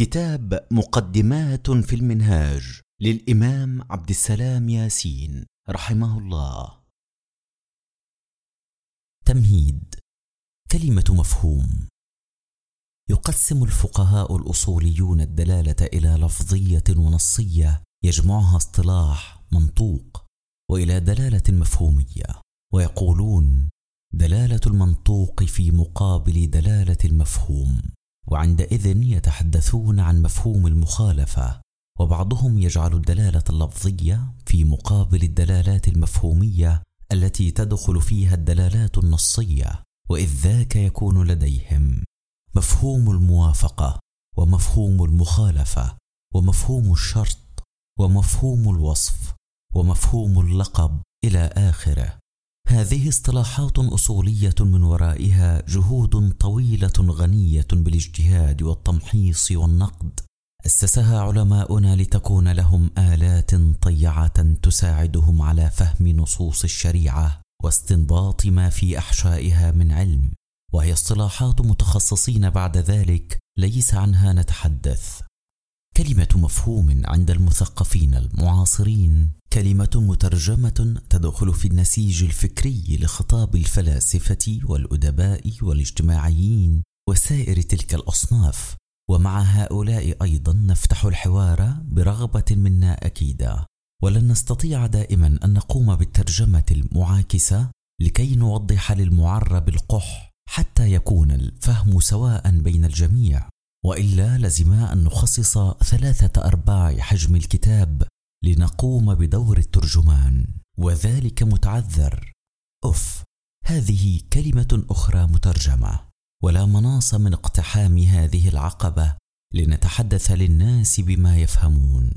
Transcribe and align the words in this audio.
كتاب 0.00 0.66
مقدمات 0.70 1.70
في 1.70 1.96
المنهاج 1.96 2.80
للإمام 3.00 3.82
عبد 3.92 4.10
السلام 4.10 4.68
ياسين 4.68 5.46
رحمه 5.68 6.18
الله. 6.18 6.80
تمهيد. 9.26 9.94
كلمة 10.72 11.04
مفهوم. 11.10 11.88
يقسم 13.10 13.64
الفقهاء 13.64 14.36
الأصوليون 14.36 15.20
الدلالة 15.20 15.86
إلى 15.92 16.08
لفظية 16.08 16.84
ونصية 16.96 17.82
يجمعها 18.04 18.56
اصطلاح 18.56 19.42
منطوق 19.52 20.24
وإلى 20.70 21.00
دلالة 21.00 21.42
مفهومية 21.48 22.40
ويقولون 22.72 23.70
دلالة 24.14 24.60
المنطوق 24.66 25.44
في 25.44 25.70
مقابل 25.70 26.50
دلالة 26.50 26.98
المفهوم. 27.04 27.99
وعندئذ 28.26 28.86
يتحدثون 29.02 30.00
عن 30.00 30.22
مفهوم 30.22 30.66
المخالفة 30.66 31.60
وبعضهم 32.00 32.58
يجعل 32.58 32.94
الدلالة 32.94 33.44
اللفظية 33.50 34.34
في 34.46 34.64
مقابل 34.64 35.22
الدلالات 35.22 35.88
المفهومية 35.88 36.82
التي 37.12 37.50
تدخل 37.50 38.00
فيها 38.00 38.34
الدلالات 38.34 38.98
النصية 38.98 39.82
وإذ 40.08 40.28
ذاك 40.28 40.76
يكون 40.76 41.26
لديهم. 41.26 42.04
مفهوم 42.54 43.10
الموافقة 43.10 44.00
ومفهوم 44.36 45.04
المخالفة 45.04 45.96
ومفهوم 46.34 46.92
الشرط 46.92 47.64
ومفهوم 47.98 48.68
الوصف 48.74 49.34
ومفهوم 49.74 50.40
اللقب 50.40 51.02
إلى 51.24 51.38
آخره. 51.56 52.19
هذه 52.70 53.08
اصطلاحات 53.08 53.78
أصولية 53.78 54.54
من 54.60 54.82
ورائها 54.82 55.62
جهود 55.68 56.32
طويلة 56.32 56.92
غنية 57.00 57.66
بالاجتهاد 57.72 58.62
والتمحيص 58.62 59.50
والنقد. 59.50 60.20
أسسها 60.66 61.20
علماؤنا 61.20 61.96
لتكون 61.96 62.52
لهم 62.52 62.90
آلات 62.98 63.54
طيعة 63.82 64.42
تساعدهم 64.62 65.42
على 65.42 65.70
فهم 65.70 66.08
نصوص 66.08 66.64
الشريعة 66.64 67.40
واستنباط 67.64 68.46
ما 68.46 68.70
في 68.70 68.98
أحشائها 68.98 69.70
من 69.70 69.92
علم. 69.92 70.30
وهي 70.72 70.92
اصطلاحات 70.92 71.60
متخصصين 71.60 72.50
بعد 72.50 72.76
ذلك 72.76 73.38
ليس 73.58 73.94
عنها 73.94 74.32
نتحدث. 74.32 75.20
كلمة 76.00 76.28
مفهوم 76.34 77.02
عند 77.04 77.30
المثقفين 77.30 78.14
المعاصرين. 78.14 79.32
كلمة 79.52 79.90
مترجمة 79.94 81.00
تدخل 81.10 81.54
في 81.54 81.68
النسيج 81.68 82.22
الفكري 82.22 82.98
لخطاب 83.00 83.56
الفلاسفة 83.56 84.58
والأدباء 84.64 85.52
والاجتماعيين 85.62 86.82
وسائر 87.08 87.62
تلك 87.62 87.94
الأصناف. 87.94 88.76
ومع 89.10 89.40
هؤلاء 89.40 90.22
أيضا 90.22 90.52
نفتح 90.52 91.04
الحوار 91.04 91.76
برغبة 91.84 92.44
منا 92.50 92.92
أكيدا. 93.06 93.64
ولن 94.02 94.28
نستطيع 94.28 94.86
دائما 94.86 95.38
أن 95.44 95.52
نقوم 95.52 95.96
بالترجمة 95.96 96.66
المعاكسة 96.70 97.70
لكي 98.00 98.34
نوضح 98.34 98.92
للمعرب 98.92 99.68
القح 99.68 100.30
حتى 100.48 100.92
يكون 100.92 101.30
الفهم 101.30 102.00
سواء 102.00 102.50
بين 102.50 102.84
الجميع. 102.84 103.49
وإلا 103.84 104.38
لزم 104.38 104.72
أن 104.72 105.04
نخصص 105.04 105.58
ثلاثة 105.84 106.44
أرباع 106.44 106.98
حجم 106.98 107.36
الكتاب 107.36 108.02
لنقوم 108.44 109.14
بدور 109.14 109.58
الترجمان. 109.58 110.46
وذلك 110.78 111.42
متعذر. 111.42 112.32
اف 112.84 113.24
هذه 113.64 114.20
كلمة 114.32 114.84
أخرى 114.90 115.26
مترجمة. 115.26 116.00
ولا 116.42 116.66
مناص 116.66 117.14
من 117.14 117.32
اقتحام 117.32 117.98
هذه 117.98 118.48
العقبة 118.48 119.16
لنتحدث 119.54 120.30
للناس 120.30 121.00
بما 121.00 121.38
يفهمون. 121.38 122.10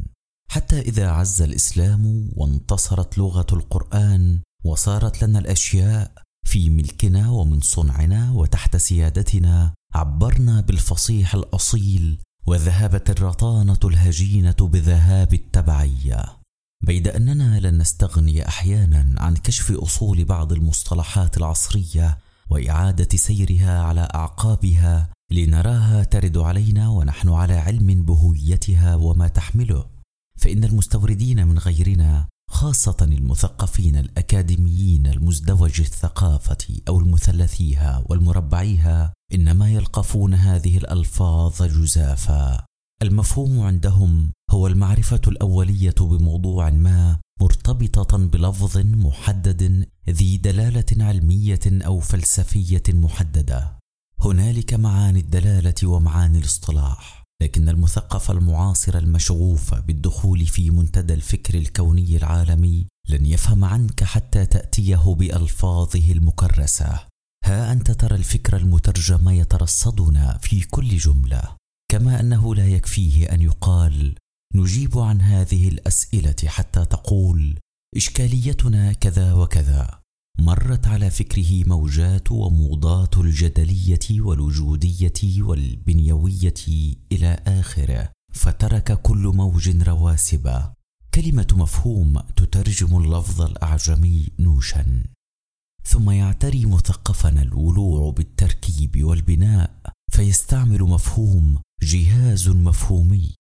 حتى 0.50 0.80
إذا 0.80 1.10
عز 1.10 1.42
الإسلام 1.42 2.30
وانتصرت 2.36 3.18
لغة 3.18 3.48
القرآن 3.54 4.42
وصارت 4.66 5.24
لنا 5.24 5.40
الأشياء 5.40 6.24
في 6.46 6.70
ملكنا 6.70 7.30
ومن 7.30 7.62
صنعنا 7.62 8.32
وتحت 8.32 8.76
سيادتنا 8.76 9.74
عبرنا 9.94 10.62
بالفصيح 10.62 11.36
الأصيل 11.36 12.18
وذهبت 12.48 13.10
الرطانة 13.10 13.80
الهجينة 13.84 14.56
بذهاب 14.62 15.34
التبعية. 15.34 16.24
بيد 16.84 17.08
أننا 17.08 17.60
لن 17.60 17.78
نستغني 17.78 18.48
أحيانا 18.48 19.16
عن 19.18 19.36
كشف 19.36 19.72
أصول 19.72 20.26
بعض 20.26 20.54
المصطلحات 20.54 21.38
العصرية 21.38 22.18
وإعادة 22.50 23.18
سيرها 23.18 23.82
على 23.82 24.08
أعقابها 24.16 25.10
لنراها 25.32 26.04
ترد 26.04 26.38
علينا 26.38 26.90
ونحن 26.90 27.30
على 27.30 27.54
علم 27.54 28.06
بهويتها 28.06 28.96
وما 28.96 29.28
تحمله. 29.28 29.86
فإن 30.38 30.64
المستوردين 30.64 31.48
من 31.48 31.58
غيرنا 31.58 32.28
خاصة 32.50 32.98
المثقفين 33.02 33.96
الأكاديميين 33.96 35.08
المزدوج 35.08 35.82
الثقافة 35.82 36.82
أو 36.88 37.00
المثلثيها 37.00 38.04
والمربعيها 38.10 39.14
إنما 39.34 39.72
يلقفون 39.72 40.34
هذه 40.34 40.78
الألفاظ 40.78 41.64
جزافا. 41.64 42.66
المفهوم 43.02 43.60
عندهم 43.60 44.32
هو 44.50 44.68
المعرفة 44.68 45.22
الأولية 45.28 45.96
بموضوع 46.00 46.70
ما 46.70 47.20
مرتبطة 47.42 48.18
بلفظ 48.18 48.78
محدد 48.78 49.88
ذي 50.10 50.38
دلالة 50.38 50.86
علمية 51.06 51.60
أو 51.66 52.00
فلسفية 52.00 52.84
محددة. 52.90 53.80
هنالك 54.20 54.74
معاني 54.74 55.20
الدلالة 55.20 55.74
ومعاني 55.84 56.38
الاصطلاح 56.38 57.24
لكن 57.42 57.70
المثقف 57.70 58.32
المعاصر 58.32 58.98
المشغوف 58.98 59.74
بالدخول 59.74 60.46
في 60.46 60.70
منتدى 60.70 61.14
الفكر 61.14 61.58
الكوني 61.58 62.18
العالمي 62.18 62.88
لن 63.10 63.26
يفهم 63.26 63.66
عنك 63.66 64.04
حتى 64.04 64.46
تأتيه 64.46 65.14
بألفاظه 65.14 66.12
المكرسة. 66.12 67.13
ها 67.44 67.72
أنت 67.72 67.92
ترى 67.92 68.16
الفكر 68.16 68.58
المترجم 68.58 69.30
يترصدنا 69.30 70.38
في 70.38 70.62
كل 70.62 70.98
جملة 70.98 71.56
كما 71.92 72.20
أنه 72.20 72.56
لا 72.56 72.68
يكفيه 72.68 73.26
أن 73.26 73.42
يقال 73.42 74.16
نجيب 74.56 74.98
عن 74.98 75.22
هذه 75.22 75.68
الأسئلة 75.68 76.36
حتى 76.46 76.86
تقول 76.86 77.60
إشكاليتنا 77.96 78.94
كذا 78.94 79.34
وكذا. 79.34 80.00
مرت 80.40 80.88
على 80.88 81.10
فكره 81.10 81.64
موجات 81.68 82.32
وموضات 82.32 83.18
الجدلية 83.18 84.22
والوجودية 84.22 85.42
والبنيوية 85.42 86.54
إلى 87.12 87.44
آخره 87.48 88.12
فترك 88.34 89.02
كل 89.02 89.32
موج 89.36 89.70
رواسب. 89.70 90.64
كلمة 91.14 91.48
مفهوم 91.54 92.20
تترجم 92.36 92.98
اللفظ 92.98 93.42
الأعجمي 93.42 94.30
نوشا. 94.40 95.04
ثم 95.84 96.12
يعتري 96.12 96.66
مثقفنا 96.66 97.42
الولوع 97.42 98.12
بالتركيب 98.12 99.04
والبناء 99.04 99.72
فيستعمل 100.12 100.84
مفهوم 100.84 101.62
جهاز 101.82 102.50
مفهومي 102.50 103.36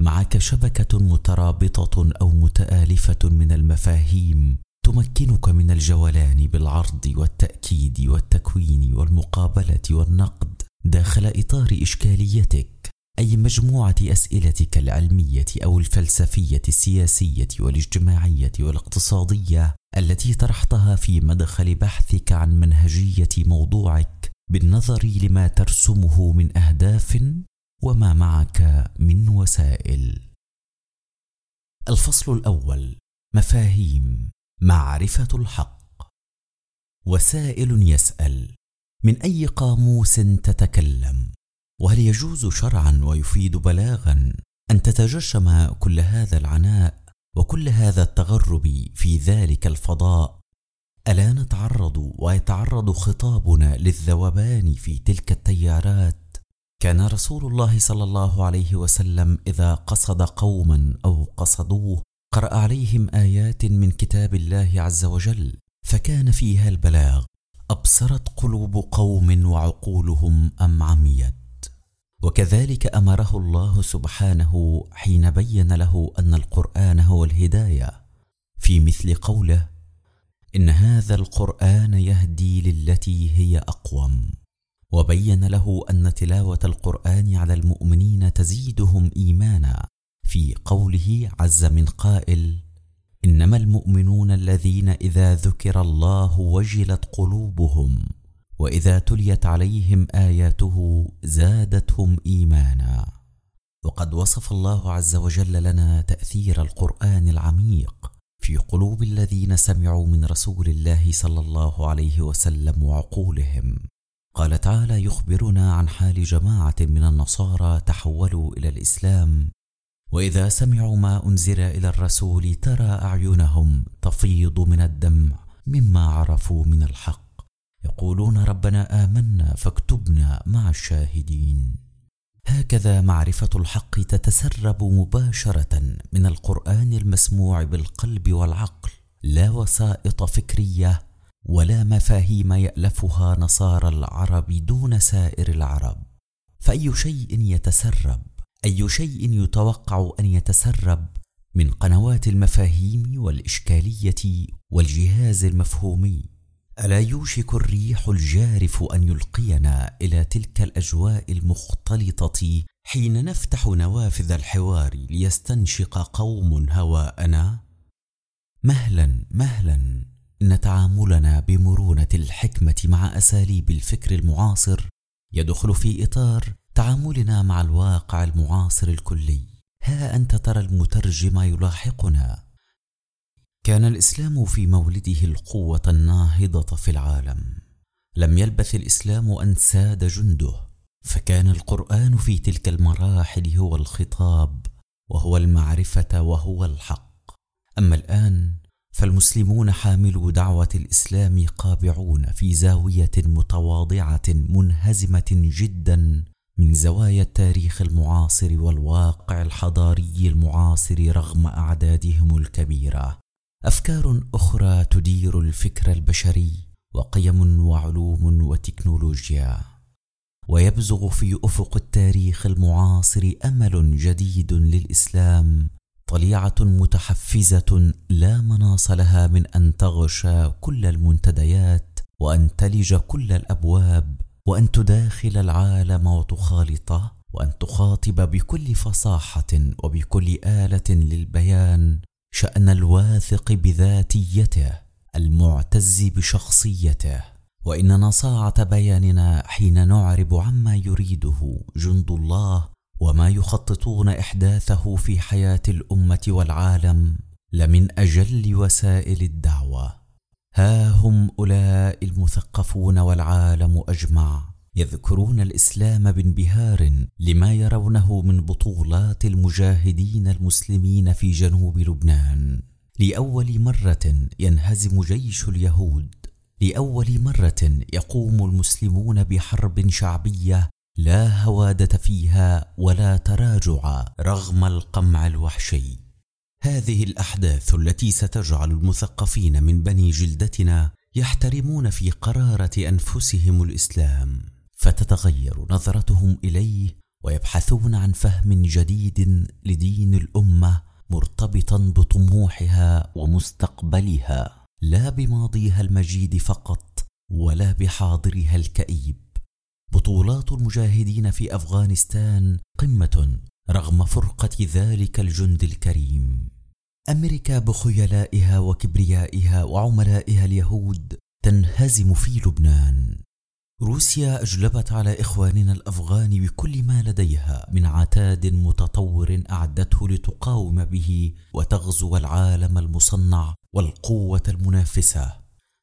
معك 0.00 0.38
شبكة 0.38 0.98
مترابطة 0.98 2.10
أو 2.20 2.28
متآلفة 2.28 3.18
من 3.24 3.52
المفاهيم 3.52 4.58
تمكنك 4.86 5.48
من 5.48 5.70
الجولان 5.70 6.46
بالعرض 6.46 7.12
والتأكيد 7.16 8.06
والتكوين 8.08 8.94
والمقابلة 8.94 9.80
والنقد 9.90 10.62
داخل 10.84 11.26
إطار 11.26 11.78
إشكاليتك 11.82 12.90
أي 13.18 13.36
مجموعة 13.36 13.94
أسئلتك 14.02 14.78
العلمية 14.78 15.44
أو 15.64 15.78
الفلسفية 15.78 16.62
السياسية 16.68 17.48
والاجتماعية 17.60 18.52
والاقتصادية. 18.60 19.74
التي 19.96 20.34
طرحتها 20.34 20.96
في 20.96 21.20
مدخل 21.20 21.74
بحثك 21.74 22.32
عن 22.32 22.60
منهجية 22.60 23.28
موضوعك 23.38 24.30
بالنظر 24.50 25.04
لما 25.04 25.48
ترسمه 25.48 26.32
من 26.32 26.58
أهداف 26.58 27.18
وما 27.82 28.14
معك 28.14 28.90
من 28.98 29.28
وسائل. 29.28 30.28
الفصل 31.88 32.32
الأول 32.32 32.98
مفاهيم 33.34 34.30
معرفة 34.62 35.28
الحق. 35.34 35.78
وسائل 37.06 37.88
يسأل 37.88 38.54
من 39.04 39.22
أي 39.22 39.46
قاموس 39.46 40.14
تتكلم؟ 40.14 41.32
وهل 41.80 41.98
يجوز 41.98 42.46
شرعا 42.46 43.00
ويفيد 43.02 43.56
بلاغا 43.56 44.32
أن 44.70 44.82
تتجشم 44.82 45.72
كل 45.72 46.00
هذا 46.00 46.38
العناء 46.38 46.97
وكل 47.38 47.68
هذا 47.68 48.02
التغرب 48.02 48.86
في 48.94 49.18
ذلك 49.18 49.66
الفضاء. 49.66 50.38
ألا 51.08 51.32
نتعرض 51.32 52.12
ويتعرض 52.18 52.90
خطابنا 52.90 53.76
للذوبان 53.76 54.74
في 54.74 54.98
تلك 54.98 55.32
التيارات؟ 55.32 56.36
كان 56.82 57.06
رسول 57.06 57.46
الله 57.46 57.78
صلى 57.78 58.04
الله 58.04 58.44
عليه 58.44 58.74
وسلم 58.74 59.38
إذا 59.46 59.74
قصد 59.74 60.22
قوما 60.22 60.94
أو 61.04 61.24
قصدوه 61.36 62.02
قرأ 62.34 62.54
عليهم 62.54 63.08
آيات 63.14 63.64
من 63.64 63.90
كتاب 63.90 64.34
الله 64.34 64.72
عز 64.76 65.04
وجل 65.04 65.56
فكان 65.86 66.30
فيها 66.30 66.68
البلاغ 66.68 67.24
أبصرت 67.70 68.28
قلوب 68.36 68.76
قوم 68.92 69.46
وعقولهم 69.46 70.52
أم 70.60 70.82
عميت؟ 70.82 71.37
وكذلك 72.22 72.96
أمره 72.96 73.30
الله 73.34 73.82
سبحانه 73.82 74.84
حين 74.92 75.30
بين 75.30 75.72
له 75.72 76.12
أن 76.18 76.34
القرآن 76.34 77.00
هو 77.00 77.24
الهداية. 77.24 77.90
في 78.58 78.80
مثل 78.80 79.14
قوله 79.14 79.68
إن 80.56 80.68
هذا 80.68 81.14
القرآن 81.14 81.94
يهدي 81.94 82.72
للتي 82.72 83.30
هي 83.30 83.58
أقوم. 83.58 84.32
وبين 84.92 85.44
له 85.44 85.84
أن 85.90 86.14
تلاوة 86.14 86.58
القرآن 86.64 87.34
على 87.34 87.54
المؤمنين 87.54 88.32
تزيدهم 88.32 89.10
إيمانا. 89.16 89.86
في 90.22 90.54
قوله 90.64 91.30
عز 91.40 91.64
من 91.64 91.84
قائل 91.84 92.62
إنما 93.24 93.56
المؤمنون 93.56 94.30
الذين 94.30 94.88
إذا 94.88 95.34
ذكر 95.34 95.80
الله 95.80 96.40
وجلت 96.40 97.04
قلوبهم. 97.12 98.17
وإذا 98.58 98.98
تليت 98.98 99.46
عليهم 99.46 100.06
آياته 100.14 101.06
زادتهم 101.22 102.16
إيمانا. 102.26 103.12
وقد 103.84 104.14
وصف 104.14 104.52
الله 104.52 104.92
عز 104.92 105.16
وجل 105.16 105.62
لنا 105.62 106.00
تأثير 106.00 106.62
القرآن 106.62 107.28
العميق 107.28 108.12
في 108.40 108.56
قلوب 108.56 109.02
الذين 109.02 109.56
سمعوا 109.56 110.06
من 110.06 110.24
رسول 110.24 110.68
الله 110.68 111.12
صلى 111.12 111.40
الله 111.40 111.88
عليه 111.88 112.20
وسلم 112.20 112.82
وعقولهم. 112.82 113.78
قال 114.34 114.60
تعالى 114.60 115.04
يخبرنا 115.04 115.72
عن 115.74 115.88
حال 115.88 116.24
جماعة 116.24 116.74
من 116.80 117.04
النصارى 117.04 117.80
تحولوا 117.80 118.56
إلى 118.56 118.68
الإسلام. 118.68 119.50
وإذا 120.12 120.48
سمعوا 120.48 120.96
ما 120.96 121.26
أنزل 121.26 121.60
إلى 121.60 121.88
الرسول 121.88 122.54
ترى 122.54 122.88
أعينهم 122.88 123.84
تفيض 124.02 124.60
من 124.60 124.80
الدمع 124.80 125.38
مما 125.66 126.04
عرفوا 126.04 126.64
من 126.64 126.82
الحق. 126.82 127.27
يقولون 127.88 128.38
ربنا 128.38 129.04
آمنا 129.04 129.54
فاكتبنا 129.56 130.42
مع 130.46 130.70
الشاهدين. 130.70 131.76
هكذا 132.46 133.00
معرفة 133.00 133.48
الحق 133.54 134.00
تتسرب 134.00 134.84
مباشرة 134.84 135.96
من 136.12 136.26
القرآن 136.26 136.92
المسموع 136.92 137.62
بالقلب 137.62 138.32
والعقل. 138.32 138.90
لا 139.22 139.50
وسائط 139.50 140.22
فكرية 140.22 141.02
ولا 141.44 141.84
مفاهيم 141.84 142.52
يألفها 142.52 143.36
نصارى 143.38 143.88
العرب 143.88 144.50
دون 144.50 144.98
سائر 144.98 145.48
العرب. 145.48 146.02
فأي 146.60 146.94
شيء 146.94 147.40
يتسرب 147.40 148.22
أي 148.64 148.88
شيء 148.88 149.32
يتوقع 149.42 150.10
أن 150.20 150.26
يتسرب 150.26 151.06
من 151.54 151.70
قنوات 151.70 152.28
المفاهيم 152.28 153.12
والإشكالية 153.16 154.46
والجهاز 154.70 155.44
المفهومي. 155.44 156.37
ألا 156.80 157.00
يوشك 157.00 157.54
الريح 157.54 158.08
الجارف 158.08 158.82
أن 158.82 159.02
يلقينا 159.02 159.96
إلى 160.02 160.24
تلك 160.24 160.60
الأجواء 160.60 161.32
المختلطة 161.32 162.64
حين 162.84 163.24
نفتح 163.24 163.66
نوافذ 163.66 164.32
الحوار 164.32 164.94
ليستنشق 164.94 165.98
قوم 165.98 166.70
هواءنا؟ 166.70 167.58
مهلا 168.62 169.24
مهلا 169.30 170.04
ان 170.42 170.60
تعاملنا 170.60 171.40
بمرونة 171.40 172.08
الحكمة 172.14 172.82
مع 172.84 173.18
أساليب 173.18 173.70
الفكر 173.70 174.14
المعاصر 174.14 174.88
يدخل 175.32 175.74
في 175.74 176.04
إطار 176.04 176.54
تعاملنا 176.74 177.42
مع 177.42 177.60
الواقع 177.60 178.24
المعاصر 178.24 178.88
الكلي. 178.88 179.46
ها 179.82 180.16
أنت 180.16 180.36
ترى 180.36 180.60
المترجم 180.60 181.40
يلاحقنا. 181.40 182.47
كان 183.68 183.84
الإسلام 183.84 184.44
في 184.44 184.66
مولده 184.66 185.24
القوة 185.24 185.82
الناهضة 185.88 186.76
في 186.76 186.90
العالم. 186.90 187.38
لم 188.16 188.38
يلبث 188.38 188.74
الإسلام 188.74 189.30
أن 189.30 189.54
ساد 189.54 190.04
جنده 190.04 190.54
فكان 191.04 191.50
القرآن 191.50 192.16
في 192.16 192.38
تلك 192.38 192.68
المراحل 192.68 193.56
هو 193.56 193.76
الخطاب 193.76 194.66
وهو 195.10 195.36
المعرفة 195.36 196.22
وهو 196.22 196.64
الحق. 196.64 197.30
أما 197.78 197.94
الآن 197.94 198.54
فالمسلمون 198.92 199.70
حاملو 199.72 200.30
دعوة 200.30 200.68
الإسلام 200.74 201.46
قابعون 201.58 202.26
في 202.26 202.54
زاوية 202.54 203.10
متواضعة 203.18 204.22
منهزمة 204.28 205.30
جدا 205.32 206.24
من 206.58 206.74
زوايا 206.74 207.22
التاريخ 207.22 207.82
المعاصر 207.82 208.60
والواقع 208.60 209.42
الحضاري 209.42 210.28
المعاصر 210.28 211.16
رغم 211.16 211.46
أعدادهم 211.46 212.36
الكبيرة. 212.36 213.27
أفكار 213.64 214.20
أخرى 214.34 214.84
تدير 214.84 215.40
الفكر 215.40 215.92
البشري 215.92 216.52
وقيم 216.94 217.60
وعلوم 217.60 218.42
وتكنولوجيا. 218.42 219.58
ويبزغ 220.48 221.08
في 221.08 221.38
أفق 221.44 221.76
التاريخ 221.76 222.46
المعاصر 222.46 223.32
أمل 223.44 223.96
جديد 223.96 224.52
للإسلام 224.52 225.70
طليعة 226.06 226.54
متحفزة 226.60 227.92
لا 228.10 228.40
مناص 228.40 228.90
لها 228.90 229.26
من 229.26 229.46
أن 229.46 229.76
تغشى 229.76 230.48
كل 230.48 230.86
المنتديات 230.86 231.98
وأن 232.20 232.56
تلج 232.56 232.94
كل 232.94 233.32
الأبواب 233.32 234.20
وأن 234.46 234.70
تداخل 234.70 235.36
العالم 235.36 236.06
وتخالطه 236.06 237.16
وأن 237.32 237.52
تخاطب 237.60 238.30
بكل 238.30 238.74
فصاحة 238.74 239.52
وبكل 239.84 240.38
آلة 240.44 240.90
للبيان 240.90 242.00
شأن 242.30 242.68
الواثق 242.68 243.52
بذاتيته 243.52 244.72
المعتز 245.16 246.02
بشخصيته. 246.02 247.22
وإن 247.64 248.00
نصاعة 248.00 248.64
بياننا 248.64 249.42
حين 249.46 249.88
نعرب 249.88 250.34
عما 250.34 250.76
يريده 250.76 251.60
جند 251.76 252.10
الله 252.10 252.68
وما 253.00 253.28
يخططون 253.28 254.08
إحداثه 254.08 254.96
في 254.96 255.20
حياة 255.20 255.62
الأمة 255.68 256.24
والعالم 256.28 257.18
لمن 257.52 257.98
أجل 257.98 258.54
وسائل 258.54 259.22
الدعوة. 259.22 259.92
ها 260.54 260.90
هم 260.90 261.30
أولئك 261.38 262.02
المثقفون 262.02 262.98
والعالم 262.98 263.84
أجمع. 263.88 264.57
يذكرون 264.76 265.40
الإسلام 265.40 266.12
بانبهار 266.12 267.06
لما 267.20 267.54
يرونه 267.54 268.22
من 268.22 268.40
بطولات 268.40 269.24
المجاهدين 269.24 270.28
المسلمين 270.28 271.12
في 271.12 271.30
جنوب 271.30 271.78
لبنان. 271.78 272.62
لأول 272.98 273.60
مرة 273.60 274.14
ينهزم 274.38 275.00
جيش 275.02 275.48
اليهود. 275.48 276.14
لأول 276.60 277.20
مرة 277.20 277.70
يقوم 277.92 278.44
المسلمون 278.44 279.24
بحرب 279.24 279.90
شعبية 279.90 280.70
لا 280.96 281.42
هوادة 281.42 281.98
فيها 281.98 282.74
ولا 282.78 283.16
تراجع 283.16 284.04
رغم 284.20 284.64
القمع 284.64 285.26
الوحشي. 285.26 285.98
هذه 286.62 287.04
الأحداث 287.04 287.74
التي 287.74 288.10
ستجعل 288.10 288.70
المثقفين 288.70 289.62
من 289.62 289.82
بني 289.82 290.10
جلدتنا 290.10 290.90
يحترمون 291.14 291.90
في 291.90 292.10
قرارة 292.10 292.70
أنفسهم 292.78 293.62
الإسلام. 293.62 294.57
فتتغير 294.78 295.66
نظرتهم 295.70 296.38
إليه 296.44 296.96
ويبحثون 297.24 297.94
عن 297.94 298.12
فهم 298.12 298.62
جديد 298.62 299.48
لدين 299.64 300.14
الأمة 300.14 300.82
مرتبطا 301.10 301.78
بطموحها 301.78 303.12
ومستقبلها 303.16 304.64
لا 304.82 305.10
بماضيها 305.10 305.80
المجيد 305.80 306.36
فقط 306.36 307.06
ولا 307.30 307.72
بحاضرها 307.72 308.56
الكئيب. 308.56 309.16
بطولات 309.92 310.52
المجاهدين 310.52 311.30
في 311.30 311.56
أفغانستان 311.56 312.58
قمة 312.78 313.40
رغم 313.70 314.04
فرقة 314.04 314.66
ذلك 314.74 315.20
الجند 315.20 315.64
الكريم. 315.64 316.48
أمريكا 317.08 317.58
بخيلائها 317.58 318.58
وكبريائها 318.58 319.64
وعملائها 319.64 320.44
اليهود 320.44 321.18
تنهزم 321.44 322.14
في 322.14 322.40
لبنان. 322.46 323.27
روسيا 323.82 324.42
أجلبت 324.42 324.92
على 324.92 325.20
إخواننا 325.20 325.72
الأفغان 325.72 326.30
بكل 326.46 326.82
ما 326.82 327.02
لديها 327.02 327.66
من 327.72 327.86
عتاد 327.86 328.46
متطور 328.46 329.42
أعدته 329.50 330.08
لتقاوم 330.08 330.84
به 330.84 331.34
وتغزو 331.54 332.16
العالم 332.16 332.78
المصنع 332.78 333.54
والقوة 333.74 334.42
المنافسة. 334.48 335.36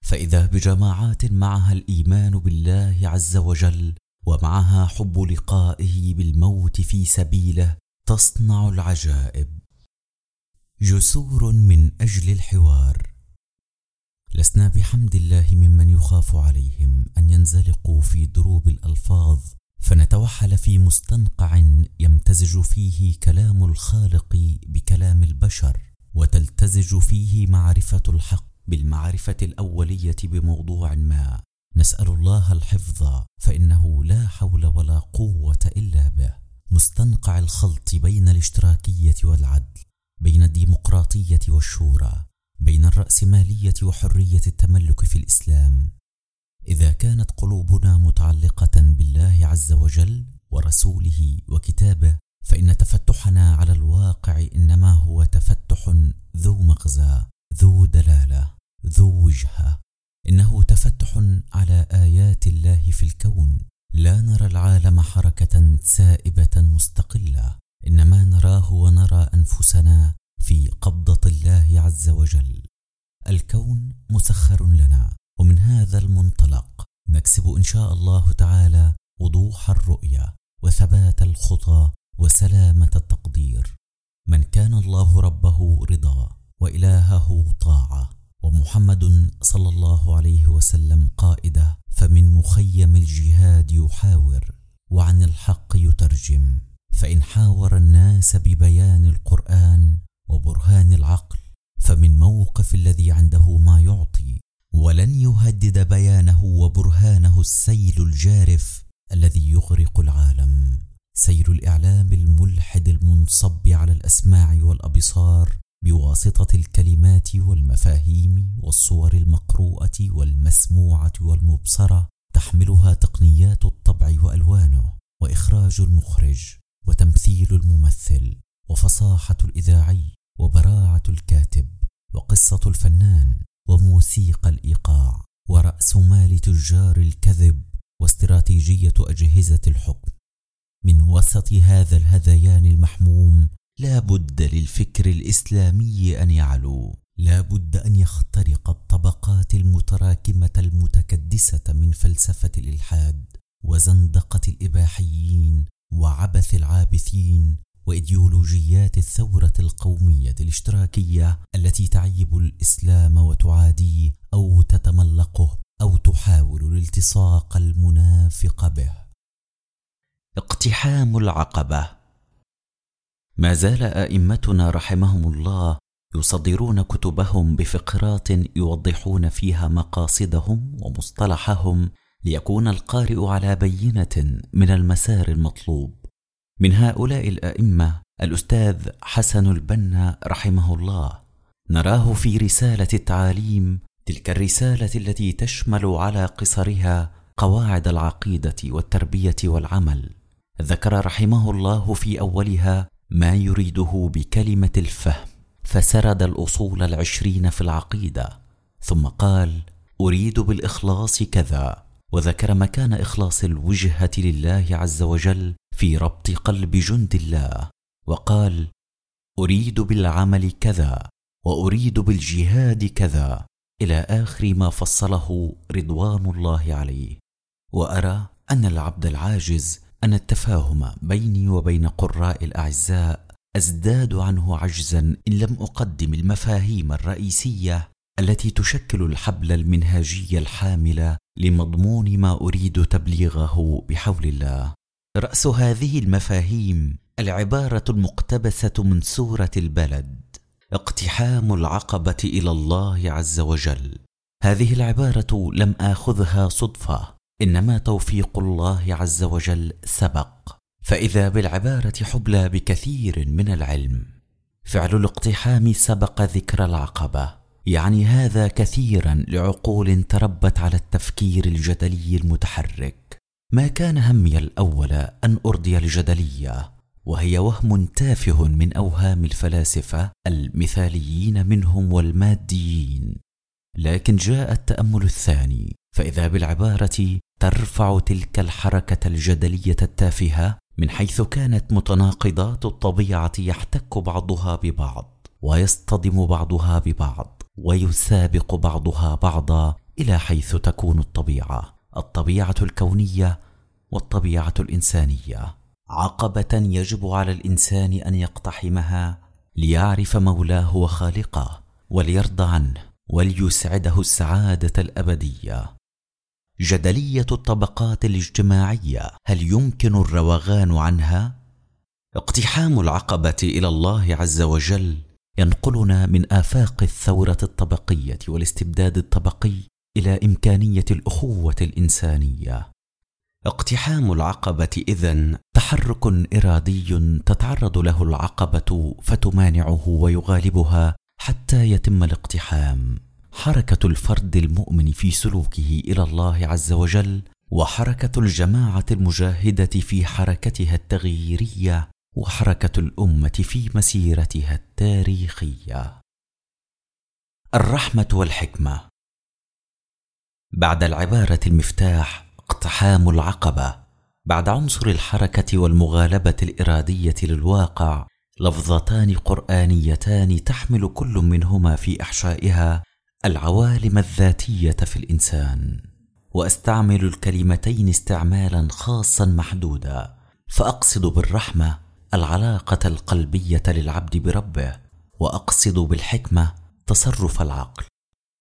فإذا 0.05 0.45
بجماعات 0.45 1.25
معها 1.25 1.73
الإيمان 1.73 2.39
بالله 2.39 2.99
عز 3.03 3.37
وجل 3.37 3.95
ومعها 4.25 4.85
حب 4.85 5.19
لقائه 5.19 6.15
بالموت 6.15 6.81
في 6.81 7.05
سبيله 7.05 7.77
تصنع 8.07 8.69
العجائب. 8.69 9.59
جسور 10.81 11.51
من 11.51 11.91
أجل 12.01 12.31
الحوار. 12.31 13.14
لسنا 14.37 14.67
بحمد 14.67 15.15
الله 15.15 15.45
ممن 15.51 15.89
يخاف 15.89 16.35
عليهم 16.35 17.05
أن 17.17 17.29
ينزلقوا 17.29 18.01
في 18.01 18.25
دروب 18.25 18.67
الألفاظ 18.67 19.39
فنتوحل 19.79 20.57
في 20.57 20.77
مستنقع 20.77 21.63
يمتزج 21.99 22.61
فيه 22.61 23.19
كلام 23.19 23.63
الخالق 23.63 24.35
بكلام 24.67 25.23
البشر 25.23 25.79
وتلتزج 26.13 26.97
فيه 26.97 27.47
معرفة 27.47 28.03
الحق 28.09 28.45
بالمعرفة 28.67 29.37
الأولية 29.41 30.15
بموضوع 30.23 30.95
ما. 30.95 31.41
نسأل 31.75 32.07
الله 32.07 32.51
الحفظ 32.51 33.23
فإنه 33.41 34.03
لا 34.03 34.27
حول 34.27 34.65
ولا 34.65 34.99
قوة 34.99 35.69
إلا 35.77 36.09
به. 36.09 36.33
مستنقع 36.71 37.39
الخلط 37.39 37.95
بين 37.95 38.29
الاشتراكية 38.29 39.15
والعدل 39.23 39.81
بين 40.21 40.43
الديمقراطية 40.43 41.39
والشورى. 41.49 42.25
بين 42.59 42.85
الراسماليه 42.85 43.73
وحرية 43.83 44.41
التملك 44.47 45.05
في 45.05 45.17
الإسلام. 45.17 45.91
إذا 46.67 46.91
كانت 46.91 47.31
قلوبنا 47.31 47.97
متعلقة 47.97 48.81
بالله 48.81 49.39
عز 49.41 49.71
وجل 49.71 50.25
ورسوله 50.51 51.37
وكتابه 51.47 52.17
فإن 52.45 52.77
تفتحنا 52.77 53.55
على 53.55 53.71
الواقع 53.71 54.45
إنما 54.55 54.91
هو 54.91 55.23
تفتح 55.23 55.93
ذو 56.37 56.61
مغزى 56.61 57.25
ذو 57.53 57.85
دلالة 57.85 58.55
ذو 58.85 59.25
وجهة. 59.25 59.79
إنه 60.29 60.63
تفتح 60.63 61.17
على 61.53 61.87
آيات 61.91 62.47
الله 62.47 62.91
في 62.91 63.03
الكون. 63.03 63.57
لا 63.93 64.21
نرى 64.21 64.45
العالم 64.45 65.01
حركة 65.01 65.77
سائبة 65.83 66.61
مستقلة. 66.61 67.57
إنما 67.87 68.23
نراه 68.23 68.73
ونرى 68.73 69.29
أنفسنا 69.33 70.15
في 70.45 70.67
قبضة 70.81 71.29
الله 71.29 71.81
عز 71.81 72.09
وجل. 72.09 72.63
الكون 73.29 73.93
مسخر 74.09 74.67
لنا 74.67 75.15
ومن 75.39 75.59
هذا 75.59 75.97
المنطلق 75.97 76.83
نكسب 77.09 77.47
إن 77.47 77.63
شاء 77.63 77.93
الله 77.93 78.31
تعالى 78.31 78.93
وضوح 79.19 79.69
الرؤيه 79.69 80.35
وثبات 80.63 81.21
الخطى 81.21 81.91
وسلامة 82.19 82.89
التقدير. 82.95 83.75
من 84.27 84.43
كان 84.43 84.73
الله 84.73 85.19
ربه 85.19 85.85
رضا 85.89 86.29
وإلهه 86.61 87.53
طاعة 87.61 88.09
ومحمد 88.43 89.31
صلى 89.41 89.69
الله 89.69 90.15
عليه 90.17 90.47
وسلم 90.47 91.09
قائدة 91.17 91.77
فمن 91.91 92.33
مخيم 92.33 92.95
الجهاد 92.95 93.71
يحاور 93.71 94.55
وعن 94.91 95.23
الحق 95.23 95.75
يترجم. 95.75 96.59
فإن 96.93 97.23
حاور 97.23 97.77
الناس 97.77 98.35
ببيان 98.35 99.05
القرآن 99.05 100.04
وبرهان 100.27 100.93
العقل. 100.93 101.37
فمن 101.79 102.19
موقف 102.19 102.75
الذي 102.75 103.11
عنده 103.11 103.57
ما 103.57 103.81
يعطي 103.81 104.39
ولن 104.73 105.15
يهدد 105.15 105.87
بيانه 105.89 106.43
وبرهانه 106.43 107.41
السيل 107.41 108.01
الجارف 108.01 108.85
الذي 109.11 109.51
يغرق 109.51 109.99
العالم. 109.99 110.79
سيل 111.17 111.51
الإعلام 111.51 112.13
الملحد 112.13 112.87
المنصب 112.87 113.67
على 113.67 113.91
الأسماع 113.91 114.57
والأبصار 114.61 115.57
بواسطة 115.85 116.55
الكلمات 116.55 117.35
والمفاهيم 117.35 118.55
والصور 118.57 119.13
المقروءة 119.13 120.11
والمسموعة 120.11 121.13
والمبصرة 121.21 122.09
تحملها 122.33 122.93
تقنيات 122.93 123.65
الطبع 123.65 124.15
وألوانه 124.21 124.93
وإخراج 125.21 125.81
المخرج 125.81 126.55
وتمثيل 126.87 127.55
الممثل. 127.55 128.44
وفصاحة 128.69 129.37
الإذاعي 129.43 130.13
وبراعة 130.39 131.03
الكاتب 131.09 131.69
وقصة 132.13 132.59
الفنان 132.67 133.35
وموسيقى 133.69 134.49
الإيقاع 134.49 135.25
ورأس 135.49 135.95
مال 135.95 136.39
تجار 136.39 136.97
الكذب 136.97 137.63
واستراتيجية 138.01 138.93
أجهزة 138.99 139.61
الحكم. 139.67 140.11
من 140.83 141.01
وسط 141.01 141.53
هذا 141.53 141.97
الهذيان 141.97 142.65
المحموم 142.65 143.49
لا 143.79 143.99
بد 143.99 144.41
للفكر 144.41 145.05
الإسلامي 145.09 146.21
أن 146.21 146.31
يعلو. 146.31 146.95
لا 147.17 147.41
بد 147.41 147.77
أن 147.77 147.95
يخترق 147.95 148.69
الطبقات 148.69 149.53
المتراكمة 149.53 150.51
المتكدسة 150.57 151.63
من 151.73 151.91
فلسفة 151.91 152.51
الإلحاد 152.57 153.25
وزندقة 153.63 154.41
الإباحيين 154.47 155.65
وعبث 155.93 156.55
العابثين 156.55 157.57
وإيديولوجيات 157.87 158.97
الثورة 158.97 159.53
القومية 159.59 160.35
الاشتراكية 160.41 161.39
التي 161.55 161.87
تعيب 161.87 162.37
الإسلام 162.37 163.17
وتعاديه 163.17 164.11
أو 164.33 164.61
تتملقه 164.61 165.59
أو 165.81 165.97
تحاول 165.97 166.63
الالتصاق 166.63 167.57
المنافق 167.57 168.67
به. 168.67 168.91
اقتحام 170.37 171.17
العقبة. 171.17 171.89
ما 173.37 173.53
زال 173.53 173.83
أئمتنا 173.83 174.69
رحمهم 174.69 175.33
الله 175.33 175.77
يصدرون 176.15 176.81
كتبهم 176.81 177.55
بفقرات 177.55 178.29
يوضحون 178.55 179.29
فيها 179.29 179.67
مقاصدهم 179.67 180.77
ومصطلحهم 180.81 181.91
ليكون 182.25 182.67
القارئ 182.67 183.25
على 183.25 183.55
بينة 183.55 184.41
من 184.53 184.69
المسار 184.69 185.27
المطلوب. 185.27 186.04
من 186.59 186.73
هؤلاء 186.73 187.27
الأئمة 187.27 188.01
الأستاذ 188.21 188.89
حسن 189.01 189.51
البنا 189.51 190.17
رحمه 190.27 190.73
الله. 190.73 191.19
نراه 191.69 192.13
في 192.13 192.37
رسالة 192.37 192.87
التعاليم 192.93 193.79
تلك 194.05 194.29
الرسالة 194.29 194.89
التي 194.95 195.31
تشمل 195.31 195.85
على 195.85 196.25
قصرها 196.25 197.11
قواعد 197.37 197.87
العقيدة 197.87 198.55
والتربية 198.63 199.35
والعمل. 199.43 200.09
ذكر 200.61 201.05
رحمه 201.05 201.51
الله 201.51 201.93
في 201.93 202.19
أولها 202.19 202.87
ما 203.09 203.35
يريده 203.35 204.09
بكلمة 204.13 204.71
الفهم 204.77 205.27
فسرد 205.63 206.23
الأصول 206.23 206.83
العشرين 206.83 207.49
في 207.49 207.61
العقيدة. 207.61 208.39
ثم 208.81 209.07
قال 209.07 209.61
أريد 210.01 210.39
بالإخلاص 210.39 211.23
كذا. 211.23 211.85
وذكر 212.11 212.53
مكان 212.53 212.93
إخلاص 212.93 213.43
الوجهة 213.43 214.11
لله 214.17 214.65
عز 214.71 215.01
وجل 215.01 215.55
في 215.75 215.97
ربط 215.97 216.29
قلب 216.31 216.71
جند 216.71 217.15
الله 217.15 217.69
وقال 218.07 218.67
أريد 219.39 219.81
بالعمل 219.81 220.51
كذا 220.51 221.09
وأريد 221.45 221.99
بالجهاد 221.99 222.85
كذا 222.85 223.45
إلى 223.81 223.95
آخر 224.09 224.53
ما 224.53 224.69
فصله 224.69 225.55
رضوان 225.71 226.25
الله 226.25 226.73
عليه. 226.73 227.17
وأرى 227.73 228.27
أن 228.51 228.65
العبد 228.65 229.05
العاجز 229.05 229.79
أن 230.03 230.13
التفاهم 230.13 230.91
بيني 231.01 231.49
وبين 231.49 231.87
قراء 231.87 232.45
الأعزاء 232.45 233.25
أزداد 233.55 234.13
عنه 234.13 234.57
عجزا 234.57 234.99
إن 234.99 235.33
لم 235.33 235.57
أقدم 235.59 236.13
المفاهيم 236.13 236.91
الرئيسية 236.91 237.89
التي 238.19 238.51
تشكل 238.51 239.03
الحبل 239.03 239.51
المنهاجي 239.51 240.37
الحامل 240.37 241.17
لمضمون 241.37 242.17
ما 242.17 242.33
أريد 242.41 242.85
تبليغه 242.85 243.85
بحول 243.89 244.25
الله. 244.25 244.73
رأس 245.17 245.47
هذه 245.47 245.99
المفاهيم 245.99 246.97
العبارة 247.19 247.83
المقتبسة 247.89 248.83
من 248.83 249.01
سورة 249.01 249.51
البلد 249.57 250.35
اقتحام 250.73 251.53
العقبة 251.53 252.15
إلى 252.23 252.51
الله 252.51 253.11
عز 253.11 253.39
وجل. 253.39 253.97
هذه 254.43 254.73
العبارة 254.73 255.51
لم 255.53 255.75
آخذها 255.81 256.49
صدفة 256.49 257.15
إنما 257.41 257.77
توفيق 257.77 258.39
الله 258.39 258.85
عز 258.89 259.23
وجل 259.23 259.73
سبق. 259.83 260.57
فإذا 260.83 261.29
بالعبارة 261.29 262.03
حبلى 262.03 262.49
بكثير 262.49 263.25
من 263.27 263.53
العلم. 263.53 264.05
فعل 264.63 264.95
الاقتحام 264.95 265.73
سبق 265.73 266.21
ذكر 266.21 266.65
العقبة 266.65 267.35
يعني 267.65 268.05
هذا 268.05 268.47
كثيرا 268.47 269.25
لعقول 269.27 270.03
تربت 270.03 270.59
على 270.59 270.75
التفكير 270.75 271.45
الجدلي 271.45 272.17
المتحرك. 272.17 273.04
ما 273.55 273.67
كان 273.67 273.97
همي 273.97 274.37
الأول 274.37 274.91
أن 275.23 275.37
أرضي 275.45 275.77
الجدلية 275.77 276.71
وهي 277.05 277.37
وهم 277.37 277.85
تافه 277.85 278.43
من 278.47 278.73
أوهام 278.73 279.25
الفلاسفة 279.25 280.11
المثاليين 280.27 281.47
منهم 281.47 281.93
والماديين. 281.93 283.15
لكن 283.77 284.15
جاء 284.15 284.51
التأمل 284.51 285.03
الثاني 285.03 285.75
فإذا 285.95 286.27
بالعبارة 286.27 287.19
ترفع 287.39 287.99
تلك 287.99 288.39
الحركة 288.39 289.07
الجدلية 289.07 289.75
التافهة 289.81 290.57
من 290.77 290.89
حيث 290.89 291.21
كانت 291.21 291.73
متناقضات 291.73 292.65
الطبيعة 292.65 293.31
يحتك 293.39 293.97
بعضها 293.97 294.55
ببعض 294.55 295.27
ويصطدم 295.41 296.25
بعضها 296.25 296.79
ببعض 296.79 297.43
ويسابق 297.57 298.55
بعضها 298.55 299.15
بعضا 299.15 299.75
إلى 299.99 300.19
حيث 300.19 300.55
تكون 300.55 300.99
الطبيعة. 300.99 301.75
الطبيعة 301.97 302.55
الكونية 302.61 303.44
والطبيعة 303.95 304.53
الإنسانية. 304.59 305.55
عقبة 305.89 306.53
يجب 306.53 307.05
على 307.07 307.31
الإنسان 307.31 307.93
أن 307.93 308.15
يقتحمها 308.15 309.21
ليعرف 309.55 310.17
مولاه 310.17 310.77
وخالقه 310.77 311.63
وليرضى 311.89 312.43
عنه 312.43 312.83
وليسعده 313.09 313.99
السعادة 313.99 314.81
الأبدية. 314.81 315.75
جدلية 316.61 317.25
الطبقات 317.31 318.05
الاجتماعية 318.05 319.11
هل 319.25 319.41
يمكن 319.41 319.95
الروغان 319.95 320.77
عنها؟ 320.77 321.35
اقتحام 322.15 322.79
العقبة 322.79 323.35
إلى 323.43 323.67
الله 323.67 324.15
عز 324.15 324.41
وجل 324.41 324.97
ينقلنا 325.37 326.05
من 326.05 326.33
آفاق 326.33 326.83
الثورة 326.83 327.37
الطبقية 327.43 328.19
والاستبداد 328.27 328.97
الطبقي 328.97 329.53
إلى 329.97 330.19
إمكانية 330.23 330.85
الأخوة 330.91 331.55
الإنسانية. 331.61 332.74
اقتحام 333.45 334.11
العقبة 334.11 334.83
إذن 334.87 335.37
تحرك 335.55 336.05
إرادي 336.33 337.19
تتعرض 337.25 337.77
له 337.77 338.03
العقبة 338.03 338.95
فتمانعه 339.01 339.89
ويغالبها 339.89 340.95
حتى 341.21 341.71
يتم 341.71 342.03
الاقتحام. 342.03 342.99
حركة 343.31 343.87
الفرد 343.87 344.35
المؤمن 344.35 344.91
في 344.91 345.11
سلوكه 345.11 345.81
إلى 345.87 346.03
الله 346.03 346.47
عز 346.47 346.73
وجل 346.73 347.21
وحركة 347.51 348.19
الجماعة 348.19 348.85
المجاهدة 348.91 349.65
في 349.65 350.05
حركتها 350.05 350.75
التغييرية 350.75 351.89
وحركة 352.15 352.79
الأمة 352.79 353.29
في 353.43 353.69
مسيرتها 353.75 354.55
التاريخية. 354.55 356.01
الرحمة 357.53 358.07
والحكمة. 358.13 358.89
بعد 360.53 360.83
العبارة 360.83 361.39
المفتاح 361.47 362.24
اقتحام 362.49 363.09
العقبة 363.09 363.75
بعد 364.25 364.49
عنصر 364.49 364.87
الحركة 364.87 365.57
والمغالبة 365.57 366.35
الإرادية 366.43 367.15
للواقع 367.23 368.07
لفظتان 368.39 369.13
قرآنيتان 369.13 370.43
تحمل 370.43 370.87
كل 370.87 371.13
منهما 371.13 371.75
في 371.75 372.01
إحشائها 372.01 372.83
العوالم 373.25 373.97
الذاتية 373.97 374.71
في 374.71 374.95
الإنسان. 374.95 375.81
وأستعمل 376.31 377.05
الكلمتين 377.05 377.89
استعمالا 377.89 378.67
خاصا 378.71 379.25
محدودا 379.25 380.15
فأقصد 380.47 381.05
بالرحمة 381.05 381.79
العلاقة 382.13 382.87
القلبية 382.87 383.63
للعبد 383.67 384.17
بربه 384.17 384.75
وأقصد 385.19 385.79
بالحكمة 385.79 386.53
تصرف 386.87 387.41
العقل. 387.41 387.83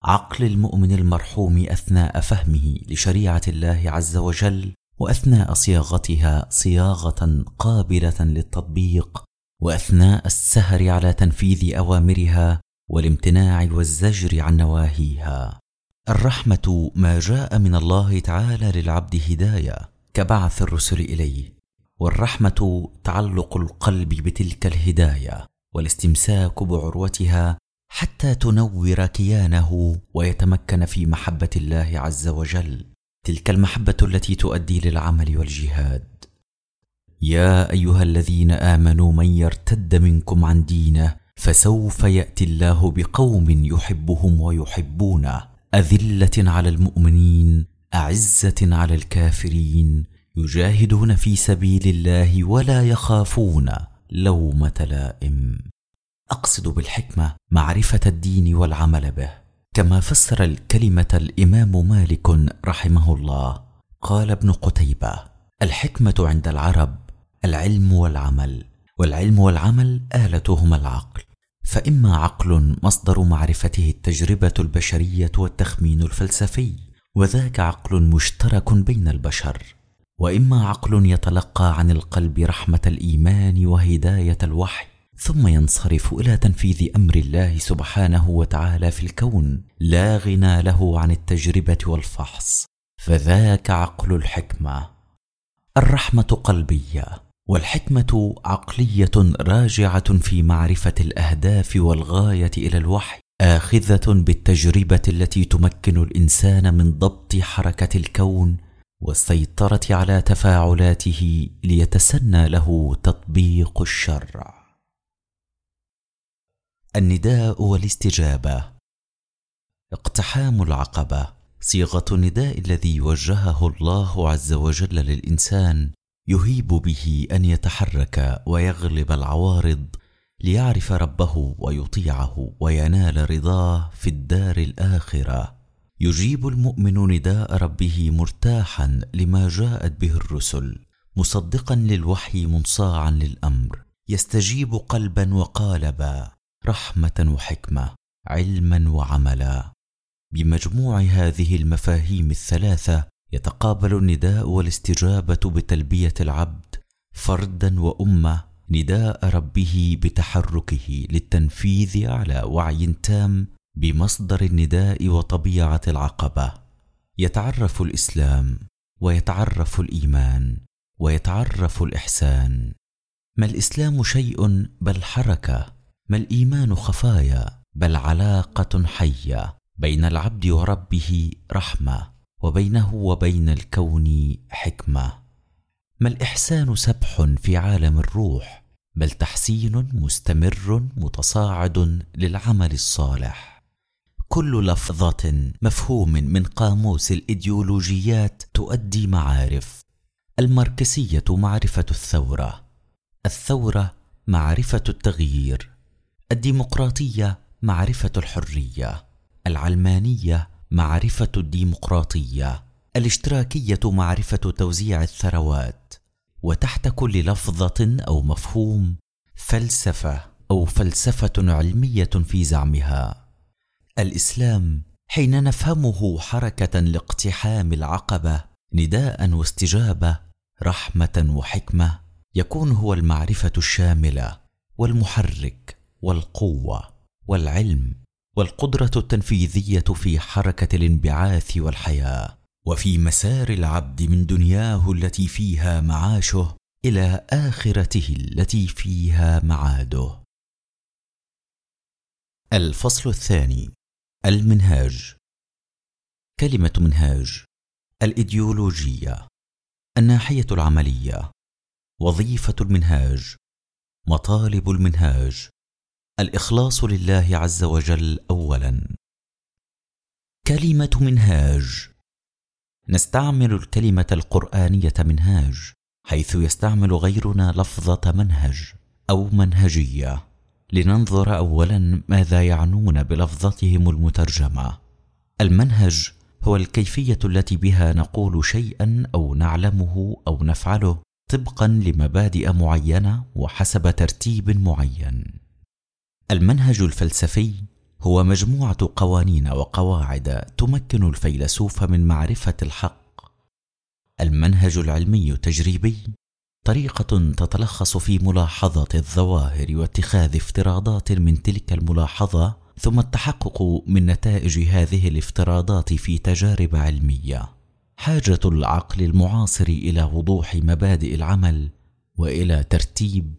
عقل 0.04 0.44
المؤمن 0.44 0.92
المرحوم 0.92 1.66
أثناء 1.68 2.20
فهمه 2.20 2.78
لشريعة 2.88 3.42
الله 3.48 3.82
عز 3.86 4.16
وجل 4.16 4.74
وأثناء 4.98 5.54
صياغتها 5.54 6.46
صياغة 6.50 7.44
قابلة 7.58 8.14
للتطبيق 8.20 9.24
وأثناء 9.62 10.26
السهر 10.26 10.88
على 10.88 11.12
تنفيذ 11.12 11.76
أوامرها 11.76 12.60
والامتناع 12.90 13.68
والزجر 13.72 14.40
عن 14.40 14.56
نواهيها. 14.56 15.60
الرحمة 16.08 16.90
ما 16.94 17.20
جاء 17.20 17.58
من 17.58 17.74
الله 17.74 18.18
تعالى 18.18 18.82
للعبد 18.82 19.20
هداية 19.30 19.90
كبعث 20.14 20.62
الرسل 20.62 21.00
إليه 21.00 21.52
والرحمة 22.00 22.90
تعلق 23.04 23.56
القلب 23.56 24.08
بتلك 24.08 24.66
الهداية 24.66 25.46
والاستمساك 25.74 26.62
بعروتها 26.62 27.58
حتى 27.96 28.34
تنور 28.34 29.06
كيانه 29.06 29.96
ويتمكن 30.14 30.84
في 30.84 31.06
محبة 31.06 31.50
الله 31.56 31.90
عز 31.94 32.28
وجل. 32.28 32.84
تلك 33.26 33.50
المحبة 33.50 33.96
التي 34.02 34.34
تؤدي 34.34 34.80
للعمل 34.80 35.38
والجهاد. 35.38 36.24
يا 37.22 37.70
أيها 37.70 38.02
الذين 38.02 38.50
آمنوا 38.50 39.12
من 39.12 39.26
يرتد 39.26 39.94
منكم 39.94 40.44
عن 40.44 40.64
دينه 40.64 41.16
فسوف 41.36 42.04
يأتي 42.04 42.44
الله 42.44 42.90
بقوم 42.90 43.50
يحبهم 43.50 44.40
ويحبونه. 44.40 45.44
أذلة 45.74 46.50
على 46.50 46.68
المؤمنين 46.68 47.66
أعزة 47.94 48.54
على 48.62 48.94
الكافرين. 48.94 50.04
يجاهدون 50.36 51.14
في 51.14 51.36
سبيل 51.36 51.88
الله 51.88 52.44
ولا 52.44 52.88
يخافون 52.88 53.70
لومة 54.10 54.86
لائم. 54.90 55.73
أقصد 56.34 56.68
بالحكمة 56.68 57.36
معرفة 57.50 58.00
الدين 58.06 58.54
والعمل 58.54 59.10
به. 59.10 59.30
كما 59.74 60.00
فسر 60.00 60.44
الكلمة 60.44 61.08
الإمام 61.14 61.88
مالك 61.88 62.26
رحمه 62.66 63.14
الله 63.14 63.60
قال 64.02 64.30
ابن 64.30 64.52
قتيبة 64.52 65.14
الحكمة 65.62 66.14
عند 66.18 66.48
العرب 66.48 66.96
العلم 67.44 67.92
والعمل 67.92 68.64
والعلم 68.98 69.38
والعمل 69.38 70.00
آلتهما 70.14 70.76
العقل. 70.76 71.22
فإما 71.64 72.16
عقل 72.16 72.76
مصدر 72.82 73.22
معرفته 73.22 73.90
التجربة 73.90 74.54
البشرية 74.58 75.32
والتخمين 75.38 76.02
الفلسفي 76.02 76.72
وذاك 77.14 77.60
عقل 77.60 78.02
مشترك 78.02 78.72
بين 78.72 79.08
البشر. 79.08 79.74
وإما 80.18 80.68
عقل 80.68 81.06
يتلقى 81.06 81.78
عن 81.78 81.90
القلب 81.90 82.38
رحمة 82.38 82.80
الإيمان 82.86 83.66
وهداية 83.66 84.38
الوحي 84.42 84.93
ثم 85.18 85.48
ينصرف 85.48 86.14
إلى 86.14 86.36
تنفيذ 86.36 86.88
أمر 86.96 87.14
الله 87.16 87.58
سبحانه 87.58 88.30
وتعالى 88.30 88.90
في 88.90 89.02
الكون. 89.06 89.64
لا 89.80 90.16
غنى 90.16 90.62
له 90.62 91.00
عن 91.00 91.10
التجربة 91.10 91.78
والفحص. 91.86 92.66
فذاك 93.02 93.70
عقل 93.70 94.14
الحكمة. 94.14 94.90
الرحمة 95.76 96.40
قلبية 96.44 97.06
والحكمة 97.48 98.34
عقلية 98.44 99.10
راجعة 99.40 100.18
في 100.18 100.42
معرفة 100.42 100.94
الأهداف 101.00 101.76
والغاية 101.76 102.50
إلى 102.58 102.78
الوحي. 102.78 103.20
آخذة 103.40 104.12
بالتجربة 104.12 105.02
التي 105.08 105.44
تمكن 105.44 106.02
الإنسان 106.02 106.74
من 106.74 106.98
ضبط 106.98 107.36
حركة 107.36 107.96
الكون 107.96 108.56
والسيطرة 109.02 109.80
على 109.90 110.22
تفاعلاته 110.22 111.48
ليتسنى 111.64 112.48
له 112.48 112.96
تطبيق 113.02 113.80
الشرع. 113.80 114.63
النداء 116.96 117.62
والاستجابة. 117.62 118.64
اقتحام 119.92 120.62
العقبة. 120.62 121.28
صيغة 121.60 122.04
النداء 122.12 122.58
الذي 122.58 123.00
وجهه 123.00 123.68
الله 123.68 124.30
عز 124.30 124.52
وجل 124.52 124.96
للإنسان 124.96 125.90
يهيب 126.28 126.66
به 126.66 127.26
أن 127.32 127.44
يتحرك 127.44 128.42
ويغلب 128.46 129.12
العوارض 129.12 129.86
ليعرف 130.40 130.92
ربه 130.92 131.54
ويطيعه 131.58 132.54
وينال 132.60 133.30
رضاه 133.30 133.90
في 133.94 134.10
الدار 134.10 134.56
الآخرة. 134.56 135.56
يجيب 136.00 136.46
المؤمن 136.46 137.12
نداء 137.12 137.56
ربه 137.56 138.10
مرتاحا 138.10 139.00
لما 139.14 139.48
جاءت 139.48 140.00
به 140.00 140.12
الرسل 140.12 140.78
مصدقا 141.16 141.74
للوحي 141.74 142.46
منصاعا 142.46 143.10
للأمر. 143.10 143.84
يستجيب 144.08 144.74
قلبا 144.74 145.34
وقالبا. 145.34 146.33
رحمة 146.66 147.26
وحكمة 147.34 147.94
علما 148.26 148.90
وعملا. 148.90 149.72
بمجموع 150.32 151.00
هذه 151.00 151.56
المفاهيم 151.56 152.30
الثلاثة 152.30 153.04
يتقابل 153.32 153.94
النداء 153.94 154.48
والاستجابة 154.48 155.38
بتلبية 155.44 156.14
العبد 156.20 156.76
فردا 157.14 157.80
وأمة 157.80 158.44
نداء 158.70 159.28
ربه 159.28 159.98
بتحركه 160.02 161.06
للتنفيذ 161.10 162.06
على 162.06 162.42
وعي 162.42 162.86
تام 162.86 163.46
بمصدر 163.76 164.42
النداء 164.42 165.08
وطبيعة 165.08 165.80
العقبة. 165.88 166.54
يتعرف 167.18 167.82
الإسلام 167.82 168.58
ويتعرف 169.00 169.80
الإيمان 169.80 170.58
ويتعرف 170.98 171.82
الإحسان. 171.82 172.72
ما 173.38 173.46
الإسلام 173.46 174.02
شيء 174.02 174.66
بل 174.80 175.02
حركة 175.02 175.73
ما 176.08 176.16
الإيمان 176.16 176.74
خفايا 176.74 177.60
بل 177.74 177.96
علاقة 177.96 178.86
حية 178.86 179.56
بين 179.76 180.04
العبد 180.04 180.46
وربه 180.46 181.30
رحمة 181.52 182.10
وبينه 182.42 182.94
وبين 182.94 183.48
الكون 183.48 184.36
حكمة. 184.50 185.18
ما 186.00 186.08
الإحسان 186.08 186.76
سبح 186.76 187.26
في 187.42 187.56
عالم 187.56 187.98
الروح 187.98 188.64
بل 188.96 189.10
تحسين 189.10 189.88
مستمر 189.92 190.82
متصاعد 190.96 192.06
للعمل 192.14 192.72
الصالح. 192.72 193.62
كل 194.28 194.66
لفظة 194.66 195.52
مفهوم 195.62 196.12
من 196.12 196.42
قاموس 196.44 197.12
الإيديولوجيات 197.12 198.42
تؤدي 198.54 199.06
معارف. 199.06 199.80
الماركسية 200.38 201.24
معرفة 201.30 201.86
الثورة 201.90 202.64
الثورة 203.26 203.94
معرفة 204.26 204.82
التغيير. 204.88 205.73
الديمقراطية 206.32 207.38
معرفة 207.62 208.12
الحرية. 208.16 209.04
العلمانية 209.46 210.48
معرفة 210.70 211.32
الديمقراطية. 211.36 212.64
الاشتراكية 212.96 213.80
معرفة 213.84 214.36
توزيع 214.36 215.02
الثروات. 215.02 215.94
وتحت 216.42 216.88
كل 216.88 217.20
لفظة 217.20 217.96
أو 218.08 218.22
مفهوم 218.22 218.96
فلسفة 219.34 220.24
أو 220.50 220.64
فلسفة 220.64 221.32
علمية 221.38 222.10
في 222.24 222.44
زعمها. 222.44 223.28
الإسلام 223.98 224.82
حين 225.08 225.44
نفهمه 225.44 226.18
حركة 226.18 226.80
لاقتحام 226.80 227.72
العقبة 227.72 228.44
نداء 228.72 229.30
واستجابة 229.30 230.20
رحمة 230.62 231.26
وحكمة 231.28 232.00
يكون 232.34 232.72
هو 232.72 232.94
المعرفة 232.94 233.52
الشاملة 233.56 234.40
والمحرك. 234.78 235.73
والقوة 236.04 236.94
والعلم 237.26 238.02
والقدرة 238.36 238.90
التنفيذية 238.96 239.80
في 239.94 240.20
حركة 240.20 240.76
الانبعاث 240.76 241.56
والحياة 241.56 242.38
وفي 242.66 242.98
مسار 242.98 243.48
العبد 243.48 244.02
من 244.02 244.26
دنياه 244.26 244.92
التي 244.92 245.28
فيها 245.28 245.80
معاشه 245.80 246.56
إلى 246.84 247.26
آخرته 247.30 248.16
التي 248.18 248.66
فيها 248.66 249.44
معاده. 249.44 250.22
الفصل 252.52 253.10
الثاني 253.10 253.70
المنهاج. 254.26 255.14
كلمة 256.40 256.72
منهاج 256.78 257.44
الإيديولوجية 258.02 259.28
الناحية 259.98 260.46
العملية 260.52 261.30
وظيفة 262.00 262.56
المنهاج 262.60 263.36
مطالب 264.08 264.70
المنهاج. 264.70 265.48
الإخلاص 266.20 266.84
لله 266.84 267.28
عز 267.32 267.64
وجل 267.64 268.18
اولا. 268.30 268.96
كلمة 270.46 270.90
منهاج. 271.00 271.88
نستعمل 272.88 273.52
الكلمة 273.52 274.06
القرآنية 274.12 274.92
منهاج 274.98 275.72
حيث 276.06 276.34
يستعمل 276.34 276.92
غيرنا 276.92 277.52
لفظة 277.56 278.12
منهج 278.12 278.72
أو 279.10 279.28
منهجية. 279.32 280.24
لننظر 280.72 281.36
اولا 281.36 282.02
ماذا 282.08 282.42
يعنون 282.42 283.02
بلفظتهم 283.02 283.90
المترجمة. 283.90 284.78
المنهج 285.40 286.12
هو 286.42 286.56
الكيفية 286.56 287.18
التي 287.24 287.56
بها 287.56 287.92
نقول 287.92 288.44
شيئا 288.44 289.06
أو 289.14 289.34
نعلمه 289.34 290.16
أو 290.26 290.44
نفعله 290.44 290.98
طبقا 291.30 291.66
لمبادئ 291.66 292.52
معينة 292.52 293.24
وحسب 293.34 293.90
ترتيب 293.90 294.60
معين. 294.60 295.43
المنهج 296.30 296.80
الفلسفي 296.80 297.52
هو 298.00 298.24
مجموعة 298.24 298.76
قوانين 298.96 299.48
وقواعد 299.48 300.44
تمكن 300.58 301.08
الفيلسوف 301.08 301.82
من 301.82 302.06
معرفة 302.06 302.54
الحق. 302.62 303.04
المنهج 304.20 304.78
العلمي 304.78 305.32
التجريبي 305.32 305.96
طريقة 306.64 307.32
تتلخص 307.32 307.96
في 307.96 308.18
ملاحظة 308.18 308.88
الظواهر 308.94 309.66
واتخاذ 309.70 310.36
افتراضات 310.36 311.12
من 311.12 311.42
تلك 311.42 311.72
الملاحظة 311.72 312.56
ثم 312.78 312.98
التحقق 313.00 313.82
من 313.86 314.06
نتائج 314.06 314.58
هذه 314.68 315.08
الافتراضات 315.08 315.92
في 315.92 316.18
تجارب 316.18 316.76
علمية. 316.76 317.48
حاجة 317.96 318.40
العقل 318.44 319.02
المعاصر 319.02 319.68
إلى 319.68 320.02
وضوح 320.02 320.54
مبادئ 320.54 321.14
العمل 321.14 321.70
وإلى 322.16 322.64
ترتيب 322.64 323.34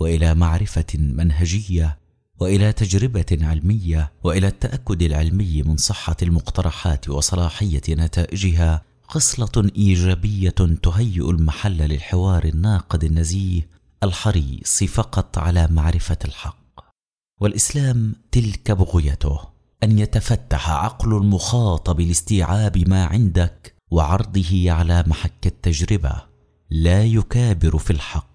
وإلى 0.00 0.34
معرفة 0.34 0.86
منهجية 0.94 2.01
وإلى 2.42 2.72
تجربة 2.72 3.38
علمية 3.40 4.12
وإلى 4.24 4.46
التأكد 4.46 5.02
العلمي 5.02 5.62
من 5.62 5.76
صحة 5.76 6.16
المقترحات 6.22 7.08
وصلاحية 7.08 7.82
نتائجها 7.88 8.82
خصلة 9.02 9.70
إيجابية 9.76 10.54
تهيئ 10.82 11.30
المحل 11.30 11.78
للحوار 11.78 12.44
الناقد 12.44 13.04
النزيه 13.04 13.68
الحريص 14.02 14.84
فقط 14.84 15.38
على 15.38 15.68
معرفة 15.70 16.18
الحق. 16.24 16.80
والإسلام 17.40 18.14
تلك 18.32 18.70
بغيته 18.70 19.38
أن 19.82 19.98
يتفتح 19.98 20.70
عقل 20.70 21.16
المخاطب 21.16 22.00
لاستيعاب 22.00 22.88
ما 22.88 23.04
عندك 23.04 23.74
وعرضه 23.90 24.70
على 24.72 25.04
محك 25.06 25.46
التجربة 25.46 26.22
لا 26.70 27.04
يكابر 27.04 27.78
في 27.78 27.90
الحق. 27.90 28.32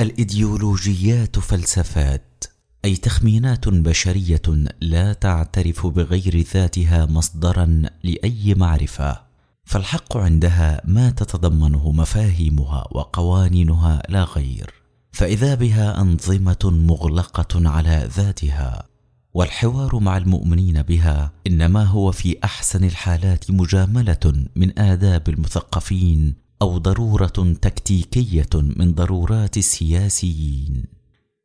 الإيديولوجيات 0.00 1.38
فلسفات 1.38 2.44
أي 2.84 2.96
تخمينات 2.96 3.68
بشرية 3.68 4.42
لا 4.80 5.12
تعترف 5.12 5.86
بغير 5.86 6.40
ذاتها 6.54 7.06
مصدرا 7.06 7.82
لأي 8.04 8.54
معرفة 8.54 9.26
فالحق 9.64 10.16
عندها 10.16 10.80
ما 10.84 11.10
تتضمنه 11.10 11.92
مفاهيمها 11.92 12.84
وقوانينها 12.90 14.02
لا 14.08 14.24
غير 14.24 14.74
فإذا 15.12 15.54
بها 15.54 16.00
أنظمة 16.00 16.58
مغلقة 16.64 17.68
على 17.68 18.08
ذاتها 18.16 18.86
والحوار 19.34 19.98
مع 19.98 20.16
المؤمنين 20.16 20.82
بها 20.82 21.32
إنما 21.46 21.84
هو 21.84 22.12
في 22.12 22.36
أحسن 22.44 22.84
الحالات 22.84 23.50
مجاملة 23.50 24.46
من 24.56 24.78
آداب 24.78 25.28
المثقفين 25.28 26.34
أو 26.62 26.78
ضرورة 26.78 27.56
تكتيكية 27.62 28.48
من 28.54 28.94
ضرورات 28.94 29.56
السياسيين. 29.56 30.95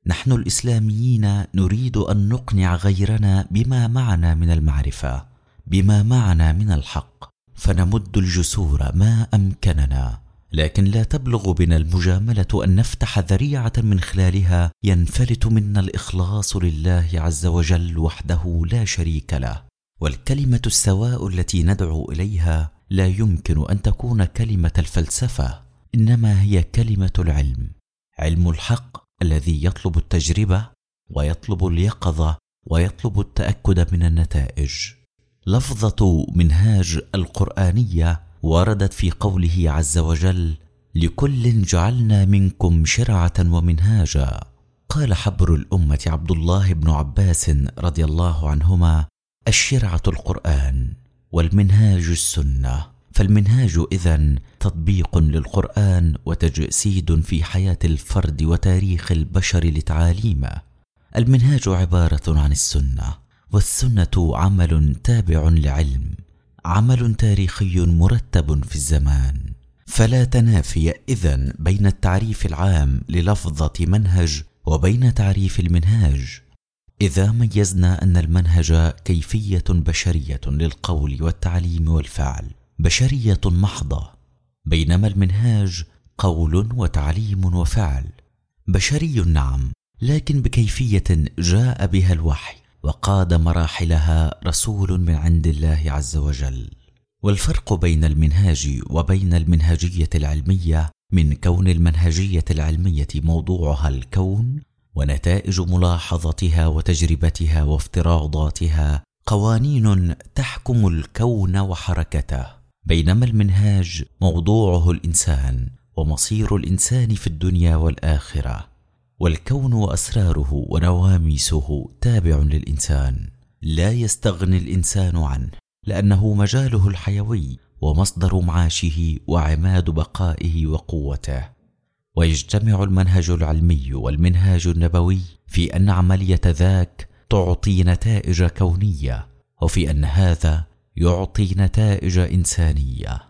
نحن 0.08 0.32
الإسلاميين 0.32 1.44
نريد 1.56 1.98
أن 1.98 2.30
نقنع 2.30 2.76
غيرنا 2.76 3.48
بما 3.52 3.88
معنا 3.88 4.36
من 4.36 4.52
المعرفة 4.52 5.26
بما 5.68 6.04
معنا 6.04 6.54
من 6.54 6.72
الحق. 6.72 7.32
فنمد 7.56 8.18
الجسور 8.18 8.92
ما 8.96 9.28
أمكننا. 9.34 10.20
لكن 10.54 10.84
لا 10.84 11.04
تبلغ 11.04 11.52
بنا 11.52 11.78
المجاملة 11.78 12.64
أن 12.64 12.76
نفتح 12.76 13.20
ذريعة 13.20 13.74
من 13.78 14.00
خلالها 14.00 14.72
ينفلت 14.84 15.46
منا 15.46 15.80
الإخلاص 15.80 16.56
لله 16.56 17.10
عز 17.14 17.46
وجل 17.46 17.98
وحده 17.98 18.64
لا 18.72 18.86
شريك 18.86 19.34
له. 19.34 19.64
والكلمة 20.00 20.62
السواء 20.66 21.28
التي 21.28 21.64
ندعو 21.64 22.12
إليها 22.12 22.72
لا 22.90 23.08
يمكن 23.08 23.70
أن 23.70 23.82
تكون 23.82 24.26
كلمة 24.26 24.74
الفلسفة 24.78 25.62
إنما 25.96 26.42
هي 26.42 26.64
كلمة 26.64 27.14
العلم. 27.20 27.70
علم 28.20 28.50
الحق 28.50 29.01
الذي 29.22 29.66
يطلب 29.66 29.98
التجربة 29.98 30.70
ويطلب 31.10 31.66
اليقظة 31.66 32.38
ويطلب 32.66 33.20
التأكد 33.20 33.94
من 33.94 34.04
النتائج. 34.04 34.72
لفظة 35.48 36.26
منهاج 36.36 37.00
القرآنية 37.16 38.22
وردت 38.44 38.94
في 38.94 39.12
قوله 39.12 39.72
عز 39.72 39.98
وجل 39.98 40.58
لكل 40.96 41.62
جعلنا 41.62 42.26
منكم 42.26 42.86
شرعة 42.86 43.34
ومنهاجا. 43.40 44.40
قال 44.90 45.14
حبر 45.14 45.56
الأمة 45.56 46.00
عبد 46.08 46.32
الله 46.32 46.74
بن 46.74 46.90
عباس 46.90 47.52
رضي 47.78 48.06
الله 48.06 48.50
عنهما 48.50 49.06
الشرعة 49.48 50.02
القرآن 50.08 50.94
والمنهاج 51.32 52.10
السنة. 52.10 52.86
فالمنهاج 53.14 53.86
إذن 53.92 54.40
تطبيق 54.62 55.18
للقرآن 55.18 56.16
وتجسيد 56.26 57.22
في 57.22 57.44
حياة 57.44 57.78
الفرد 57.84 58.44
وتاريخ 58.44 59.12
البشر 59.12 59.66
لتعاليمه. 59.66 60.52
المنهاج 61.16 61.70
عبارة 61.70 62.40
عن 62.40 62.52
السنة 62.52 63.16
والسنة 63.52 64.38
عمل 64.38 64.96
تابع 65.04 65.50
لعلم 65.50 66.16
عمل 66.66 67.16
تاريخي 67.16 67.80
مرتب 67.80 68.66
في 68.66 68.76
الزمان. 68.76 69.36
فلا 69.86 70.24
تنافي 70.24 70.94
إذن 71.10 71.54
بين 71.60 71.86
التعريف 71.86 72.46
العام 72.46 73.02
للفظة 73.10 73.74
منهج 73.80 74.44
وبين 74.66 75.14
تعريف 75.14 75.60
المنهاج. 75.60 76.42
إذا 77.02 77.32
ميزنا 77.32 78.04
أن 78.04 78.18
المنهج 78.18 78.94
كيفية 79.06 79.64
بشرية 79.70 80.42
للقول 80.48 81.18
والتعليم 81.24 81.90
والفعل 81.90 82.46
بشرية 82.80 83.42
محضة. 83.46 84.21
بينما 84.66 85.08
المنهاج 85.08 85.84
قول 86.18 86.70
وتعليم 86.76 87.56
وفعل. 87.56 88.06
بشري 88.68 89.22
نعم 89.22 89.72
لكن 90.02 90.42
بكيفية 90.42 91.26
جاء 91.40 91.86
بها 91.88 92.14
الوحي 92.14 92.56
وقاد 92.84 93.34
مراحلها 93.34 94.40
رسول 94.48 95.02
من 95.02 95.16
عند 95.16 95.48
الله 95.48 95.84
عز 95.86 96.18
وجل. 96.18 96.70
والفرق 97.24 97.74
بين 97.74 98.04
المنهاج 98.04 98.82
وبين 98.90 99.34
المنهجية 99.34 100.10
العلمية 100.16 100.90
من 101.12 101.34
كون 101.34 101.68
المنهجية 101.68 102.46
العلمية 102.52 103.08
موضوعها 103.16 103.88
الكون 103.88 104.62
ونتائج 104.96 105.62
ملاحظتها 105.62 106.68
وتجربتها 106.68 107.64
وافتراضاتها 107.64 109.04
قوانين 109.26 110.16
تحكم 110.36 110.88
الكون 110.88 111.58
وحركته. 111.58 112.61
بينما 112.84 113.26
المنهاج 113.26 114.04
موضوعه 114.22 114.92
الإنسان 114.92 115.70
ومصير 115.98 116.56
الإنسان 116.56 117.16
في 117.16 117.28
الدنيا 117.28 117.76
والآخرة 117.76 118.68
والكون 119.20 119.74
وأسراره 119.74 120.50
ونواميسه 120.54 121.90
تابع 122.02 122.36
للإنسان 122.36 123.28
لا 123.62 123.92
يستغني 123.92 124.58
الإنسان 124.58 125.18
عنه 125.18 125.52
لأنه 125.88 126.34
مجاله 126.34 126.88
الحيوي 126.88 127.60
ومصدر 127.82 128.40
معاشه 128.40 129.18
وعماد 129.28 129.90
بقائه 129.90 130.68
وقوته. 130.68 131.50
ويجتمع 132.16 132.84
المنهج 132.84 133.30
العلمي 133.30 133.94
والمنهاج 133.94 134.68
النبوي 134.68 135.20
في 135.48 135.76
أن 135.76 135.90
عملية 135.90 136.42
ذاك 136.46 137.10
تعطي 137.30 137.84
نتائج 137.84 138.44
كونية 138.44 139.28
وفي 139.62 139.92
أن 139.92 140.06
هذا 140.06 140.71
يعطي 141.02 141.54
نتائج 141.58 142.18
إنسانية. 142.18 143.22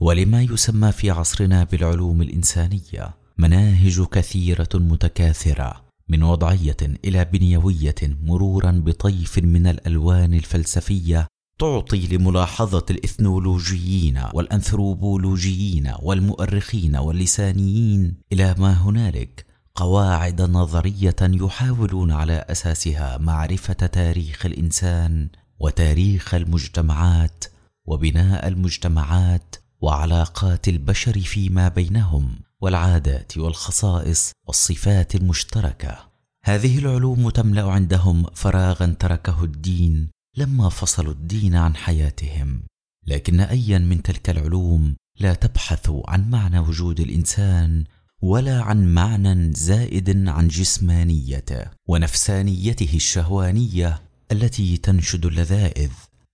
ولما 0.00 0.42
يسمى 0.42 0.92
في 0.92 1.10
عصرنا 1.10 1.64
بالعلوم 1.64 2.22
الإنسانية 2.22 3.14
مناهج 3.38 4.02
كثيرة 4.02 4.68
متكاثرة 4.74 5.84
من 6.08 6.22
وضعية 6.22 6.76
إلى 7.04 7.24
بنيوية 7.24 7.94
مرورا 8.02 8.82
بطيف 8.86 9.38
من 9.38 9.66
الألوان 9.66 10.34
الفلسفية 10.34 11.26
تعطي 11.58 12.06
لملاحظة 12.06 12.86
الإثنولوجيين 12.90 14.22
والأنثروبولوجيين 14.34 15.92
والمؤرخين 16.02 16.96
واللسانيين 16.96 18.14
إلى 18.32 18.54
ما 18.58 18.72
هنالك 18.72 19.46
قواعد 19.74 20.42
نظرية 20.42 21.16
يحاولون 21.22 22.12
على 22.12 22.44
أساسها 22.48 23.18
معرفة 23.18 23.72
تاريخ 23.72 24.46
الإنسان 24.46 25.28
وتاريخ 25.60 26.34
المجتمعات 26.34 27.44
وبناء 27.84 28.48
المجتمعات 28.48 29.56
وعلاقات 29.80 30.68
البشر 30.68 31.20
فيما 31.20 31.68
بينهم 31.68 32.38
والعادات 32.60 33.38
والخصائص 33.38 34.32
والصفات 34.46 35.14
المشتركة. 35.14 36.08
هذه 36.44 36.78
العلوم 36.78 37.30
تملأ 37.30 37.62
عندهم 37.62 38.26
فراغا 38.34 38.96
تركه 38.98 39.44
الدين 39.44 40.10
لما 40.36 40.68
فصلوا 40.68 41.12
الدين 41.12 41.56
عن 41.56 41.76
حياتهم. 41.76 42.62
لكن 43.06 43.40
ايا 43.40 43.78
من 43.78 44.02
تلك 44.02 44.30
العلوم 44.30 44.96
لا 45.20 45.34
تبحث 45.34 45.90
عن 46.08 46.30
معنى 46.30 46.58
وجود 46.58 47.00
الإنسان 47.00 47.84
ولا 48.22 48.62
عن 48.62 48.94
معنى 48.94 49.52
زائد 49.52 50.28
عن 50.28 50.48
جسمانيته 50.48 51.64
ونفسانيته 51.88 52.90
الشهوانية 52.94 54.07
التي 54.32 54.76
تنشد 54.76 55.26
اللذائذ 55.26 55.90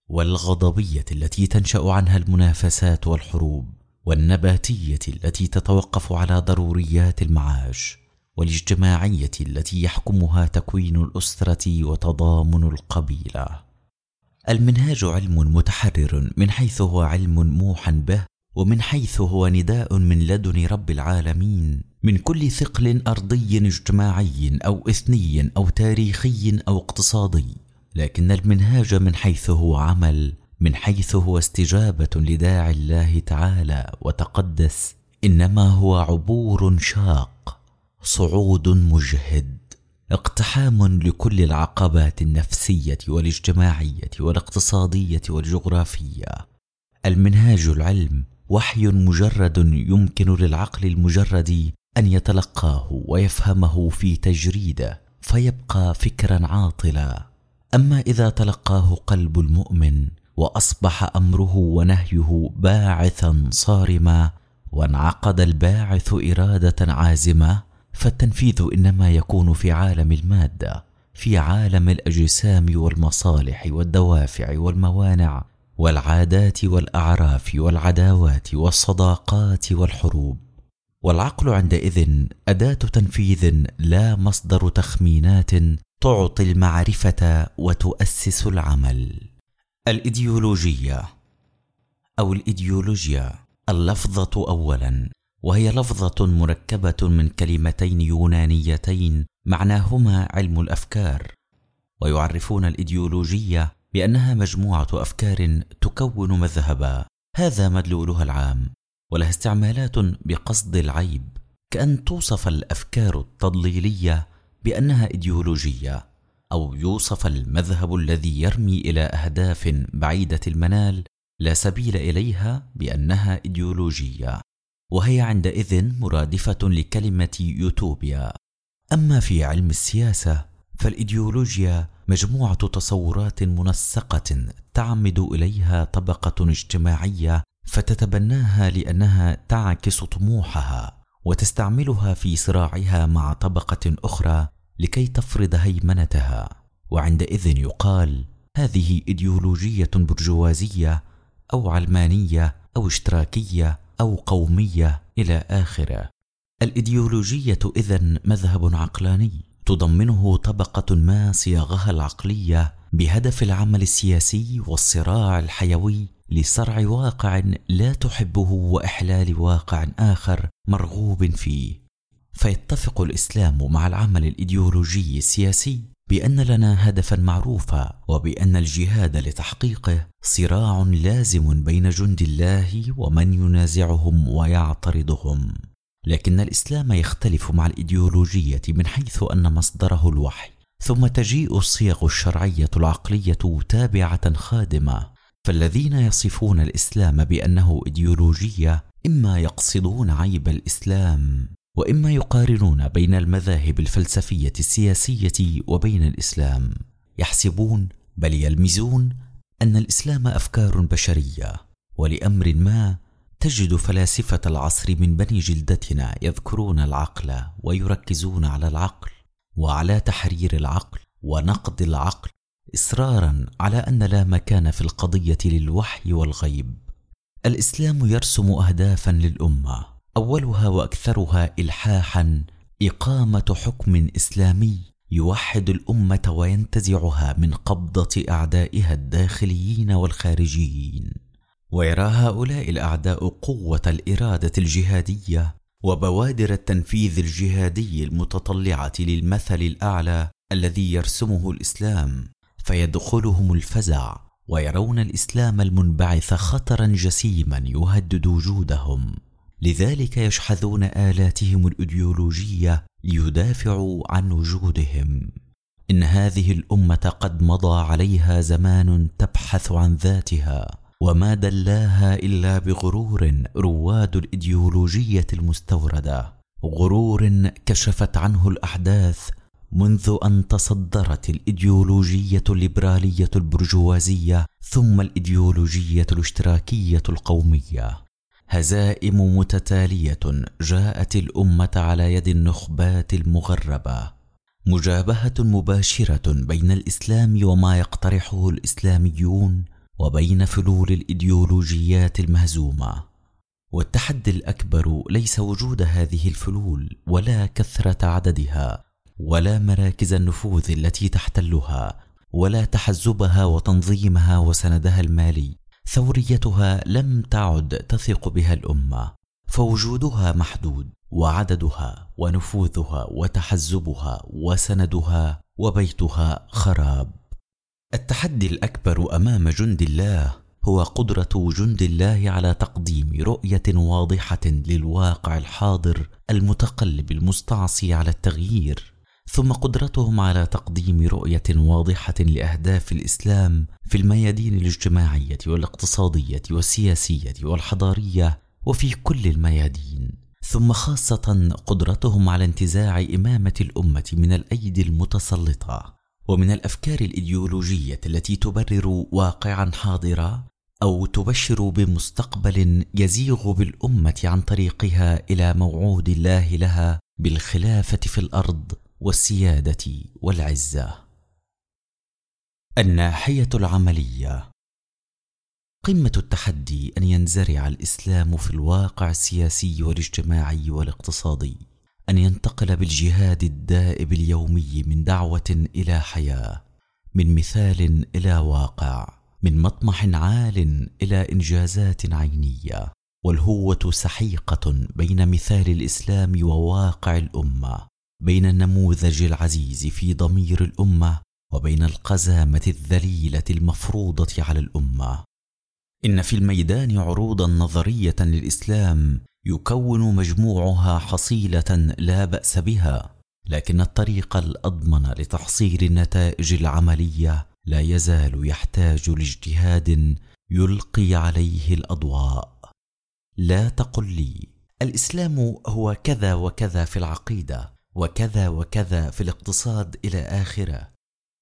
والغضبية 0.09 1.04
التي 1.12 1.46
تنشأ 1.46 1.90
عنها 1.90 2.16
المنافسات 2.16 3.07
والحروب 3.07 3.68
والنباتية 4.07 4.98
التي 5.09 5.46
تتوقف 5.46 6.12
على 6.12 6.38
ضروريات 6.38 7.22
المعاش 7.22 7.98
والاجتماعية 8.37 9.30
التي 9.40 9.83
يحكمها 9.83 10.46
تكوين 10.46 10.96
الأسرة 10.96 11.85
وتضامن 11.85 12.64
القبيلة. 12.64 13.46
المنهاج 14.48 15.04
علم 15.04 15.57
متحرر 15.57 16.33
من 16.37 16.50
حيث 16.50 16.80
هو 16.80 17.02
علم 17.02 17.46
موحى 17.59 17.92
به 17.92 18.24
ومن 18.54 18.83
حيث 18.83 19.20
هو 19.20 19.48
نداء 19.48 19.98
من 19.98 20.18
لدن 20.18 20.66
رب 20.66 20.90
العالمين 20.90 21.83
من 22.02 22.18
كل 22.18 22.50
ثقل 22.50 23.02
أرضي 23.07 23.59
اجتماعي 23.59 24.59
أو 24.66 24.88
إثني 24.88 25.52
أو 25.57 25.68
تاريخي 25.68 26.59
أو 26.68 26.78
اقتصادي. 26.78 27.63
لكن 27.94 28.30
المنهاج 28.33 28.94
من 28.94 29.14
حيث 29.14 29.50
هو 29.50 29.76
عمل 29.76 30.35
من 30.61 30.74
حيث 30.74 31.14
هو 31.14 31.38
استجابة 31.38 32.09
لداعي 32.16 32.70
الله 32.70 33.18
تعالى 33.18 33.92
وتقدس 34.00 34.94
إنما 35.24 35.68
هو 35.68 35.96
عبور 35.96 36.78
شاق 36.78 37.61
صعود 38.02 38.68
مجهد 38.68 39.57
اقتحام 40.12 41.02
لكل 41.02 41.40
العقبات 41.42 42.22
النفسية 42.22 42.98
والاجتماعية 43.09 44.11
والاقتصادية 44.20 45.22
والجغرافية. 45.30 46.26
المنهاج 47.07 47.66
العلم 47.66 48.24
وحي 48.48 48.87
مجرد 48.87 49.59
يمكن 49.72 50.35
للعقل 50.35 50.87
المجرد 50.87 51.72
أن 51.96 52.07
يتلقاه 52.07 52.88
ويفهمه 52.90 53.88
في 53.88 54.16
تجريده 54.16 55.00
فيبقى 55.20 55.94
فكرا 55.94 56.46
عاطلا. 56.46 57.34
أما 57.74 58.00
إذا 58.00 58.30
تلقاه 58.30 58.94
قلب 59.06 59.38
المؤمن 59.38 60.08
وأصبح 60.37 61.16
أمره 61.16 61.56
ونهيه 61.56 62.50
باعثا 62.56 63.44
صارما 63.50 64.30
وانعقد 64.72 65.40
الباعث 65.40 66.12
إرادة 66.12 66.92
عازمة 66.92 67.62
فالتنفيذ 67.92 68.68
إنما 68.74 69.10
يكون 69.10 69.52
في 69.52 69.72
عالم 69.72 70.12
المادة 70.12 70.84
في 71.14 71.38
عالم 71.38 71.88
الأجسام 71.88 72.66
والمصالح 72.74 73.66
والدوافع 73.70 74.58
والموانع 74.58 75.44
والعادات 75.78 76.64
والأعراف 76.64 77.54
والعداوات 77.54 78.54
والصداقات 78.54 79.72
والحروب. 79.72 80.38
والعقل 81.02 81.48
عندئذ 81.48 82.26
أداة 82.48 82.74
تنفيذ 82.74 83.64
لا 83.78 84.16
مصدر 84.16 84.68
تخمينات 84.68 85.50
تعطي 86.04 86.42
المعرفة 86.42 87.46
وتؤسس 87.58 88.46
العمل. 88.46 89.20
الإيديولوجية. 89.88 91.02
أو 92.18 92.32
الإيديولوجيا. 92.32 93.32
اللفظة 93.68 94.48
اولا. 94.48 95.10
وهي 95.42 95.70
لفظة 95.70 96.26
مركبة 96.26 97.08
من 97.08 97.28
كلمتين 97.28 98.00
يونانيتين 98.00 99.26
معناهما 99.46 100.28
علم 100.30 100.60
الأفكار. 100.60 101.32
ويعرفون 102.02 102.64
الإيديولوجية 102.64 103.72
بأنها 103.94 104.34
مجموعة 104.34 104.88
أفكار 104.92 105.62
تكون 105.80 106.40
مذهبا. 106.40 107.06
هذا 107.36 107.68
مدلولها 107.68 108.22
العام. 108.22 108.70
ولها 109.12 109.28
استعمالات 109.28 109.98
بقصد 109.98 110.76
العيب. 110.76 111.28
كأن 111.70 112.04
توصف 112.04 112.48
الأفكار 112.48 113.20
التضليلية 113.20 114.34
بأنها 114.64 115.07
ايديولوجيه 115.11 116.07
أو 116.53 116.74
يوصف 116.74 117.27
المذهب 117.27 117.94
الذي 117.94 118.40
يرمي 118.40 118.79
إلى 118.79 119.00
أهداف 119.00 119.85
بعيدة 119.92 120.40
المنال 120.46 121.05
لا 121.40 121.55
سبيل 121.55 121.96
إليها 121.96 122.70
بأنها 122.74 123.40
ايديولوجيه 123.44 124.40
وهي 124.92 125.20
عندئذ 125.20 125.98
مرادفة 126.00 126.59
لكلمة 126.62 127.37
يوتوبيا. 127.40 128.33
أما 128.92 129.20
في 129.20 129.44
علم 129.44 129.70
السياسة 129.70 130.44
فالايديولوجيا 130.79 131.88
مجموعة 132.09 132.55
تصورات 132.55 133.42
منسقة 133.42 134.46
تعمد 134.74 135.18
إليها 135.18 135.85
طبقة 135.85 136.50
اجتماعية 136.50 137.42
فتتبناها 137.66 138.70
لأنها 138.70 139.35
تعكس 139.48 140.05
طموحها 140.05 141.03
وتستعملها 141.24 142.14
في 142.14 142.37
صراعها 142.37 143.07
مع 143.07 143.33
طبقة 143.33 143.96
أخرى 144.05 144.48
لكي 144.78 145.06
تفرض 145.06 145.54
هيمنتها. 145.54 146.48
وعندئذ 146.90 147.58
يقال 147.58 148.24
هذه 148.56 149.02
إيديولوجية 149.08 149.90
برجوازية 149.94 151.02
أو 151.52 151.70
علمانية 151.70 152.54
أو 152.76 152.87
اشتراكية 152.87 153.78
أو 154.00 154.14
قومية 154.14 155.02
إلى 155.18 155.44
آخره. 155.50 156.10
الإيديولوجية 156.62 157.58
إذن 157.76 158.18
مذهب 158.24 158.74
عقلاني 158.74 159.30
تضمنه 159.66 160.37
طبقة 160.37 160.94
ما 160.94 161.32
صياغها 161.32 161.90
العقلية 161.90 162.74
بهدف 162.92 163.42
العمل 163.42 163.82
السياسي 163.82 164.62
والصراع 164.66 165.38
الحيوي 165.38 166.06
لصرع 166.30 166.88
واقع 166.88 167.42
لا 167.68 167.92
تحبه 167.92 168.50
وإحلال 168.50 169.40
واقع 169.40 169.87
آخر 169.98 170.48
مرغوب 170.68 171.30
فيه. 171.30 171.84
فيتفق 172.35 173.01
الإسلام 173.01 173.73
مع 173.73 173.87
العمل 173.87 174.27
الإيديولوجي 174.27 175.18
السياسي 175.18 175.81
بأن 176.11 176.40
لنا 176.40 176.88
هدفا 176.88 177.16
معروفا 177.16 178.01
وبأن 178.09 178.57
الجهاد 178.57 179.16
لتحقيقه 179.16 180.07
صراع 180.23 180.83
لازم 180.83 181.64
بين 181.64 181.90
جند 181.90 182.23
الله 182.23 182.94
ومن 182.97 183.33
ينازعهم 183.33 184.29
ويعترضهم. 184.29 185.55
لكن 186.07 186.40
الإسلام 186.40 186.92
يختلف 186.92 187.51
مع 187.51 187.66
الإيديولوجية 187.66 188.62
من 188.68 188.87
حيث 188.87 189.25
أن 189.33 189.55
مصدره 189.55 190.09
الوحي 190.09 190.51
ثم 190.83 191.07
تجيء 191.07 191.59
الصيغ 191.59 192.05
الشرعية 192.05 192.70
العقلية 192.77 193.38
تابعة 193.68 194.35
خادمة. 194.35 195.14
فالذين 195.44 195.92
يصفون 195.92 196.61
الإسلام 196.61 197.25
بأنه 197.25 197.81
إيديولوجية 197.87 198.85
إما 199.07 199.38
يقصدون 199.38 200.11
عيب 200.11 200.49
الإسلام 200.49 201.49
وإما 201.76 202.12
يقارنون 202.12 202.88
بين 202.88 203.14
المذاهب 203.14 203.80
الفلسفية 203.80 204.52
السياسية 204.58 205.60
وبين 205.66 206.02
الإسلام. 206.02 206.74
يحسبون 207.18 207.88
بل 208.16 208.34
يلمزون 208.34 209.16
أن 209.62 209.76
الإسلام 209.76 210.26
أفكار 210.26 210.80
بشرية 210.80 211.52
ولأمر 211.96 212.54
ما 212.54 212.96
تجد 213.40 213.76
فلاسفة 213.76 214.40
العصر 214.46 214.94
من 214.98 215.16
بني 215.16 215.38
جلدتنا 215.38 216.14
يذكرون 216.22 216.78
العقل 216.78 217.42
ويركزون 217.62 218.44
على 218.44 218.68
العقل 218.68 219.10
وعلى 219.56 220.00
تحرير 220.00 220.56
العقل 220.56 221.00
ونقد 221.22 221.82
العقل 221.82 222.30
إصرارا 222.74 223.46
على 223.60 223.76
أن 223.76 224.02
لا 224.02 224.24
مكان 224.24 224.70
في 224.70 224.80
القضية 224.80 225.38
للوحي 225.44 226.12
والغيب. 226.12 226.78
الإسلام 227.46 228.06
يرسم 228.06 228.50
أهدافا 228.50 229.10
للأمة 229.10 229.93
أولها 230.16 230.68
وأكثرها 230.68 231.55
الحاحا 231.59 232.44
إقامة 232.83 233.57
حكم 233.64 234.09
إسلامي 234.16 234.79
يوحد 235.11 235.70
الأمة 235.70 236.22
وينتزعها 236.29 237.35
من 237.38 237.55
قبضة 237.55 238.24
أعدائها 238.29 238.94
الداخليين 238.94 239.90
والخارجيين 239.90 241.11
ويرى 241.70 242.03
هؤلاء 242.03 242.70
الأعداء 242.70 243.29
قوة 243.29 243.83
الإرادة 243.87 244.53
الجهادية 244.59 245.55
وبوادر 245.83 246.53
التنفيذ 246.53 247.18
الجهادي 247.18 248.05
المتطلعة 248.05 248.92
للمثل 248.98 249.62
الأعلى 249.62 250.31
الذي 250.53 250.92
يرسمه 250.92 251.50
الإسلام 251.50 252.29
فيدخلهم 252.64 253.53
الفزع 253.53 254.16
ويرون 254.48 254.98
الإسلام 254.98 255.61
المنبعث 255.61 256.35
خطرا 256.35 256.87
جسيما 256.87 257.62
يهدد 257.66 258.27
وجودهم. 258.27 259.16
لذلك 259.64 260.16
يشحذون 260.16 260.83
آلاتهم 260.85 261.66
الأيديولوجية 261.66 262.85
ليدافعوا 263.05 264.12
عن 264.14 264.33
وجودهم. 264.33 265.31
إن 265.90 266.03
هذه 266.03 266.53
الأمة 266.53 267.14
قد 267.20 267.42
مضى 267.42 267.81
عليها 267.81 268.40
زمان 268.40 269.09
تبحث 269.18 269.72
عن 269.72 269.94
ذاتها 269.94 270.66
وما 271.00 271.35
دلاها 271.35 272.14
إلا 272.14 272.59
بغرور 272.59 273.42
رواد 273.57 274.16
الإيديولوجية 274.16 275.27
المستوردة. 275.33 276.35
غرور 276.64 277.50
كشفت 277.66 278.16
عنه 278.16 278.48
الأحداث 278.48 279.29
منذ 279.72 280.16
أن 280.24 280.48
تصدرت 280.48 281.31
الإيديولوجية 281.31 282.44
الليبرالية 282.50 283.31
البرجوازية 283.37 284.46
ثم 284.62 285.00
الإيديولوجية 285.00 286.07
الاشتراكية 286.12 287.03
القومية. 287.09 288.03
هزائم 288.54 289.36
متتالية 289.38 290.44
جاءت 290.60 291.16
الأمة 291.16 291.70
على 291.76 292.14
يد 292.14 292.28
النخبات 292.28 293.14
المغربة. 293.14 294.12
مجابهة 294.66 295.34
مباشرة 295.38 296.32
بين 296.32 296.70
الإسلام 296.70 297.44
وما 297.44 297.78
يقترحه 297.78 298.48
الإسلاميون 298.48 299.64
وبين 299.98 300.44
فلول 300.44 300.92
الإيديولوجيات 300.92 302.20
المهزومة. 302.20 303.02
والتحدي 303.72 304.30
الأكبر 304.30 305.02
ليس 305.10 305.40
وجود 305.40 305.82
هذه 305.82 306.28
الفلول 306.28 306.96
ولا 307.06 307.46
كثرة 307.46 308.06
عددها 308.06 308.84
ولا 309.18 309.58
مراكز 309.58 310.12
النفوذ 310.12 310.70
التي 310.70 311.08
تحتلها 311.08 312.00
ولا 312.32 312.64
تحزبها 312.64 313.44
وتنظيمها 313.44 314.38
وسندها 314.38 315.00
المالي. 315.00 315.63
ثوريتها 315.88 316.81
لم 316.87 317.23
تعد 317.23 317.68
تثق 317.68 318.29
بها 318.29 318.55
الأمة 318.55 319.14
فوجودها 319.47 320.33
محدود 320.33 320.90
وعددها 321.11 322.11
ونفوذها 322.16 323.07
وتحزبها 323.11 324.23
وسندها 324.31 325.40
وبيتها 325.59 326.47
خراب. 326.49 327.11
التحدي 327.94 328.47
الأكبر 328.47 329.16
أمام 329.16 329.49
جند 329.49 329.83
الله 329.83 330.37
هو 330.64 330.83
قدرة 330.83 331.51
جند 331.57 331.83
الله 331.83 332.31
على 332.31 332.55
تقديم 332.55 333.12
رؤية 333.20 333.62
واضحة 333.75 334.40
للواقع 334.44 335.38
الحاضر 335.38 336.09
المتقلب 336.31 337.12
المستعصي 337.12 337.94
على 337.94 338.11
التغيير. 338.11 338.93
ثم 339.30 339.52
قدرتهم 339.52 340.20
على 340.20 340.46
تقديم 340.46 341.06
رؤية 341.06 341.42
واضحة 341.56 342.14
لأهداف 342.20 342.92
الإسلام 342.92 343.66
في 343.88 343.98
الميادين 343.98 344.54
الاجتماعية 344.54 345.38
والاقتصادية 345.46 346.42
والسياسية 346.50 347.34
والحضارية 347.42 348.38
وفي 348.66 348.94
كل 348.94 349.26
الميادين. 349.26 350.10
ثم 350.46 350.72
خاصة 350.72 351.56
قدرتهم 351.66 352.28
على 352.28 352.44
انتزاع 352.44 353.00
إمامة 353.14 353.54
الأمة 353.60 354.10
من 354.12 354.32
الأيدي 354.32 354.82
المتسلطة 354.82 355.94
ومن 356.28 356.50
الأفكار 356.50 357.00
الإيديولوجية 357.00 358.00
التي 358.06 358.37
تبرر 358.37 359.04
واقعا 359.12 359.70
حاضرا 359.74 360.44
أو 360.82 361.06
تبشر 361.06 361.68
بمستقبل 361.68 362.84
يزيغ 362.94 363.52
بالأمة 363.52 364.20
عن 364.24 364.40
طريقها 364.40 365.22
إلى 365.30 365.54
موعود 365.54 366.08
الله 366.08 366.56
لها 366.56 367.00
بالخلافة 367.18 367.98
في 368.02 368.18
الأرض 368.18 368.72
والسيادة 369.04 369.84
والعزة. 370.22 371.04
الناحية 372.78 373.48
العملية. 373.54 374.50
قمة 375.84 376.12
التحدي 376.16 376.92
أن 376.98 377.02
ينزرع 377.02 377.66
الإسلام 377.66 378.36
في 378.36 378.50
الواقع 378.50 379.10
السياسي 379.10 379.82
والاجتماعي 379.82 380.70
والاقتصادي. 380.70 381.56
أن 382.08 382.18
ينتقل 382.18 382.76
بالجهاد 382.76 383.42
الدائب 383.42 384.12
اليومي 384.12 384.82
من 384.86 385.04
دعوة 385.04 385.66
إلى 385.74 386.00
حياة. 386.00 386.64
من 387.14 387.34
مثال 387.34 388.06
إلى 388.16 388.36
واقع. 388.36 389.18
من 389.42 389.58
مطمح 389.58 390.04
عال 390.04 390.88
إلى 391.02 391.32
إنجازات 391.32 392.12
عينية. 392.12 392.92
والهوة 393.24 393.90
سحيقة 393.90 394.88
بين 394.96 395.28
مثال 395.28 395.70
الإسلام 395.70 396.44
وواقع 396.44 397.16
الأمة. 397.16 397.93
بين 398.20 398.46
النموذج 398.46 399.22
العزيز 399.22 399.87
في 399.87 400.14
ضمير 400.14 400.64
الأمة 400.64 401.20
وبين 401.53 401.83
القزامة 401.83 402.62
الذليلة 402.66 403.42
المفروضة 403.50 404.42
على 404.42 404.59
الأمة. 404.59 405.24
إن 406.05 406.22
في 406.22 406.37
الميدان 406.37 406.98
عروضا 406.98 407.46
نظرية 407.46 408.16
للإسلام 408.20 409.20
يكون 409.46 410.14
مجموعها 410.14 410.98
حصيلة 410.98 411.94
لا 411.98 412.24
بأس 412.24 412.59
بها 412.59 413.14
لكن 413.48 413.81
الطريق 413.81 414.37
الأضمن 414.37 415.11
لتحصيل 415.18 415.85
النتائج 415.85 416.55
العملية 416.55 417.46
لا 417.66 417.81
يزال 417.81 418.48
يحتاج 418.48 419.11
لاجتهاد 419.11 420.18
يلقي 420.50 421.14
عليه 421.14 421.74
الأضواء. 421.74 422.70
لا 423.37 423.68
تقل 423.68 424.07
لي 424.07 424.48
الإسلام 424.83 425.57
هو 425.66 425.96
كذا 426.05 426.35
وكذا 426.35 426.85
في 426.85 426.98
العقيدة 426.98 427.73
وكذا 427.94 428.48
وكذا 428.48 429.11
في 429.11 429.20
الاقتصاد 429.20 429.96
إلى 430.04 430.20
آخرة. 430.22 430.88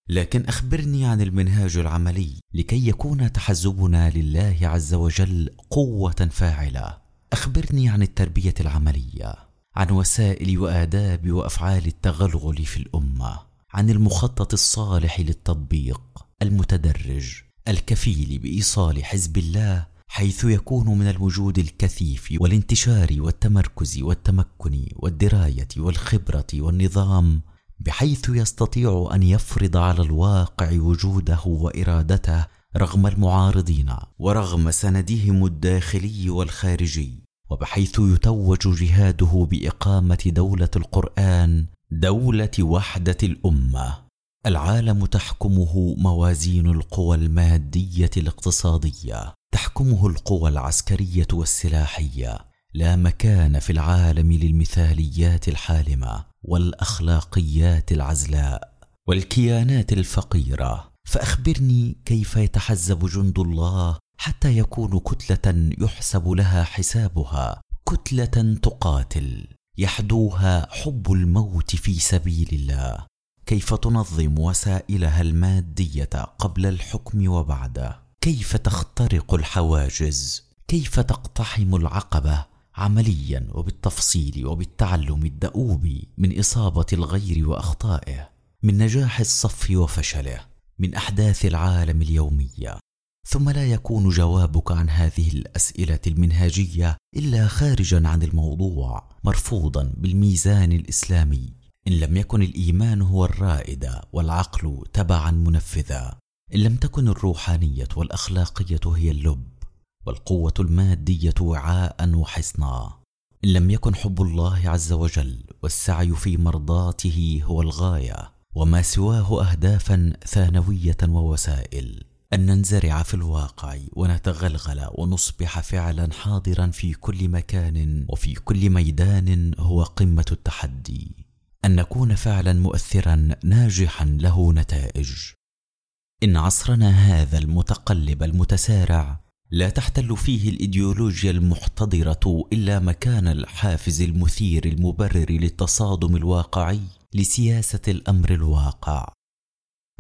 لكن 0.09 0.45
أخبرني 0.45 1.07
عن 1.07 1.21
المنهاج 1.21 1.77
العملي 1.77 2.41
لكي 2.55 2.89
يكون 2.89 3.33
تحزبنا 3.33 4.11
لله 4.11 4.59
عز 4.63 4.95
وجل 4.95 5.51
قوة 5.71 6.29
فاعلة. 6.31 6.99
أخبرني 7.33 7.89
عن 7.89 8.03
التربية 8.03 8.55
العملية 8.61 9.35
عن 9.77 9.91
وسائل 9.91 10.59
وآداب 10.59 11.31
وأفعال 11.31 11.87
التغلغل 11.87 12.65
في 12.65 12.77
الأمة 12.77 13.41
عن 13.73 13.91
المخطط 13.91 14.53
الصالح 14.53 15.21
للتطبيق 15.21 16.01
المتدرج 16.43 17.43
الكفيل 17.69 18.39
بإيصال 18.39 19.05
حزب 19.05 19.39
الله 19.39 19.87
حيث 20.15 20.45
يكون 20.45 20.99
من 20.99 21.09
الوجود 21.09 21.59
الكثيف 21.59 22.29
والانتشار 22.41 23.09
والتمركز 23.19 24.03
والتمكن 24.03 24.87
والدراية 24.97 25.69
والخبرة 25.77 26.47
والنظام 26.55 27.43
بحيث 27.81 28.29
يستطيع 28.29 29.11
أن 29.15 29.23
يفرض 29.23 29.77
على 29.77 30.03
الواقع 30.03 30.73
وجوده 30.73 31.41
وإرادته 31.47 32.47
رغم 32.77 33.07
المعارضين 33.07 33.95
ورغم 34.19 34.71
سندهم 34.71 35.47
الداخلي 35.47 36.31
والخارجي 36.31 37.25
وبحيث 37.51 37.99
يتوج 37.99 38.69
جهاده 38.69 39.49
بإقامة 39.51 40.23
دولة 40.27 40.71
القرآن 40.77 41.67
دولة 41.91 42.51
وحدة 42.61 43.19
الأمة. 43.23 43.99
العالم 44.47 45.07
تحكمه 45.07 45.95
موازين 45.99 46.67
القوى 46.67 47.17
المادية 47.17 48.11
الاقتصادية. 48.17 49.35
تحكمه 49.63 50.07
القوى 50.07 50.51
العسكرية 50.51 51.27
والسلاحية. 51.33 52.39
لا 52.75 52.97
مكان 52.97 53.59
في 53.59 53.73
العالم 53.73 54.33
للمثاليات 54.33 55.49
الحالمة 55.49 56.25
والأخلاقيات 56.43 57.93
العزلاء 57.93 58.73
والكيانات 59.09 59.93
الفقيرة. 59.93 60.93
فأخبرني 61.05 61.97
كيف 62.05 62.37
يتحزب 62.37 63.07
جند 63.07 63.39
الله 63.39 63.99
حتى 64.19 64.59
يكونوا 64.59 65.01
كتلة 65.01 65.71
يحسب 65.79 66.29
لها 66.29 66.65
حسابها 66.65 67.61
كتلة 67.89 68.57
تقاتل 68.63 69.47
يحدوها 69.79 70.67
حب 70.71 71.13
الموت 71.13 71.77
في 71.77 71.95
سبيل 71.95 72.49
الله. 72.53 73.07
كيف 73.47 73.75
تنظم 73.75 74.39
وسائلها 74.39 75.21
المادية 75.21 76.11
قبل 76.39 76.67
الحكم 76.67 77.29
وبعده؟ 77.29 78.02
كيف 78.23 78.57
تخترق 78.57 79.35
الحواجز؟ 79.35 80.43
كيف 80.69 81.01
تقتحم 81.01 81.75
العقبة؟ 81.75 82.45
عمليا 82.77 83.49
وبالتفصيل 83.51 84.47
وبالتعلم 84.47 85.27
الدؤوب 85.27 85.89
من 86.19 86.39
إصابة 86.39 86.87
الغير 86.93 87.49
وأخطائه 87.49 88.29
من 88.63 88.79
نجاح 88.79 89.21
الصف 89.21 89.71
وفشله 89.71 90.41
من 90.79 90.95
أحداث 90.95 91.45
العالم 91.45 92.03
اليومية. 92.03 92.79
ثم 93.29 93.51
لا 93.51 93.67
يكون 93.67 94.09
جوابك 94.09 94.73
عن 94.73 94.91
هذه 94.91 95.29
الأسئلة 95.29 96.01
المنهاجية 96.07 96.97
إلا 97.17 97.49
خارجا 97.49 98.09
عن 98.09 98.23
الموضوع 98.23 99.09
مرفوضا 99.25 99.93
بالميزان 99.97 100.73
الإسلامي. 100.73 101.55
إن 101.89 101.93
لم 101.93 102.17
يكن 102.17 102.43
الإيمان 102.43 103.03
هو 103.03 103.25
الرائد 103.25 103.91
والعقل 104.13 104.85
تبعا 104.93 105.31
منفذا. 105.31 106.22
إن 106.55 106.61
لم 106.61 106.77
تكن 106.77 107.09
الروحانية 107.09 107.89
والأخلاقية 107.97 108.81
هي 108.87 109.11
اللب 109.11 109.47
والقوة 110.07 110.55
المادية 110.61 111.35
وعاء 111.41 112.15
وحصنا. 112.15 112.93
إن 113.45 113.53
لم 113.53 113.71
يكن 113.71 113.95
حب 113.95 114.23
الله 114.23 114.69
عز 114.69 114.93
وجل 114.93 115.45
والسعي 115.63 116.11
في 116.11 116.37
مرضاته 116.37 117.41
هو 117.45 117.63
الغاية 117.63 118.33
وما 118.55 118.83
سواه 118.83 119.51
اهدافا 119.51 120.13
ثانوية 120.27 120.97
ووسائل. 121.09 122.05
أن 122.33 122.47
ننزرع 122.47 123.03
في 123.03 123.15
الواقع 123.15 123.79
ونتغلغل 123.93 124.89
ونصبح 124.95 125.61
فعلا 125.61 126.13
حاضرا 126.13 126.67
في 126.67 126.95
كل 126.95 127.29
مكان 127.29 128.07
وفي 128.09 128.35
كل 128.35 128.71
ميدان 128.71 129.55
هو 129.59 129.83
قمة 129.83 130.27
التحدي. 130.33 131.17
أن 131.65 131.77
نكون 131.77 132.15
فعلا 132.15 132.53
مؤثرا 132.53 133.29
ناجحا 133.45 134.05
له 134.05 134.53
نتائج. 134.53 135.13
إن 136.23 136.37
عصرنا 136.37 136.91
هذا 136.91 137.39
المتقلب 137.39 138.23
المتسارع 138.23 139.21
لا 139.51 139.71
تحتل 139.71 140.17
فيه 140.17 140.51
الإيديولوجيا 140.51 141.31
المحتضرة 141.31 142.45
إلا 142.53 142.79
مكان 142.79 143.29
الحافز 143.29 144.03
المثير 144.03 144.65
المبرر 144.65 145.31
للتصادم 145.31 146.17
الواقعي 146.17 146.81
لسياسة 147.15 147.81
الأمر 147.89 148.35
الواقع. 148.35 149.13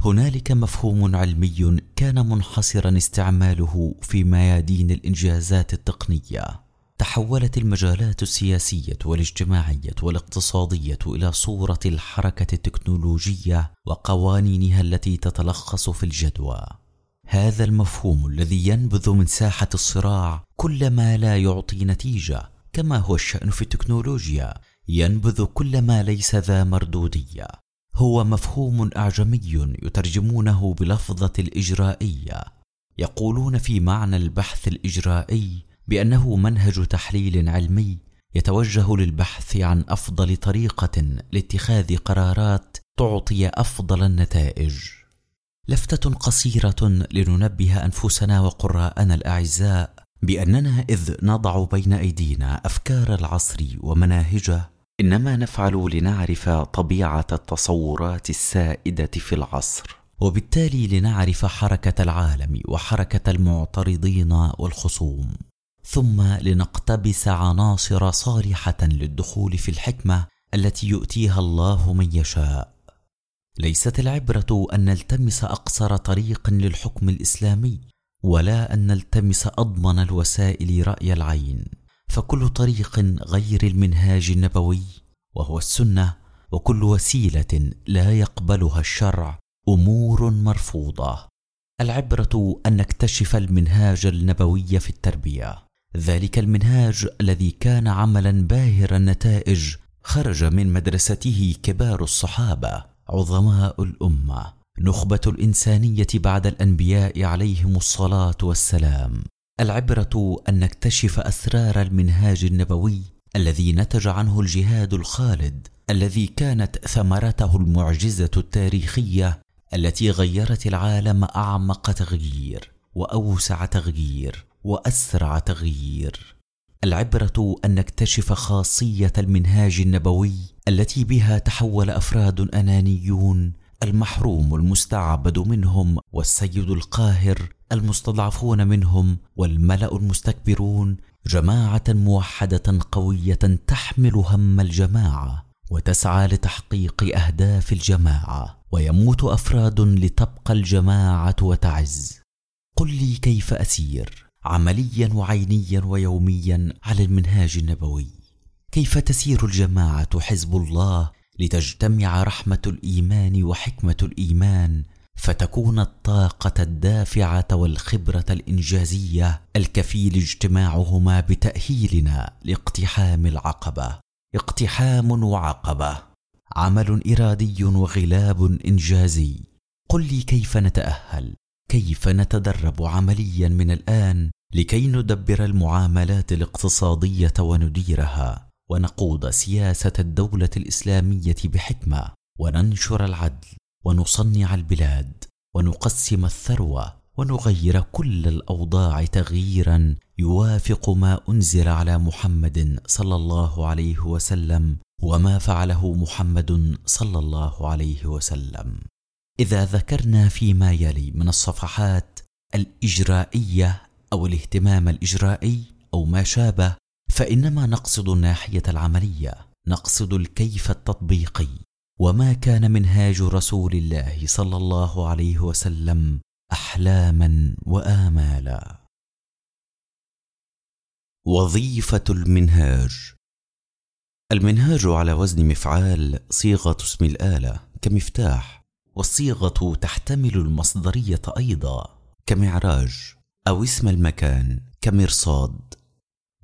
هنالك 0.00 0.52
مفهوم 0.52 1.16
علمي 1.16 1.80
كان 1.96 2.26
منحصرا 2.28 2.96
استعماله 2.96 3.94
في 4.02 4.24
ميادين 4.24 4.90
الإنجازات 4.90 5.72
التقنية. 5.72 6.61
تحولت 7.02 7.58
المجالات 7.58 8.22
السياسية 8.22 8.98
والاجتماعية 9.04 9.94
والاقتصادية 10.02 10.98
إلى 11.06 11.32
صورة 11.32 11.78
الحركة 11.86 12.54
التكنولوجية 12.54 13.72
وقوانينها 13.86 14.80
التي 14.80 15.16
تتلخص 15.16 15.90
في 15.90 16.04
الجدوى. 16.04 16.66
هذا 17.26 17.64
المفهوم 17.64 18.26
الذي 18.26 18.68
ينبذ 18.68 19.10
من 19.10 19.26
ساحة 19.26 19.68
الصراع 19.74 20.44
كل 20.56 20.90
ما 20.90 21.16
لا 21.16 21.38
يعطي 21.38 21.84
نتيجة 21.84 22.50
كما 22.72 22.98
هو 22.98 23.14
الشأن 23.14 23.50
في 23.50 23.62
التكنولوجيا. 23.62 24.54
ينبذ 24.88 25.44
كل 25.44 25.82
ما 25.82 26.02
ليس 26.02 26.34
ذا 26.34 26.64
مردودية. 26.64 27.48
هو 27.94 28.24
مفهوم 28.24 28.90
أعجمي 28.96 29.76
يترجمونه 29.82 30.74
بلفظة 30.74 31.32
الإجرائية. 31.38 32.44
يقولون 32.98 33.58
في 33.58 33.80
معنى 33.80 34.16
البحث 34.16 34.68
الإجرائي 34.68 35.71
بأنه 35.92 36.36
منهج 36.36 36.86
تحليل 36.86 37.48
علمي 37.48 37.98
يتوجه 38.34 38.96
للبحث 38.96 39.56
عن 39.56 39.84
أفضل 39.88 40.36
طريقة 40.36 41.02
لاتخاذ 41.32 41.96
قرارات 41.96 42.76
تعطي 42.98 43.48
أفضل 43.48 44.02
النتائج. 44.02 44.74
لفتة 45.68 46.10
قصيرة 46.10 47.06
لننبه 47.12 47.84
أنفسنا 47.84 48.40
وقراءنا 48.40 49.14
الأعزاء 49.14 49.94
بأننا 50.22 50.84
إذ 50.90 51.16
نضع 51.22 51.64
بين 51.64 51.92
أيدينا 51.92 52.60
أفكار 52.64 53.14
العصر 53.14 53.64
ومناهجه 53.80 54.70
إنما 55.00 55.36
نفعل 55.36 55.90
لنعرف 55.92 56.48
طبيعة 56.48 57.26
التصورات 57.32 58.30
السائدة 58.30 59.10
في 59.16 59.34
العصر 59.34 59.96
وبالتالي 60.20 60.86
لنعرف 60.86 61.46
حركة 61.46 62.02
العالم 62.02 62.60
وحركة 62.68 63.30
المعترضين 63.30 64.32
والخصوم. 64.32 65.51
ثم 65.86 66.22
لنقتبس 66.22 67.28
عناصر 67.28 68.10
صالحه 68.10 68.76
للدخول 68.82 69.58
في 69.58 69.70
الحكمة 69.70 70.26
التي 70.54 70.86
يؤتيها 70.86 71.38
الله 71.38 71.92
من 71.92 72.16
يشاء. 72.16 72.74
ليست 73.58 74.00
العبرة 74.00 74.66
أن 74.72 74.84
نلتمس 74.84 75.44
أقصر 75.44 75.96
طريق 75.96 76.50
للحكم 76.50 77.08
الإسلامي 77.08 77.80
ولا 78.24 78.74
أن 78.74 78.86
نلتمس 78.86 79.46
أضمن 79.46 79.98
الوسائل 79.98 80.88
رأي 80.88 81.12
العين. 81.12 81.64
فكل 82.08 82.48
طريق 82.48 82.98
غير 83.28 83.66
المنهاج 83.66 84.30
النبوي 84.30 84.82
وهو 85.34 85.58
السنة 85.58 86.16
وكل 86.52 86.84
وسيلة 86.84 87.70
لا 87.86 88.12
يقبلها 88.12 88.80
الشرع 88.80 89.38
أمور 89.68 90.30
مرفوضة. 90.30 91.28
العبرة 91.80 92.60
أن 92.66 92.76
نكتشف 92.76 93.36
المنهاج 93.36 94.06
النبوي 94.06 94.80
في 94.80 94.90
التربية. 94.90 95.71
ذلك 95.96 96.38
المنهاج 96.38 97.08
الذي 97.20 97.50
كان 97.50 97.88
عملا 97.88 98.30
باهر 98.30 98.96
النتائج 98.96 99.74
خرج 100.02 100.44
من 100.44 100.72
مدرسته 100.72 101.54
كبار 101.62 102.02
الصحابة 102.02 102.84
عظماء 103.08 103.82
الأمة 103.82 104.52
نخبة 104.78 105.20
الإنسانية 105.26 106.06
بعد 106.14 106.46
الأنبياء 106.46 107.24
عليهم 107.24 107.76
الصلاة 107.76 108.36
والسلام. 108.42 109.24
العبرة 109.60 110.42
أن 110.48 110.58
نكتشف 110.58 111.20
أسرار 111.20 111.82
المنهاج 111.82 112.44
النبوي 112.44 113.02
الذي 113.36 113.72
نتج 113.72 114.08
عنه 114.08 114.40
الجهاد 114.40 114.94
الخالد 114.94 115.68
الذي 115.90 116.26
كانت 116.26 116.78
ثمرته 116.78 117.56
المعجزة 117.56 118.30
التاريخية 118.36 119.40
التي 119.74 120.10
غيرت 120.10 120.66
العالم 120.66 121.24
أعمق 121.24 121.90
تغيير. 121.92 122.70
وأوسع 122.94 123.64
تغيير 123.64 124.44
وأسرع 124.64 125.38
تغيير. 125.38 126.36
العبرة 126.84 127.56
أن 127.64 127.74
نكتشف 127.74 128.32
خاصية 128.32 129.12
المنهاج 129.18 129.80
النبوي 129.80 130.34
التي 130.68 131.04
بها 131.04 131.38
تحول 131.38 131.90
أفراد 131.90 132.40
أنانيون 132.40 133.52
المحروم 133.82 134.54
المستعبد 134.54 135.38
منهم 135.38 135.98
والسيد 136.12 136.70
القاهر 136.70 137.48
المستضعفون 137.72 138.66
منهم 138.66 139.18
والملأ 139.36 139.96
المستكبرون 139.96 140.96
جماعة 141.26 141.84
موحدة 141.88 142.78
قوية 142.92 143.34
تحمل 143.66 144.14
هم 144.14 144.60
الجماعة 144.60 145.46
وتسعى 145.70 146.26
لتحقيق 146.26 147.18
أهداف 147.18 147.72
الجماعة 147.72 148.58
ويموت 148.72 149.24
أفراد 149.24 149.80
لتبقى 149.80 150.52
الجماعة 150.52 151.36
وتعز. 151.42 152.21
قل 152.76 152.90
لي 152.90 153.16
كيف 153.16 153.54
أسير 153.54 154.26
عمليا 154.44 155.08
وعينيا 155.14 155.80
ويوميا 155.84 156.74
على 156.82 157.04
المنهاج 157.04 157.56
النبوي. 157.58 158.06
كيف 158.72 158.98
تسير 158.98 159.44
الجماعة 159.44 160.20
حزب 160.20 160.56
الله 160.56 161.10
لتجتمع 161.38 162.22
رحمة 162.22 162.62
الإيمان 162.66 163.42
وحكمة 163.44 163.96
الإيمان 164.02 164.84
فتكون 165.14 165.78
الطاقة 165.78 166.62
الدافعة 166.62 167.46
والخبرة 167.52 168.24
الإنجازية 168.30 169.42
الكفيل 169.56 170.16
اجتماعهما 170.16 171.20
بتأهيلنا 171.20 172.32
لاقتحام 172.44 173.26
العقبة. 173.26 173.98
اقتحام 174.34 175.10
وعقبة. 175.10 176.02
عمل 176.56 177.12
إرادي 177.12 177.64
وغلاب 177.64 178.58
إنجازي. 178.66 179.40
قل 179.88 180.06
لي 180.06 180.22
كيف 180.22 180.56
نتأهل؟ 180.56 181.34
كيف 181.68 182.08
نتدرب 182.08 182.82
عمليا 182.82 183.48
من 183.48 183.70
الآن 183.70 184.30
لكي 184.54 184.86
ندبر 184.86 185.44
المعاملات 185.44 186.32
الاقتصادية 186.32 187.34
ونديرها 187.40 188.48
ونقود 188.70 189.30
سياسة 189.30 189.92
الدولة 189.98 190.50
الإسلامية 190.56 191.36
بحكمة 191.44 192.10
وننشر 192.38 193.04
العدل 193.04 193.48
ونصنع 193.84 194.54
البلاد 194.54 195.24
ونقسم 195.54 196.24
الثروة 196.24 196.94
ونغير 197.16 197.80
كل 197.80 198.28
الأوضاع 198.28 199.04
تغييرا 199.04 199.94
يوافق 200.18 200.90
ما 200.90 201.20
أنزل 201.28 201.68
على 201.68 201.98
محمد 201.98 202.80
صلى 202.86 203.16
الله 203.16 203.66
عليه 203.66 203.98
وسلم 204.06 204.76
وما 205.02 205.38
فعله 205.38 205.94
محمد 205.94 206.76
صلى 206.86 207.18
الله 207.18 207.70
عليه 207.70 208.06
وسلم. 208.06 208.80
إذا 209.42 209.64
ذكرنا 209.64 210.28
فيما 210.28 210.72
يلي 210.72 211.10
من 211.10 211.28
الصفحات 211.28 212.20
الإجرائية 212.54 213.82
أو 214.12 214.26
الاهتمام 214.26 214.88
الإجرائي 214.88 215.64
أو 215.94 216.04
ما 216.04 216.22
شابه 216.22 216.76
فإنما 217.10 217.66
نقصد 217.66 218.08
الناحية 218.08 218.62
العملية 218.68 219.34
نقصد 219.68 220.12
الكيف 220.12 220.70
التطبيقي 220.70 221.48
وما 222.00 222.32
كان 222.32 222.70
منهاج 222.70 223.22
رسول 223.22 223.72
الله 223.72 224.26
صلى 224.26 224.56
الله 224.56 225.08
عليه 225.08 225.38
وسلم 225.38 226.20
أحلاما 226.52 227.56
وآمالا. 227.66 228.76
وظيفة 231.26 232.04
المنهاج. 232.10 233.12
المنهاج 234.32 234.86
على 234.86 235.12
وزن 235.12 235.48
مفعال 235.48 236.20
صيغة 236.30 236.76
اسم 236.80 237.04
الآلة 237.04 237.60
كمفتاح 237.82 238.61
والصيغه 238.94 239.74
تحتمل 239.74 240.34
المصدرية 240.34 241.22
أيضا 241.38 241.98
كمعراج 242.26 243.14
أو 243.48 243.62
اسم 243.62 243.88
المكان 243.88 244.60
كمرصاد. 244.80 245.74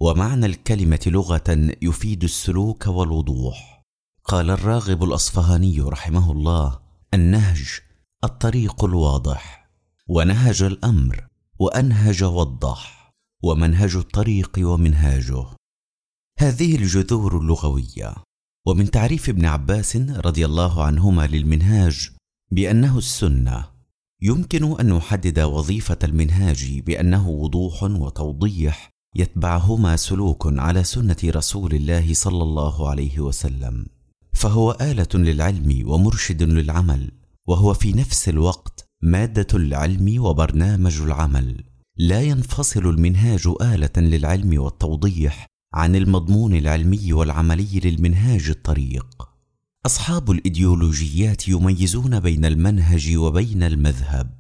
ومعنى 0.00 0.46
الكلمة 0.46 1.00
لغة 1.06 1.74
يفيد 1.82 2.24
السلوك 2.24 2.86
والوضوح. 2.86 3.84
قال 4.24 4.50
الراغب 4.50 5.04
الأصفهاني 5.04 5.80
رحمه 5.80 6.32
الله 6.32 6.80
النهج 7.14 7.80
الطريق 8.24 8.84
الواضح 8.84 9.70
ونهج 10.08 10.62
الأمر 10.62 11.26
وأنهج 11.58 12.24
وضح 12.24 13.12
ومنهج 13.42 13.96
الطريق 13.96 14.58
ومنهاجه. 14.58 15.46
هذه 16.38 16.76
الجذور 16.76 17.38
اللغوية. 17.38 18.14
ومن 18.66 18.90
تعريف 18.90 19.28
ابن 19.28 19.44
عباس 19.44 19.96
رضي 19.96 20.44
الله 20.44 20.84
عنهما 20.84 21.26
للمنهاج 21.26 22.10
بأنه 22.50 22.98
السنة. 22.98 23.64
يمكن 24.22 24.80
أن 24.80 24.92
نحدد 24.92 25.40
وظيفة 25.40 25.98
المنهاج 26.04 26.80
بأنه 26.80 27.28
وضوح 27.28 27.82
وتوضيح 27.82 28.90
يتبعهما 29.16 29.96
سلوك 29.96 30.52
على 30.58 30.84
سنة 30.84 31.16
رسول 31.24 31.74
الله 31.74 32.14
صلى 32.14 32.42
الله 32.42 32.88
عليه 32.88 33.20
وسلم. 33.20 33.86
فهو 34.32 34.76
آلة 34.80 35.08
للعلم 35.14 35.90
ومرشد 35.90 36.42
للعمل 36.42 37.10
وهو 37.46 37.74
في 37.74 37.92
نفس 37.92 38.28
الوقت 38.28 38.84
مادة 39.02 39.46
العلم 39.54 40.24
وبرنامج 40.24 41.00
العمل. 41.00 41.64
لا 41.96 42.22
ينفصل 42.22 42.86
المنهاج 42.88 43.48
آلة 43.62 43.90
للعلم 43.96 44.60
والتوضيح 44.60 45.46
عن 45.74 45.96
المضمون 45.96 46.54
العلمي 46.54 47.12
والعملي 47.12 47.80
للمنهاج 47.84 48.48
الطريق. 48.50 49.37
أصحاب 49.86 50.30
الإيديولوجيات 50.30 51.48
يميزون 51.48 52.20
بين 52.20 52.44
المنهج 52.44 53.16
وبين 53.16 53.62
المذهب. 53.62 54.30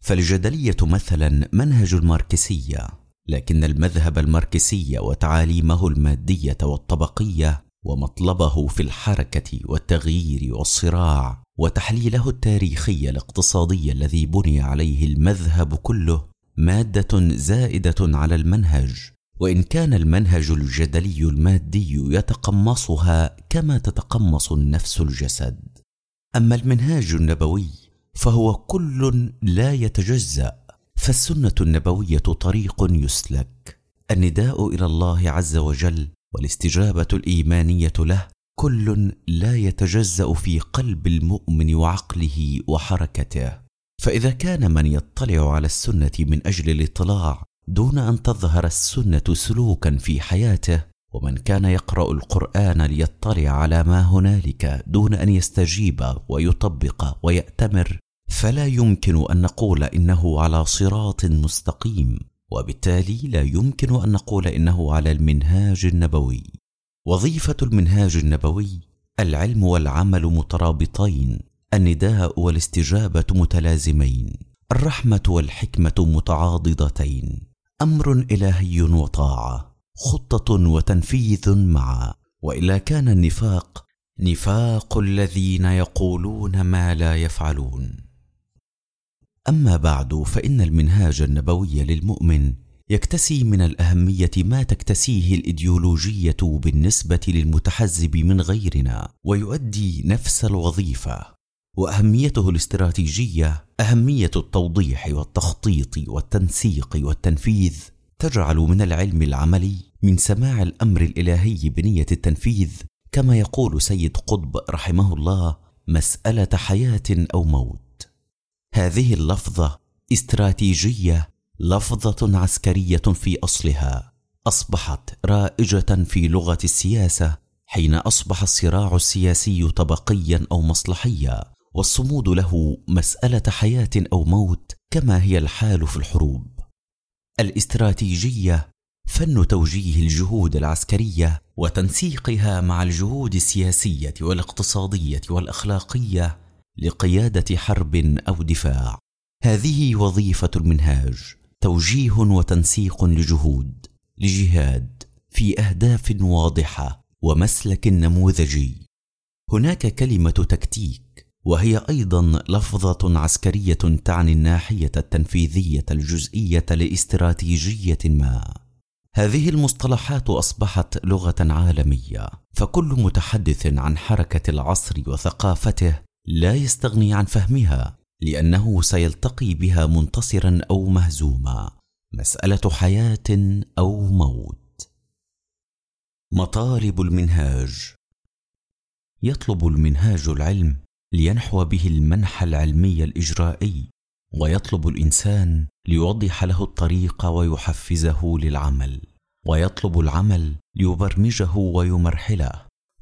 فالجدلية 0.00 0.76
مثلا 0.82 1.48
منهج 1.52 1.94
الماركسية 1.94 2.88
لكن 3.28 3.64
المذهب 3.64 4.18
الماركسي 4.18 4.98
وتعاليمه 4.98 5.86
المادية 5.86 6.56
والطبقية 6.62 7.64
ومطلبه 7.84 8.66
في 8.66 8.82
الحركة 8.82 9.60
والتغيير 9.64 10.54
والصراع 10.54 11.42
وتحليله 11.58 12.28
التاريخي 12.28 13.10
الاقتصادي 13.10 13.92
الذي 13.92 14.26
بني 14.26 14.60
عليه 14.60 15.06
المذهب 15.06 15.74
كله 15.74 16.24
مادة 16.56 17.36
زائدة 17.36 17.94
على 18.00 18.34
المنهج. 18.34 19.13
وإن 19.40 19.62
كان 19.62 19.94
المنهج 19.94 20.50
الجدلي 20.50 21.22
المادي 21.22 22.14
يتقمصها 22.14 23.36
كما 23.50 23.78
تتقمص 23.78 24.52
النفس 24.52 25.00
الجسد. 25.00 25.58
أما 26.36 26.54
المنهاج 26.54 27.14
النبوي 27.14 27.68
فهو 28.14 28.54
كل 28.54 29.32
لا 29.42 29.72
يتجزأ 29.72 30.52
فالسنة 30.96 31.54
النبوية 31.60 32.18
طريق 32.18 32.86
يسلك. 32.90 33.80
النداء 34.10 34.68
إلى 34.68 34.86
الله 34.86 35.30
عز 35.30 35.56
وجل 35.56 36.08
والاستجابة 36.34 37.08
الإيمانية 37.12 37.92
له 37.98 38.28
كل 38.58 39.12
لا 39.28 39.56
يتجزأ 39.56 40.32
في 40.32 40.60
قلب 40.60 41.06
المؤمن 41.06 41.74
وعقله 41.74 42.60
وحركته. 42.66 43.64
فإذا 44.02 44.30
كان 44.30 44.70
من 44.70 44.86
يطلع 44.86 45.52
على 45.52 45.66
السنة 45.66 46.10
من 46.18 46.46
أجل 46.46 46.70
الاطلاع 46.70 47.44
دون 47.68 47.98
أن 47.98 48.22
تظهر 48.22 48.66
السنة 48.66 49.22
سلوكا 49.32 49.96
في 49.96 50.20
حياته 50.20 50.84
ومن 51.12 51.36
كان 51.36 51.64
يقرأ 51.64 52.12
القرآن 52.12 52.82
ليطلع 52.82 53.50
على 53.50 53.82
ما 53.82 54.02
هنالك 54.02 54.84
دون 54.86 55.14
أن 55.14 55.28
يستجيب 55.28 56.04
ويطبق 56.28 57.16
ويأتمر 57.22 57.98
فلا 58.28 58.66
يمكن 58.66 59.30
أن 59.30 59.42
نقول 59.42 59.84
إنه 59.84 60.40
على 60.40 60.64
صراط 60.64 61.24
مستقيم 61.24 62.18
وبالتالي 62.50 63.28
لا 63.28 63.42
يمكن 63.42 64.02
أن 64.02 64.12
نقول 64.12 64.46
إنه 64.46 64.92
على 64.92 65.12
المنهاج 65.12 65.86
النبوي. 65.86 66.42
وظيفة 67.06 67.56
المنهاج 67.62 68.16
النبوي 68.16 68.80
العلم 69.20 69.64
والعمل 69.64 70.26
مترابطين 70.26 71.40
النداء 71.74 72.40
والاستجابة 72.40 73.24
متلازمين 73.30 74.32
الرحمة 74.72 75.22
والحكمة 75.28 75.94
متعاضدتين. 75.98 77.53
أمر 77.84 78.12
إلهي 78.30 78.82
وطاعه 78.82 79.76
خطة 79.96 80.54
وتنفيذ 80.54 81.54
معا 81.54 82.14
وإلا 82.42 82.78
كان 82.78 83.08
النفاق 83.08 83.84
نفاق 84.20 84.98
الذين 84.98 85.64
يقولون 85.64 86.60
ما 86.60 86.94
لا 86.94 87.16
يفعلون. 87.16 87.96
أما 89.48 89.76
بعد 89.76 90.14
فإن 90.14 90.60
المنهاج 90.60 91.22
النبوي 91.22 91.84
للمؤمن 91.84 92.54
يكتسي 92.90 93.44
من 93.44 93.60
الأهمية 93.60 94.30
ما 94.36 94.62
تكتسيه 94.62 95.34
الإيديولوجية 95.34 96.36
بالنسبة 96.42 97.20
للمتحزب 97.28 98.16
من 98.16 98.40
غيرنا 98.40 99.08
ويؤدي 99.24 100.02
نفس 100.06 100.44
الوظيفة. 100.44 101.33
وأهميته 101.76 102.50
الاستراتيجية 102.50 103.64
أهمية 103.80 104.30
التوضيح 104.36 105.08
والتخطيط 105.12 106.08
والتنسيق 106.08 106.96
والتنفيذ 106.96 107.76
تجعل 108.18 108.56
من 108.56 108.82
العلم 108.82 109.22
العملي 109.22 109.76
من 110.02 110.16
سماع 110.16 110.62
الأمر 110.62 111.00
الإلهي 111.00 111.68
بنية 111.68 112.06
التنفيذ 112.12 112.70
كما 113.12 113.38
يقول 113.38 113.82
سيد 113.82 114.16
قطب 114.16 114.56
رحمه 114.70 115.14
الله 115.14 115.56
مسألة 115.88 116.48
حياة 116.54 117.26
أو 117.34 117.44
موت. 117.44 118.08
هذه 118.74 119.14
اللفظة 119.14 119.80
استراتيجية 120.12 121.28
لفظة 121.60 122.38
عسكرية 122.38 122.96
في 122.96 123.38
أصلها 123.44 124.12
أصبحت 124.46 125.10
رائجة 125.24 126.04
في 126.04 126.28
لغة 126.28 126.58
السياسة 126.64 127.36
حين 127.66 127.94
أصبح 127.94 128.42
الصراع 128.42 128.96
السياسي 128.96 129.68
طبقيا 129.68 130.46
أو 130.52 130.60
مصلحيا. 130.60 131.53
والصمود 131.74 132.28
له 132.28 132.78
مسألة 132.88 133.42
حياة 133.48 133.90
أو 134.12 134.24
موت 134.24 134.72
كما 134.90 135.22
هي 135.22 135.38
الحال 135.38 135.86
في 135.86 135.96
الحروب. 135.96 136.60
الإستراتيجية 137.40 138.70
فن 139.08 139.46
توجيه 139.46 140.02
الجهود 140.02 140.56
العسكرية 140.56 141.42
وتنسيقها 141.56 142.60
مع 142.60 142.82
الجهود 142.82 143.34
السياسية 143.34 144.14
والاقتصادية 144.20 145.20
والأخلاقية 145.30 146.38
لقيادة 146.78 147.56
حرب 147.56 147.96
أو 148.28 148.34
دفاع. 148.34 148.98
هذه 149.42 149.96
وظيفة 149.96 150.50
المنهاج 150.56 151.34
توجيه 151.60 152.18
وتنسيق 152.18 153.04
لجهود 153.04 153.86
لجهاد 154.18 155.02
في 155.30 155.60
أهداف 155.60 156.16
واضحة 156.20 157.04
ومسلك 157.22 157.86
نموذجي. 157.88 158.86
هناك 159.52 159.86
كلمة 159.86 160.30
تكتيك 160.30 161.03
وهي 161.44 161.82
أيضا 161.88 162.42
لفظة 162.48 163.18
عسكرية 163.18 163.78
تعني 164.04 164.32
الناحية 164.32 164.92
التنفيذية 164.96 165.84
الجزئية 165.90 166.66
لاستراتيجية 166.70 167.98
ما. 168.04 168.54
هذه 169.14 169.48
المصطلحات 169.48 170.30
أصبحت 170.30 171.04
لغة 171.04 171.34
عالمية 171.40 172.28
فكل 172.52 172.84
متحدث 172.84 173.66
عن 173.66 173.98
حركة 173.98 174.50
العصر 174.50 175.02
وثقافته 175.06 176.00
لا 176.26 176.54
يستغني 176.54 177.14
عن 177.14 177.24
فهمها 177.24 177.98
لأنه 178.20 178.82
سيلتقي 178.82 179.54
بها 179.54 179.86
منتصرا 179.86 180.60
أو 180.70 180.86
مهزوما. 180.86 181.70
مسألة 182.14 182.70
حياة 182.70 183.62
أو 183.78 184.06
موت. 184.06 184.88
مطالب 186.32 187.00
المنهاج. 187.00 187.94
يطلب 189.22 189.66
المنهاج 189.66 190.28
العلم 190.28 190.83
لينحو 191.14 191.64
به 191.64 191.86
المنح 191.86 192.42
العلمي 192.42 193.04
الإجرائي 193.04 193.90
ويطلب 194.40 194.88
الإنسان 194.88 195.66
ليوضح 195.88 196.44
له 196.44 196.62
الطريق 196.62 197.26
ويحفزه 197.26 198.36
للعمل 198.38 199.00
ويطلب 199.46 200.00
العمل 200.00 200.54
ليبرمجه 200.76 201.56
ويمرحله 201.56 202.50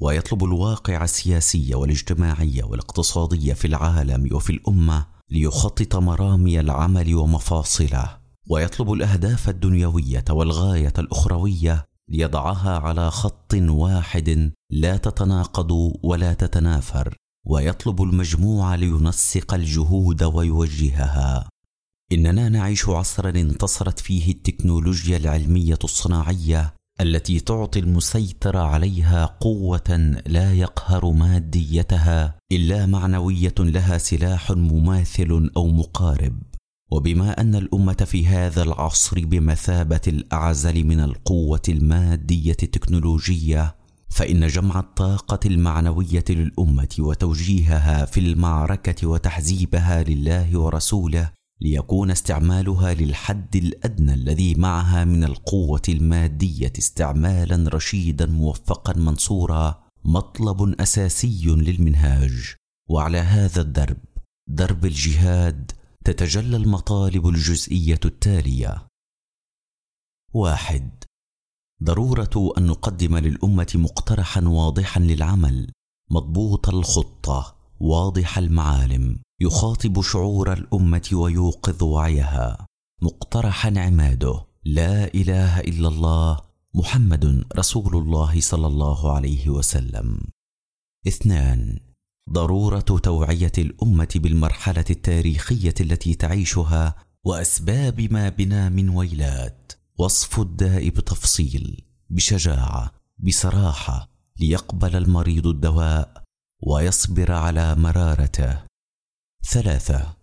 ويطلب 0.00 0.44
الواقع 0.44 1.04
السياسي 1.04 1.74
والاجتماعي 1.74 2.62
والاقتصادي 2.62 3.54
في 3.54 3.66
العالم 3.66 4.28
وفي 4.34 4.50
الأمة 4.50 5.06
ليخطط 5.30 5.96
مرامي 5.96 6.60
العمل 6.60 7.14
ومفاصله 7.14 8.18
ويطلب 8.50 8.92
الأهداف 8.92 9.48
الدنيوية 9.48 10.24
والغاية 10.30 10.92
الأخروية 10.98 11.84
ليضعها 12.08 12.78
على 12.78 13.10
خط 13.10 13.54
واحد 13.54 14.52
لا 14.70 14.96
تتناقض 14.96 15.70
ولا 16.02 16.32
تتنافر. 16.34 17.16
ويطلب 17.46 18.02
المجموع 18.02 18.74
لينسق 18.74 19.54
الجهود 19.54 20.22
ويوجهها. 20.22 21.48
إننا 22.12 22.48
نعيش 22.48 22.88
عصرا 22.88 23.30
انتصرت 23.30 24.00
فيه 24.00 24.32
التكنولوجيا 24.32 25.16
العلمية 25.16 25.78
الصناعية 25.84 26.74
التي 27.00 27.40
تعطي 27.40 27.78
المسيطر 27.78 28.56
عليها 28.56 29.24
قوة 29.24 30.20
لا 30.26 30.52
يقهر 30.52 31.10
ماديتها 31.10 32.38
إلا 32.52 32.86
معنوية 32.86 33.54
لها 33.58 33.98
سلاح 33.98 34.50
مماثل 34.50 35.50
أو 35.56 35.68
مقارب. 35.68 36.42
وبما 36.90 37.40
أن 37.40 37.54
الأمة 37.54 37.92
في 37.92 38.26
هذا 38.26 38.62
العصر 38.62 39.24
بمثابة 39.24 40.00
الأعزل 40.06 40.84
من 40.84 41.00
القوة 41.00 41.62
المادية 41.68 42.56
التكنولوجية 42.62 43.76
فإن 44.12 44.46
جمع 44.46 44.80
الطاقة 44.80 45.40
المعنوية 45.46 46.24
للأمة 46.30 46.96
وتوجيهها 46.98 48.04
في 48.04 48.20
المعركة 48.20 49.06
وتحزيبها 49.06 50.02
لله 50.02 50.58
ورسوله 50.58 51.32
ليكون 51.60 52.10
استعمالها 52.10 52.94
للحد 52.94 53.56
الأدنى 53.56 54.14
الذي 54.14 54.54
معها 54.54 55.04
من 55.04 55.24
القوة 55.24 55.82
المادية 55.88 56.72
استعمالا 56.78 57.70
رشيدا 57.70 58.26
موفقا 58.26 58.98
منصورا 58.98 59.82
مطلب 60.04 60.80
أساسي 60.80 61.44
للمنهاج. 61.46 62.54
وعلى 62.90 63.18
هذا 63.18 63.60
الدرب 63.60 63.98
درب 64.48 64.84
الجهاد 64.84 65.72
تتجلى 66.04 66.56
المطالب 66.56 67.28
الجزئية 67.28 68.00
التالية. 68.04 68.86
واحد 70.34 71.04
ضرورة 71.82 72.52
أن 72.58 72.66
نقدم 72.66 73.16
للأمة 73.16 73.72
مقترحا 73.74 74.40
واضحا 74.40 75.00
للعمل 75.00 75.70
مضبوط 76.10 76.68
الخطة 76.68 77.56
واضح 77.80 78.38
المعالم 78.38 79.18
يخاطب 79.40 80.02
شعور 80.02 80.52
الأمة 80.52 81.10
ويوقظ 81.12 81.82
وعيها. 81.82 82.66
مقترحا 83.02 83.72
عماده 83.76 84.44
لا 84.64 85.14
إله 85.14 85.60
إلا 85.60 85.88
الله 85.88 86.40
محمد 86.74 87.44
رسول 87.56 87.96
الله 87.96 88.40
صلى 88.40 88.66
الله 88.66 89.12
عليه 89.12 89.48
وسلم. 89.48 90.18
اثنان 91.08 91.78
ضرورة 92.30 92.78
توعية 93.02 93.52
الأمة 93.58 94.08
بالمرحلة 94.14 94.84
التاريخية 94.90 95.74
التي 95.80 96.14
تعيشها 96.14 96.94
وأسباب 97.24 98.00
ما 98.00 98.28
بنا 98.28 98.68
من 98.68 98.88
ويلات. 98.88 99.72
وصف 99.98 100.40
الداء 100.40 100.88
بتفصيل 100.88 101.84
بشجاعة 102.10 102.92
بصراحة 103.18 104.08
ليقبل 104.40 104.96
المريض 104.96 105.46
الدواء 105.46 106.22
ويصبر 106.62 107.32
على 107.32 107.74
مرارته. 107.74 108.58
ثلاثة 109.44 110.16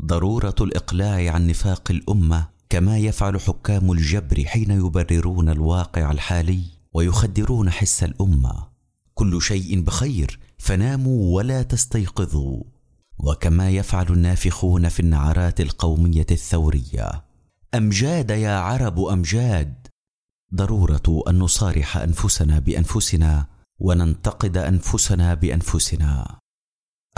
ضرورة 0.00 0.54
الإقلاع 0.60 1.32
عن 1.34 1.46
نفاق 1.46 1.90
الأمة 1.90 2.48
كما 2.68 2.98
يفعل 2.98 3.40
حكام 3.40 3.92
الجبر 3.92 4.44
حين 4.44 4.70
يبررون 4.70 5.48
الواقع 5.48 6.10
الحالي 6.10 6.64
ويخدرون 6.92 7.70
حس 7.70 8.04
الأمة. 8.04 8.68
كل 9.14 9.42
شيء 9.42 9.80
بخير 9.80 10.40
فناموا 10.58 11.36
ولا 11.36 11.62
تستيقظوا. 11.62 12.62
وكما 13.18 13.70
يفعل 13.70 14.06
النافخون 14.06 14.88
في 14.88 15.00
النعرات 15.00 15.60
القومية 15.60 16.26
الثورية. 16.30 17.24
أمجاد 17.76 18.30
يا 18.30 18.56
عرب 18.56 19.00
أمجاد. 19.00 19.86
ضرورة 20.54 21.22
أن 21.28 21.38
نصارح 21.38 21.96
أنفسنا 21.96 22.58
بأنفسنا 22.58 23.46
وننتقد 23.78 24.56
أنفسنا 24.56 25.34
بأنفسنا. 25.34 26.38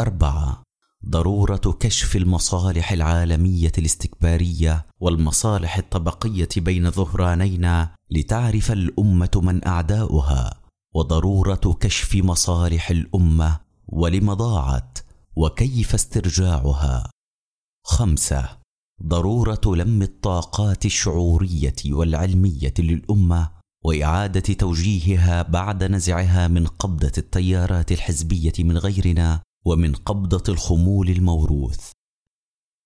أربعة 0.00 0.62
ضرورة 1.08 1.76
كشف 1.80 2.16
المصالح 2.16 2.92
العالمية 2.92 3.72
الاستكبارية 3.78 4.86
والمصالح 5.00 5.76
الطبقية 5.76 6.48
بين 6.56 6.90
ظهرانينا 6.90 7.94
لتعرف 8.10 8.72
الأمة 8.72 9.30
من 9.42 9.66
أعداؤها. 9.66 10.60
وضرورة 10.94 11.76
كشف 11.80 12.14
مصالح 12.14 12.90
الأمة 12.90 13.60
ولم 13.88 14.32
ضاعت 14.34 14.98
وكيف 15.36 15.94
استرجاعها. 15.94 17.10
خمسة 17.84 18.65
ضرورة 19.02 19.60
لم 19.66 20.02
الطاقات 20.02 20.86
الشعورية 20.86 21.76
والعلمية 21.86 22.74
للأمة 22.78 23.50
وإعادة 23.84 24.40
توجيهها 24.40 25.42
بعد 25.42 25.84
نزعها 25.84 26.48
من 26.48 26.66
قبضة 26.66 27.12
التيارات 27.18 27.92
الحزبية 27.92 28.52
من 28.58 28.78
غيرنا 28.78 29.42
ومن 29.64 29.94
قبضة 29.94 30.42
الخمول 30.48 31.10
الموروث. 31.10 31.90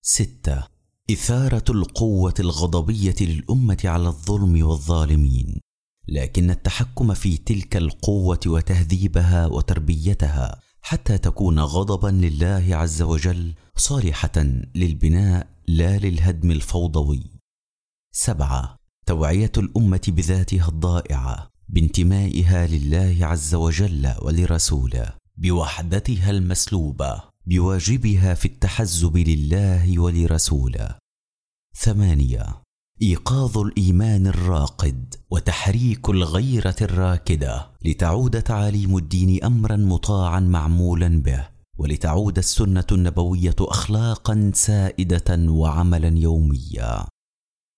ستة. 0.01 0.63
إثارة 1.11 1.63
القوة 1.69 2.33
الغضبية 2.39 3.15
للأمة 3.21 3.77
على 3.85 4.07
الظلم 4.07 4.65
والظالمين. 4.65 5.59
لكن 6.07 6.51
التحكم 6.51 7.13
في 7.13 7.37
تلك 7.37 7.77
القوة 7.77 8.39
وتهذيبها 8.47 9.47
وتربيتها 9.47 10.59
حتى 10.81 11.17
تكون 11.17 11.59
غضبا 11.59 12.07
لله 12.07 12.75
عز 12.75 13.01
وجل 13.01 13.53
صالحة 13.75 14.31
للبناء 14.75 15.47
لا 15.71 15.97
للهدم 15.97 16.51
الفوضوي. 16.51 17.39
سبعة. 18.15 18.75
توعية 19.05 19.51
الأمة 19.57 20.01
بذاتها 20.07 20.67
الضائعة 20.67 21.49
بانتمائها 21.69 22.67
لله 22.67 23.25
عز 23.25 23.55
وجل 23.55 24.13
ولرسوله 24.21 25.13
بوحدتها 25.37 26.29
المسلوبة 26.31 27.23
بواجبها 27.45 28.33
في 28.33 28.45
التحزب 28.45 29.17
لله 29.17 29.99
ولرسوله. 29.99 30.95
ثمانية. 31.75 32.61
إيقاظ 33.01 33.57
الإيمان 33.57 34.27
الراقد 34.27 35.15
وتحريك 35.29 36.09
الغيرة 36.09 36.75
الراكدة 36.81 37.71
لتعود 37.85 38.41
تعاليم 38.41 38.97
الدين 38.97 39.43
امرا 39.43 39.75
مطاعا 39.75 40.39
معمولا 40.39 41.21
به. 41.21 41.60
ولتعود 41.77 42.37
السنة 42.37 42.85
النبوية 42.91 43.55
اخلاقا 43.59 44.51
سائدة 44.53 45.51
وعملا 45.51 46.19
يوميا. 46.19 47.05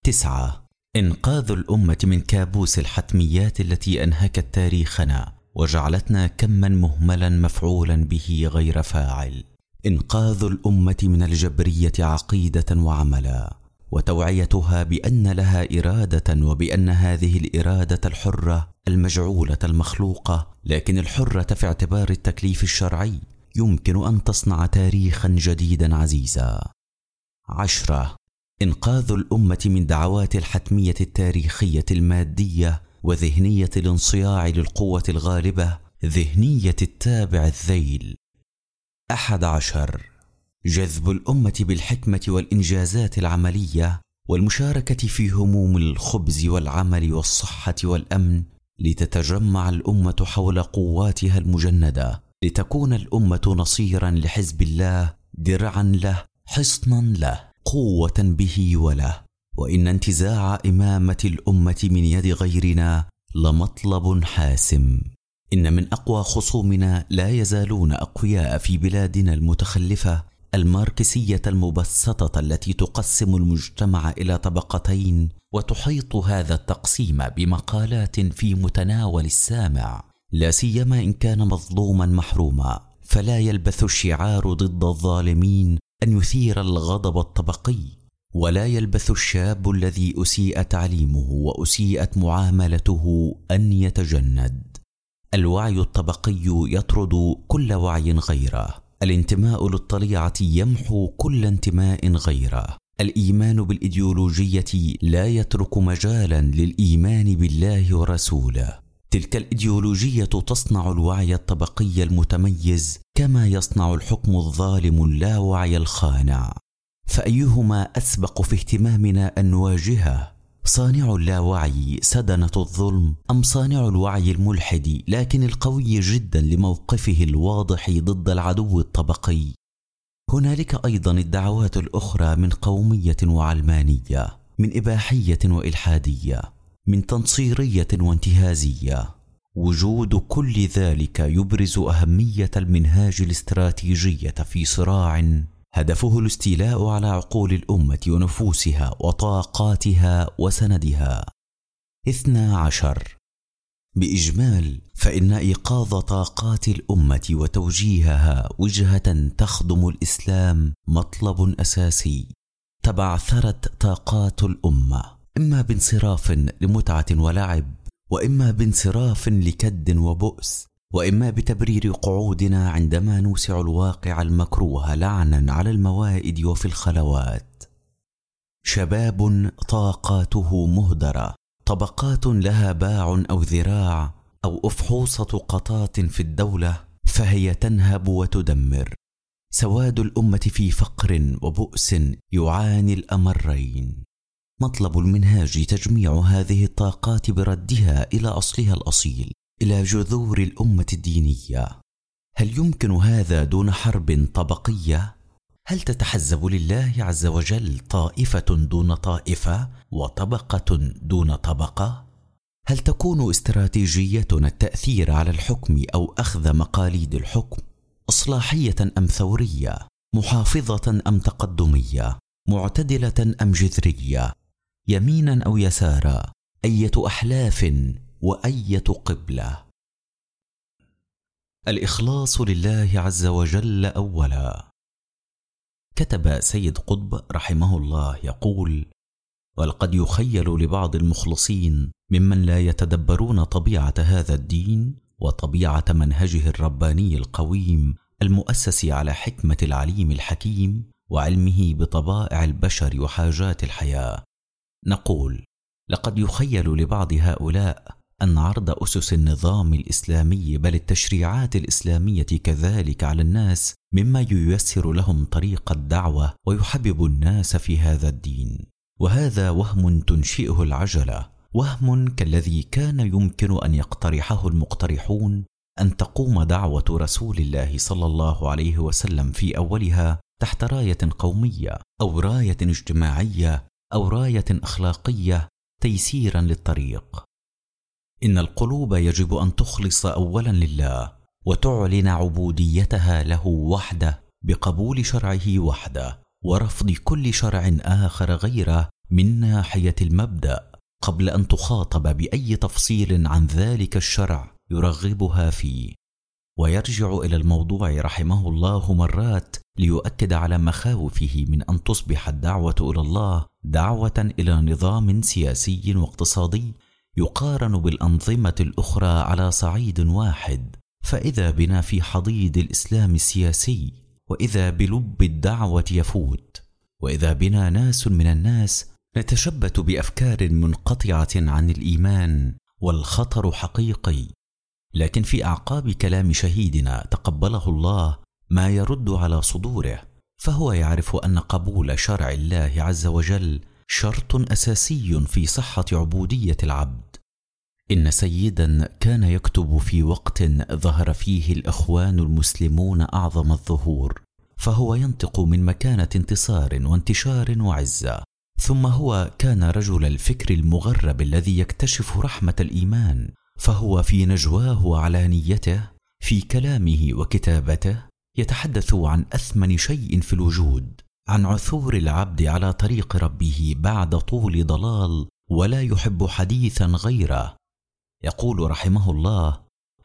تسعة. 0.06 0.68
إنقاذ 0.96 1.52
الأمة 1.52 1.98
من 2.04 2.22
كابوس 2.22 2.80
الحتميات 2.80 3.62
التي 3.62 4.04
أنهكت 4.04 4.46
تاريخنا 4.54 5.34
وجعلتنا 5.56 6.28
كما 6.28 6.70
مهملا 6.70 7.30
مفعولا 7.30 7.96
به 7.96 8.50
غير 8.54 8.82
فاعل. 8.82 9.44
إنقاذ 9.86 10.44
الأمة 10.44 10.98
من 11.04 11.24
الجبرية 11.24 11.91
عقيدة 12.00 12.66
وعملا 12.76 13.58
وتوعيتها 13.91 14.84
بأن 14.84 15.28
لها 15.28 15.80
إرادة 15.80 16.46
وبأن 16.46 16.89
هذه 16.89 17.38
الإرادة 17.38 18.02
الحرة 18.06 18.70
المجعولة 18.88 19.58
المخلوقة 19.64 20.48
لكن 20.66 20.98
الحرة 20.98 21.54
في 21.54 21.66
اعتبار 21.66 22.10
التكليف 22.10 22.64
الشرعي 22.64 23.20
يمكن 23.56 24.06
أن 24.08 24.24
تصنع 24.24 24.66
تاريخا 24.66 25.28
جديدا 25.30 25.95
عزيزا. 25.95 26.62
عشرة. 27.49 28.16
إنقاذ 28.62 29.12
الأمة 29.12 29.60
من 29.66 29.86
دعوات 29.86 30.36
الحتمية 30.36 30.95
التاريخية 31.01 31.86
المادية 31.91 32.82
وذهنية 33.04 33.70
الانصياع 33.78 34.47
للقوة 34.47 35.04
الغالبة 35.10 35.78
ذهنية 36.06 36.76
التابع 36.82 37.47
الذيل. 37.47 38.16
أحد 39.12 39.43
عشر. 39.43 40.01
جذب 40.66 41.10
الأمة 41.10 41.54
بالحكمة 41.60 42.22
والإنجازات 42.28 43.18
العملية 43.18 44.01
والمشاركة 44.30 45.08
في 45.08 45.30
هموم 45.30 45.78
الخبز 45.78 46.45
والعمل 46.45 47.14
والصحة 47.14 47.76
والأمن 47.84 48.43
لتتجمع 48.80 49.70
الأمة 49.70 50.16
حول 50.26 50.64
قواتها 50.64 51.38
المجندة. 51.38 52.22
لتكون 52.44 52.94
الأمة 52.94 53.41
نصيرا 53.48 54.12
لحزب 54.12 54.62
الله 54.62 55.14
درعا 55.34 55.84
له 55.84 56.24
حصنا 56.46 57.18
له 57.18 57.39
قوة 57.66 58.14
به 58.20 58.78
وله. 58.78 59.22
وإن 59.58 59.88
انتزاع 59.88 60.60
إمامة 60.66 61.18
الأمة 61.26 61.82
من 61.84 62.04
يد 62.04 62.28
غيرنا 62.28 63.06
لمطلب 63.36 64.24
حاسم. 64.24 65.02
إن 65.54 65.74
من 65.74 65.94
أقوى 65.94 66.24
خصومنا 66.24 67.06
لا 67.10 67.30
يزالون 67.30 67.91
أقوياء 67.91 68.58
في 68.58 68.78
بلادنا 68.78 69.34
المتخلفة 69.34 70.24
الماركسية 70.54 71.41
المبسطة 71.48 72.39
التي 72.39 72.74
تقسم 72.74 73.36
المجتمع 73.36 74.10
إلى 74.10 74.38
طبقتين 74.38 75.30
وتحيط 75.54 76.16
هذا 76.16 76.56
التقسيم 76.56 77.18
بمقالات 77.38 78.20
في 78.20 78.56
متناول 78.56 79.26
السامع. 79.26 80.12
لا 80.34 80.51
سيما 80.51 80.99
إن 80.99 81.13
كان 81.13 81.39
مظلوما 81.39 82.05
محروما 82.05 82.79
فلا 83.01 83.39
يلبث 83.39 83.84
الشعار 83.84 84.53
ضد 84.53 84.84
الظالمين 84.84 85.77
أن 86.03 86.17
يثير 86.17 86.61
الغضب 86.61 87.17
الطبقي 87.17 87.77
ولا 88.34 88.65
يلبث 88.65 89.11
الشاب 89.11 89.69
الذي 89.69 90.13
أسيء 90.17 90.61
تعليمه 90.61 91.31
وأسيئت 91.31 92.17
معاملته 92.17 93.36
أن 93.51 93.73
يتجند. 93.73 94.77
الوعي 95.34 95.79
الطبقي 95.79 96.41
يطرد 96.45 97.36
كل 97.47 97.73
وعي 97.73 98.11
غيره 98.11 98.75
الانتماء 99.03 99.69
للطليعة 99.69 100.34
يمحو 100.41 101.07
كل 101.07 101.45
انتماء 101.45 102.07
غيره. 102.07 102.77
الإيمان 103.01 103.63
بالإيديولوجية 103.63 104.95
لا 105.01 105.27
يترك 105.27 105.77
مجالا 105.77 106.41
للإيمان 106.41 107.36
بالله 107.36 107.97
ورسوله. 107.97 108.82
تلك 109.14 109.36
الإيديولوجية 109.36 110.26
تصنع 110.26 110.91
الوعي 110.91 111.34
الطبقي 111.34 112.03
المتميز 112.03 112.99
كما 113.18 113.47
يصنع 113.47 113.93
الحكم 113.93 114.36
الظالم 114.36 115.03
اللاوعي 115.03 115.78
الخانع. 115.78 116.53
فأيهما 117.07 117.82
أسبق 117.84 118.41
في 118.41 118.55
اهتمامنا 118.55 119.34
أن 119.38 119.51
نواجهه؟ 119.51 120.34
صانع 120.66 121.16
اللاوعي 121.16 121.99
سدنة 122.01 122.51
الظلم 122.57 123.16
أم 123.32 123.43
صانع 123.43 123.88
الوعي 123.88 124.32
الملحد 124.32 125.01
لكن 125.07 125.43
القوي 125.43 125.99
جدا 125.99 126.41
لموقفه 126.41 127.24
الواضح 127.24 127.89
ضد 127.89 128.30
العدو 128.30 128.80
الطبقي؟ 128.80 129.45
هنالك 130.30 130.86
أيضا 130.86 131.11
الدعوات 131.11 131.78
الأخرى 131.78 132.36
من 132.36 132.49
قومية 132.49 133.18
وعلمانية 133.24 134.38
من 134.59 134.78
إباحية 134.78 135.39
وإلحادية. 135.45 136.53
من 136.88 137.05
تنصيرية 137.05 137.88
وانتهازية. 137.99 139.09
وجود 139.55 140.15
كل 140.15 140.65
ذلك 140.65 141.19
يبرز 141.19 141.77
أهمية 141.77 142.51
المنهاج 142.57 143.21
الاستراتيجية 143.21 144.29
في 144.29 144.65
صراع 144.65 145.43
هدفه 145.73 146.19
الاستيلاء 146.19 146.86
على 146.86 147.07
عقول 147.07 147.53
الأمة 147.53 147.99
ونفوسها 148.07 148.95
وطاقاتها 148.99 150.29
وسندها. 150.39 151.25
اثنا 152.07 152.57
عشر. 152.57 153.17
بإجمال 153.95 154.81
فإن 154.95 155.34
إيقاظ 155.34 155.99
طاقات 155.99 156.67
الأمة 156.67 157.27
وتوجيهها 157.31 158.49
وجهة 158.59 159.27
تخدم 159.38 159.88
الإسلام 159.88 160.73
مطلب 160.88 161.59
أساسي. 161.59 162.27
تبعثرت 162.84 163.81
طاقات 163.81 164.43
الأمة. 164.43 165.12
إما 165.38 165.61
بانصراف 165.61 166.31
لمتعة 166.61 167.05
ولعب 167.11 167.73
وإما 168.11 168.51
بانصراف 168.51 169.29
لكد 169.29 169.97
وبؤس 169.97 170.67
وإما 170.93 171.29
بتبرير 171.29 171.91
قعودنا 171.91 172.69
عندما 172.69 173.21
نوسع 173.21 173.61
الواقع 173.61 174.21
المكروه 174.21 174.95
لعنا 174.95 175.53
على 175.53 175.69
الموائد 175.69 176.45
وفي 176.45 176.65
الخلوات. 176.65 177.63
شباب 178.65 179.51
طاقاته 179.67 180.65
مهدرة 180.65 181.36
طبقات 181.65 182.25
لها 182.25 182.71
باع 182.71 183.23
أو 183.29 183.41
ذراع 183.41 184.13
أو 184.45 184.61
أفحوصة 184.65 185.23
قطات 185.23 185.99
في 185.99 186.19
الدولة 186.19 186.84
فهي 187.05 187.53
تنهب 187.53 188.07
وتدمر. 188.07 188.93
سواد 189.53 189.99
الأمة 189.99 190.38
في 190.38 190.71
فقر 190.71 191.38
وبؤس 191.41 191.95
يعاني 192.31 192.93
الأمرين. 192.93 194.03
مطلب 194.64 194.97
المنهاج 194.97 195.66
تجميع 195.66 196.20
هذه 196.20 196.66
الطاقات 196.66 197.32
بردها 197.32 198.07
إلى 198.14 198.28
أصلها 198.28 198.74
الأصيل 198.74 199.32
إلى 199.61 199.84
جذور 199.84 200.38
الأمة 200.38 200.86
الدينية. 200.93 201.80
هل 202.38 202.57
يمكن 202.57 202.91
هذا 202.91 203.43
دون 203.43 203.72
حرب 203.72 204.28
طبقية؟ 204.34 205.16
هل 205.68 205.82
تتحزب 205.82 206.45
لله 206.45 206.93
عز 206.97 207.26
وجل 207.26 207.80
طائفة 207.80 208.45
دون 208.55 208.93
طائفة 208.93 209.70
وطبقة 209.91 210.76
دون 211.01 211.36
طبقة؟ 211.36 212.05
هل 212.68 212.78
تكون 212.78 213.30
استراتيجيتنا 213.30 214.47
التأثير 214.47 215.11
على 215.11 215.30
الحكم 215.30 215.84
أو 215.95 216.14
أخذ 216.18 216.55
مقاليد 216.55 217.16
الحكم 217.16 217.61
إصلاحية 218.09 218.76
أم 218.97 219.05
ثورية 219.05 219.78
محافظة 220.16 221.01
أم 221.07 221.20
تقدمية 221.20 222.18
معتدلة 222.49 223.36
أم 223.41 223.51
جذرية؟ 223.51 224.34
يمينا 224.88 225.43
أو 225.45 225.57
يسارا 225.57 226.31
أية 226.65 226.91
أحلاف 227.07 227.73
وأية 228.21 228.84
قبلة. 229.05 229.65
الإخلاص 231.67 232.41
لله 232.41 232.91
عز 232.95 233.25
وجل 233.25 233.86
أولا. 233.86 234.71
كتب 235.95 236.39
سيد 236.39 236.77
قطب 236.77 237.25
رحمه 237.31 237.77
الله 237.77 238.17
يقول 238.23 238.86
ولقد 239.57 239.95
يخيل 239.95 240.49
لبعض 240.49 240.95
المخلصين 240.95 241.91
ممن 242.11 242.41
لا 242.41 242.59
يتدبرون 242.59 243.43
طبيعة 243.43 243.93
هذا 243.97 244.34
الدين 244.34 244.95
وطبيعة 245.19 245.86
منهجه 245.89 246.49
الرباني 246.49 247.17
القويم 247.17 247.95
المؤسس 248.21 248.86
على 248.86 249.13
حكمة 249.13 249.57
العليم 249.63 250.11
الحكيم 250.11 250.91
وعلمه 251.09 251.73
بطبائع 251.73 252.43
البشر 252.43 253.01
وحاجات 253.01 253.63
الحياة. 253.63 254.23
نقول 254.88 255.43
لقد 255.89 256.17
يخيل 256.17 256.69
لبعض 256.69 257.13
هؤلاء 257.13 257.97
أن 258.21 258.38
عرض 258.38 258.84
أسس 258.84 259.13
النظام 259.13 259.73
الإسلامي 259.73 260.57
بل 260.57 260.75
التشريعات 260.75 261.55
الإسلامية 261.55 262.23
كذلك 262.23 263.03
على 263.03 263.21
الناس 263.21 263.73
مما 263.93 264.21
ييسر 264.21 264.91
لهم 264.91 265.25
طريق 265.25 265.71
الدعوة 265.71 266.34
ويحبب 266.47 267.05
الناس 267.05 267.55
في 267.55 267.79
هذا 267.79 268.09
الدين. 268.09 268.65
وهذا 268.99 269.49
وهم 269.49 269.99
تنشئه 269.99 270.63
العجلة 270.63 271.29
وهم 271.53 272.07
كالذي 272.07 272.63
كان 272.63 272.99
يمكن 272.99 273.63
أن 273.63 273.75
يقترحه 273.75 274.47
المقترحون 274.47 275.45
أن 275.81 275.97
تقوم 275.97 276.43
دعوة 276.43 276.86
رسول 276.89 277.38
الله 277.38 277.77
صلى 277.77 278.05
الله 278.05 278.49
عليه 278.49 278.77
وسلم 278.77 279.31
في 279.31 279.57
أولها 279.57 280.19
تحت 280.41 280.63
راية 280.63 280.97
قومية 281.19 281.79
أو 282.01 282.19
راية 282.19 282.57
اجتماعية 282.61 283.67
أو 283.94 284.08
راية 284.08 284.46
أخلاقية 284.52 285.48
تيسيرا 285.82 286.41
للطريق. 286.41 287.24
إن 288.24 288.38
القلوب 288.38 288.94
يجب 288.94 289.34
أن 289.34 289.56
تخلص 289.56 290.06
اولا 290.06 290.50
لله 290.50 291.14
وتعلن 291.46 292.08
عبوديتها 292.08 293.24
له 293.24 293.48
وحده 293.48 294.24
بقبول 294.46 295.06
شرعه 295.06 295.60
وحده 295.60 296.20
ورفض 296.44 296.91
كل 296.91 297.34
شرع 297.34 297.72
آخر 297.82 298.32
غيره 298.36 298.89
من 299.12 299.39
ناحية 299.39 299.96
المبدأ 300.02 300.72
قبل 301.04 301.30
أن 301.30 301.48
تخاطب 301.48 302.18
بأي 302.18 302.56
تفصيل 302.56 303.28
عن 303.28 303.46
ذلك 303.46 303.98
الشرع 303.98 304.56
يرغبها 304.72 305.50
فيه. 305.50 305.94
ويرجع 306.58 307.18
إلى 307.18 307.36
الموضوع 307.36 308.01
رحمه 308.01 308.49
الله 308.49 308.93
مرات 308.93 309.56
ليؤكد 309.78 310.34
على 310.34 310.58
مخاوفه 310.58 311.45
من 311.49 311.62
أن 311.62 311.84
تصبح 311.84 312.28
الدعوة 312.28 312.76
إلى 312.82 313.01
الله 313.01 313.45
دعوة 313.64 314.34
إلى 314.39 314.56
نظام 314.56 315.22
سياسي 315.22 315.93
واقتصادي 315.95 316.74
يقارن 317.18 317.78
بالأنظمة 317.78 318.56
الأخرى 318.60 319.08
على 319.08 319.51
صعيد 319.51 319.99
واحد. 319.99 320.76
فإذا 321.04 321.51
بنا 321.51 321.82
في 321.82 322.01
حضيض 322.01 322.58
الإسلام 322.58 323.16
السياسي 323.16 323.93
وإذا 324.30 324.70
بلب 324.70 325.22
الدعوة 325.22 325.86
يفوت 325.91 326.62
وإذا 326.99 327.34
بنا 327.34 327.70
ناس 327.70 328.08
من 328.08 328.28
الناس 328.28 328.86
نتشبت 329.18 329.80
بأفكار 329.80 330.49
منقطعة 330.49 331.28
عن 331.36 331.70
الإيمان 331.70 332.56
والخطر 332.82 333.51
حقيقي 333.51 334.28
لكن 334.96 335.24
في 335.24 335.46
أعقاب 335.46 335.91
كلام 335.91 336.34
شهيدنا 336.34 337.08
تقبله 337.12 337.70
الله 337.70 338.18
ما 338.50 338.70
يرد 338.70 339.10
على 339.10 339.41
صدوره 339.41 340.04
فهو 340.38 340.72
يعرف 340.72 341.16
أن 341.16 341.39
قبول 341.39 342.00
شرع 342.00 342.32
الله 342.32 342.74
عز 342.78 343.06
وجل 343.06 343.62
شرط 343.88 344.52
أساسي 344.52 345.20
في 345.28 345.46
صحة 345.46 345.86
عبودية 345.91 346.58
العبد. 346.64 347.16
إن 347.91 348.12
سيدا 348.12 348.89
كان 349.00 349.24
يكتب 349.24 349.78
في 349.78 350.04
وقت 350.04 350.44
ظهر 350.72 351.14
فيه 351.14 351.54
الإخوان 351.54 352.20
المسلمون 352.20 353.02
أعظم 353.02 353.52
الظهور 353.52 354.22
فهو 354.58 354.96
ينطق 354.96 355.39
من 355.39 355.66
مكانة 355.66 356.10
انتصار 356.16 356.80
وانتشار 356.86 357.56
وعزة 357.62 358.24
ثم 358.60 358.86
هو 358.86 359.32
كان 359.38 359.64
رجل 359.64 360.06
الفكر 360.06 360.54
المغرب 360.54 361.22
الذي 361.22 361.60
يكتشف 361.60 362.18
رحمة 362.18 362.56
الإيمان. 362.60 363.30
فهو 363.60 364.04
في 364.04 364.26
نجواه 364.26 364.86
وعلانيته 364.86 365.89
في 366.20 366.41
كلامه 366.41 367.10
وكتابته 367.14 368.04
يتحدث 368.38 368.93
عن 368.93 369.26
أثمن 369.34 369.78
شيء 369.78 370.22
في 370.22 370.34
الوجود 370.34 371.01
عن 371.28 371.45
عثور 371.45 371.97
العبد 371.97 372.43
على 372.43 372.74
طريق 372.74 373.16
ربه 373.16 373.76
بعد 373.78 374.18
طول 374.18 374.68
ضلال 374.68 375.28
ولا 375.49 375.82
يحب 375.82 376.28
حديثا 376.28 376.86
غيره. 376.86 377.56
يقول 378.24 378.72
رحمه 378.72 379.12
الله 379.12 379.60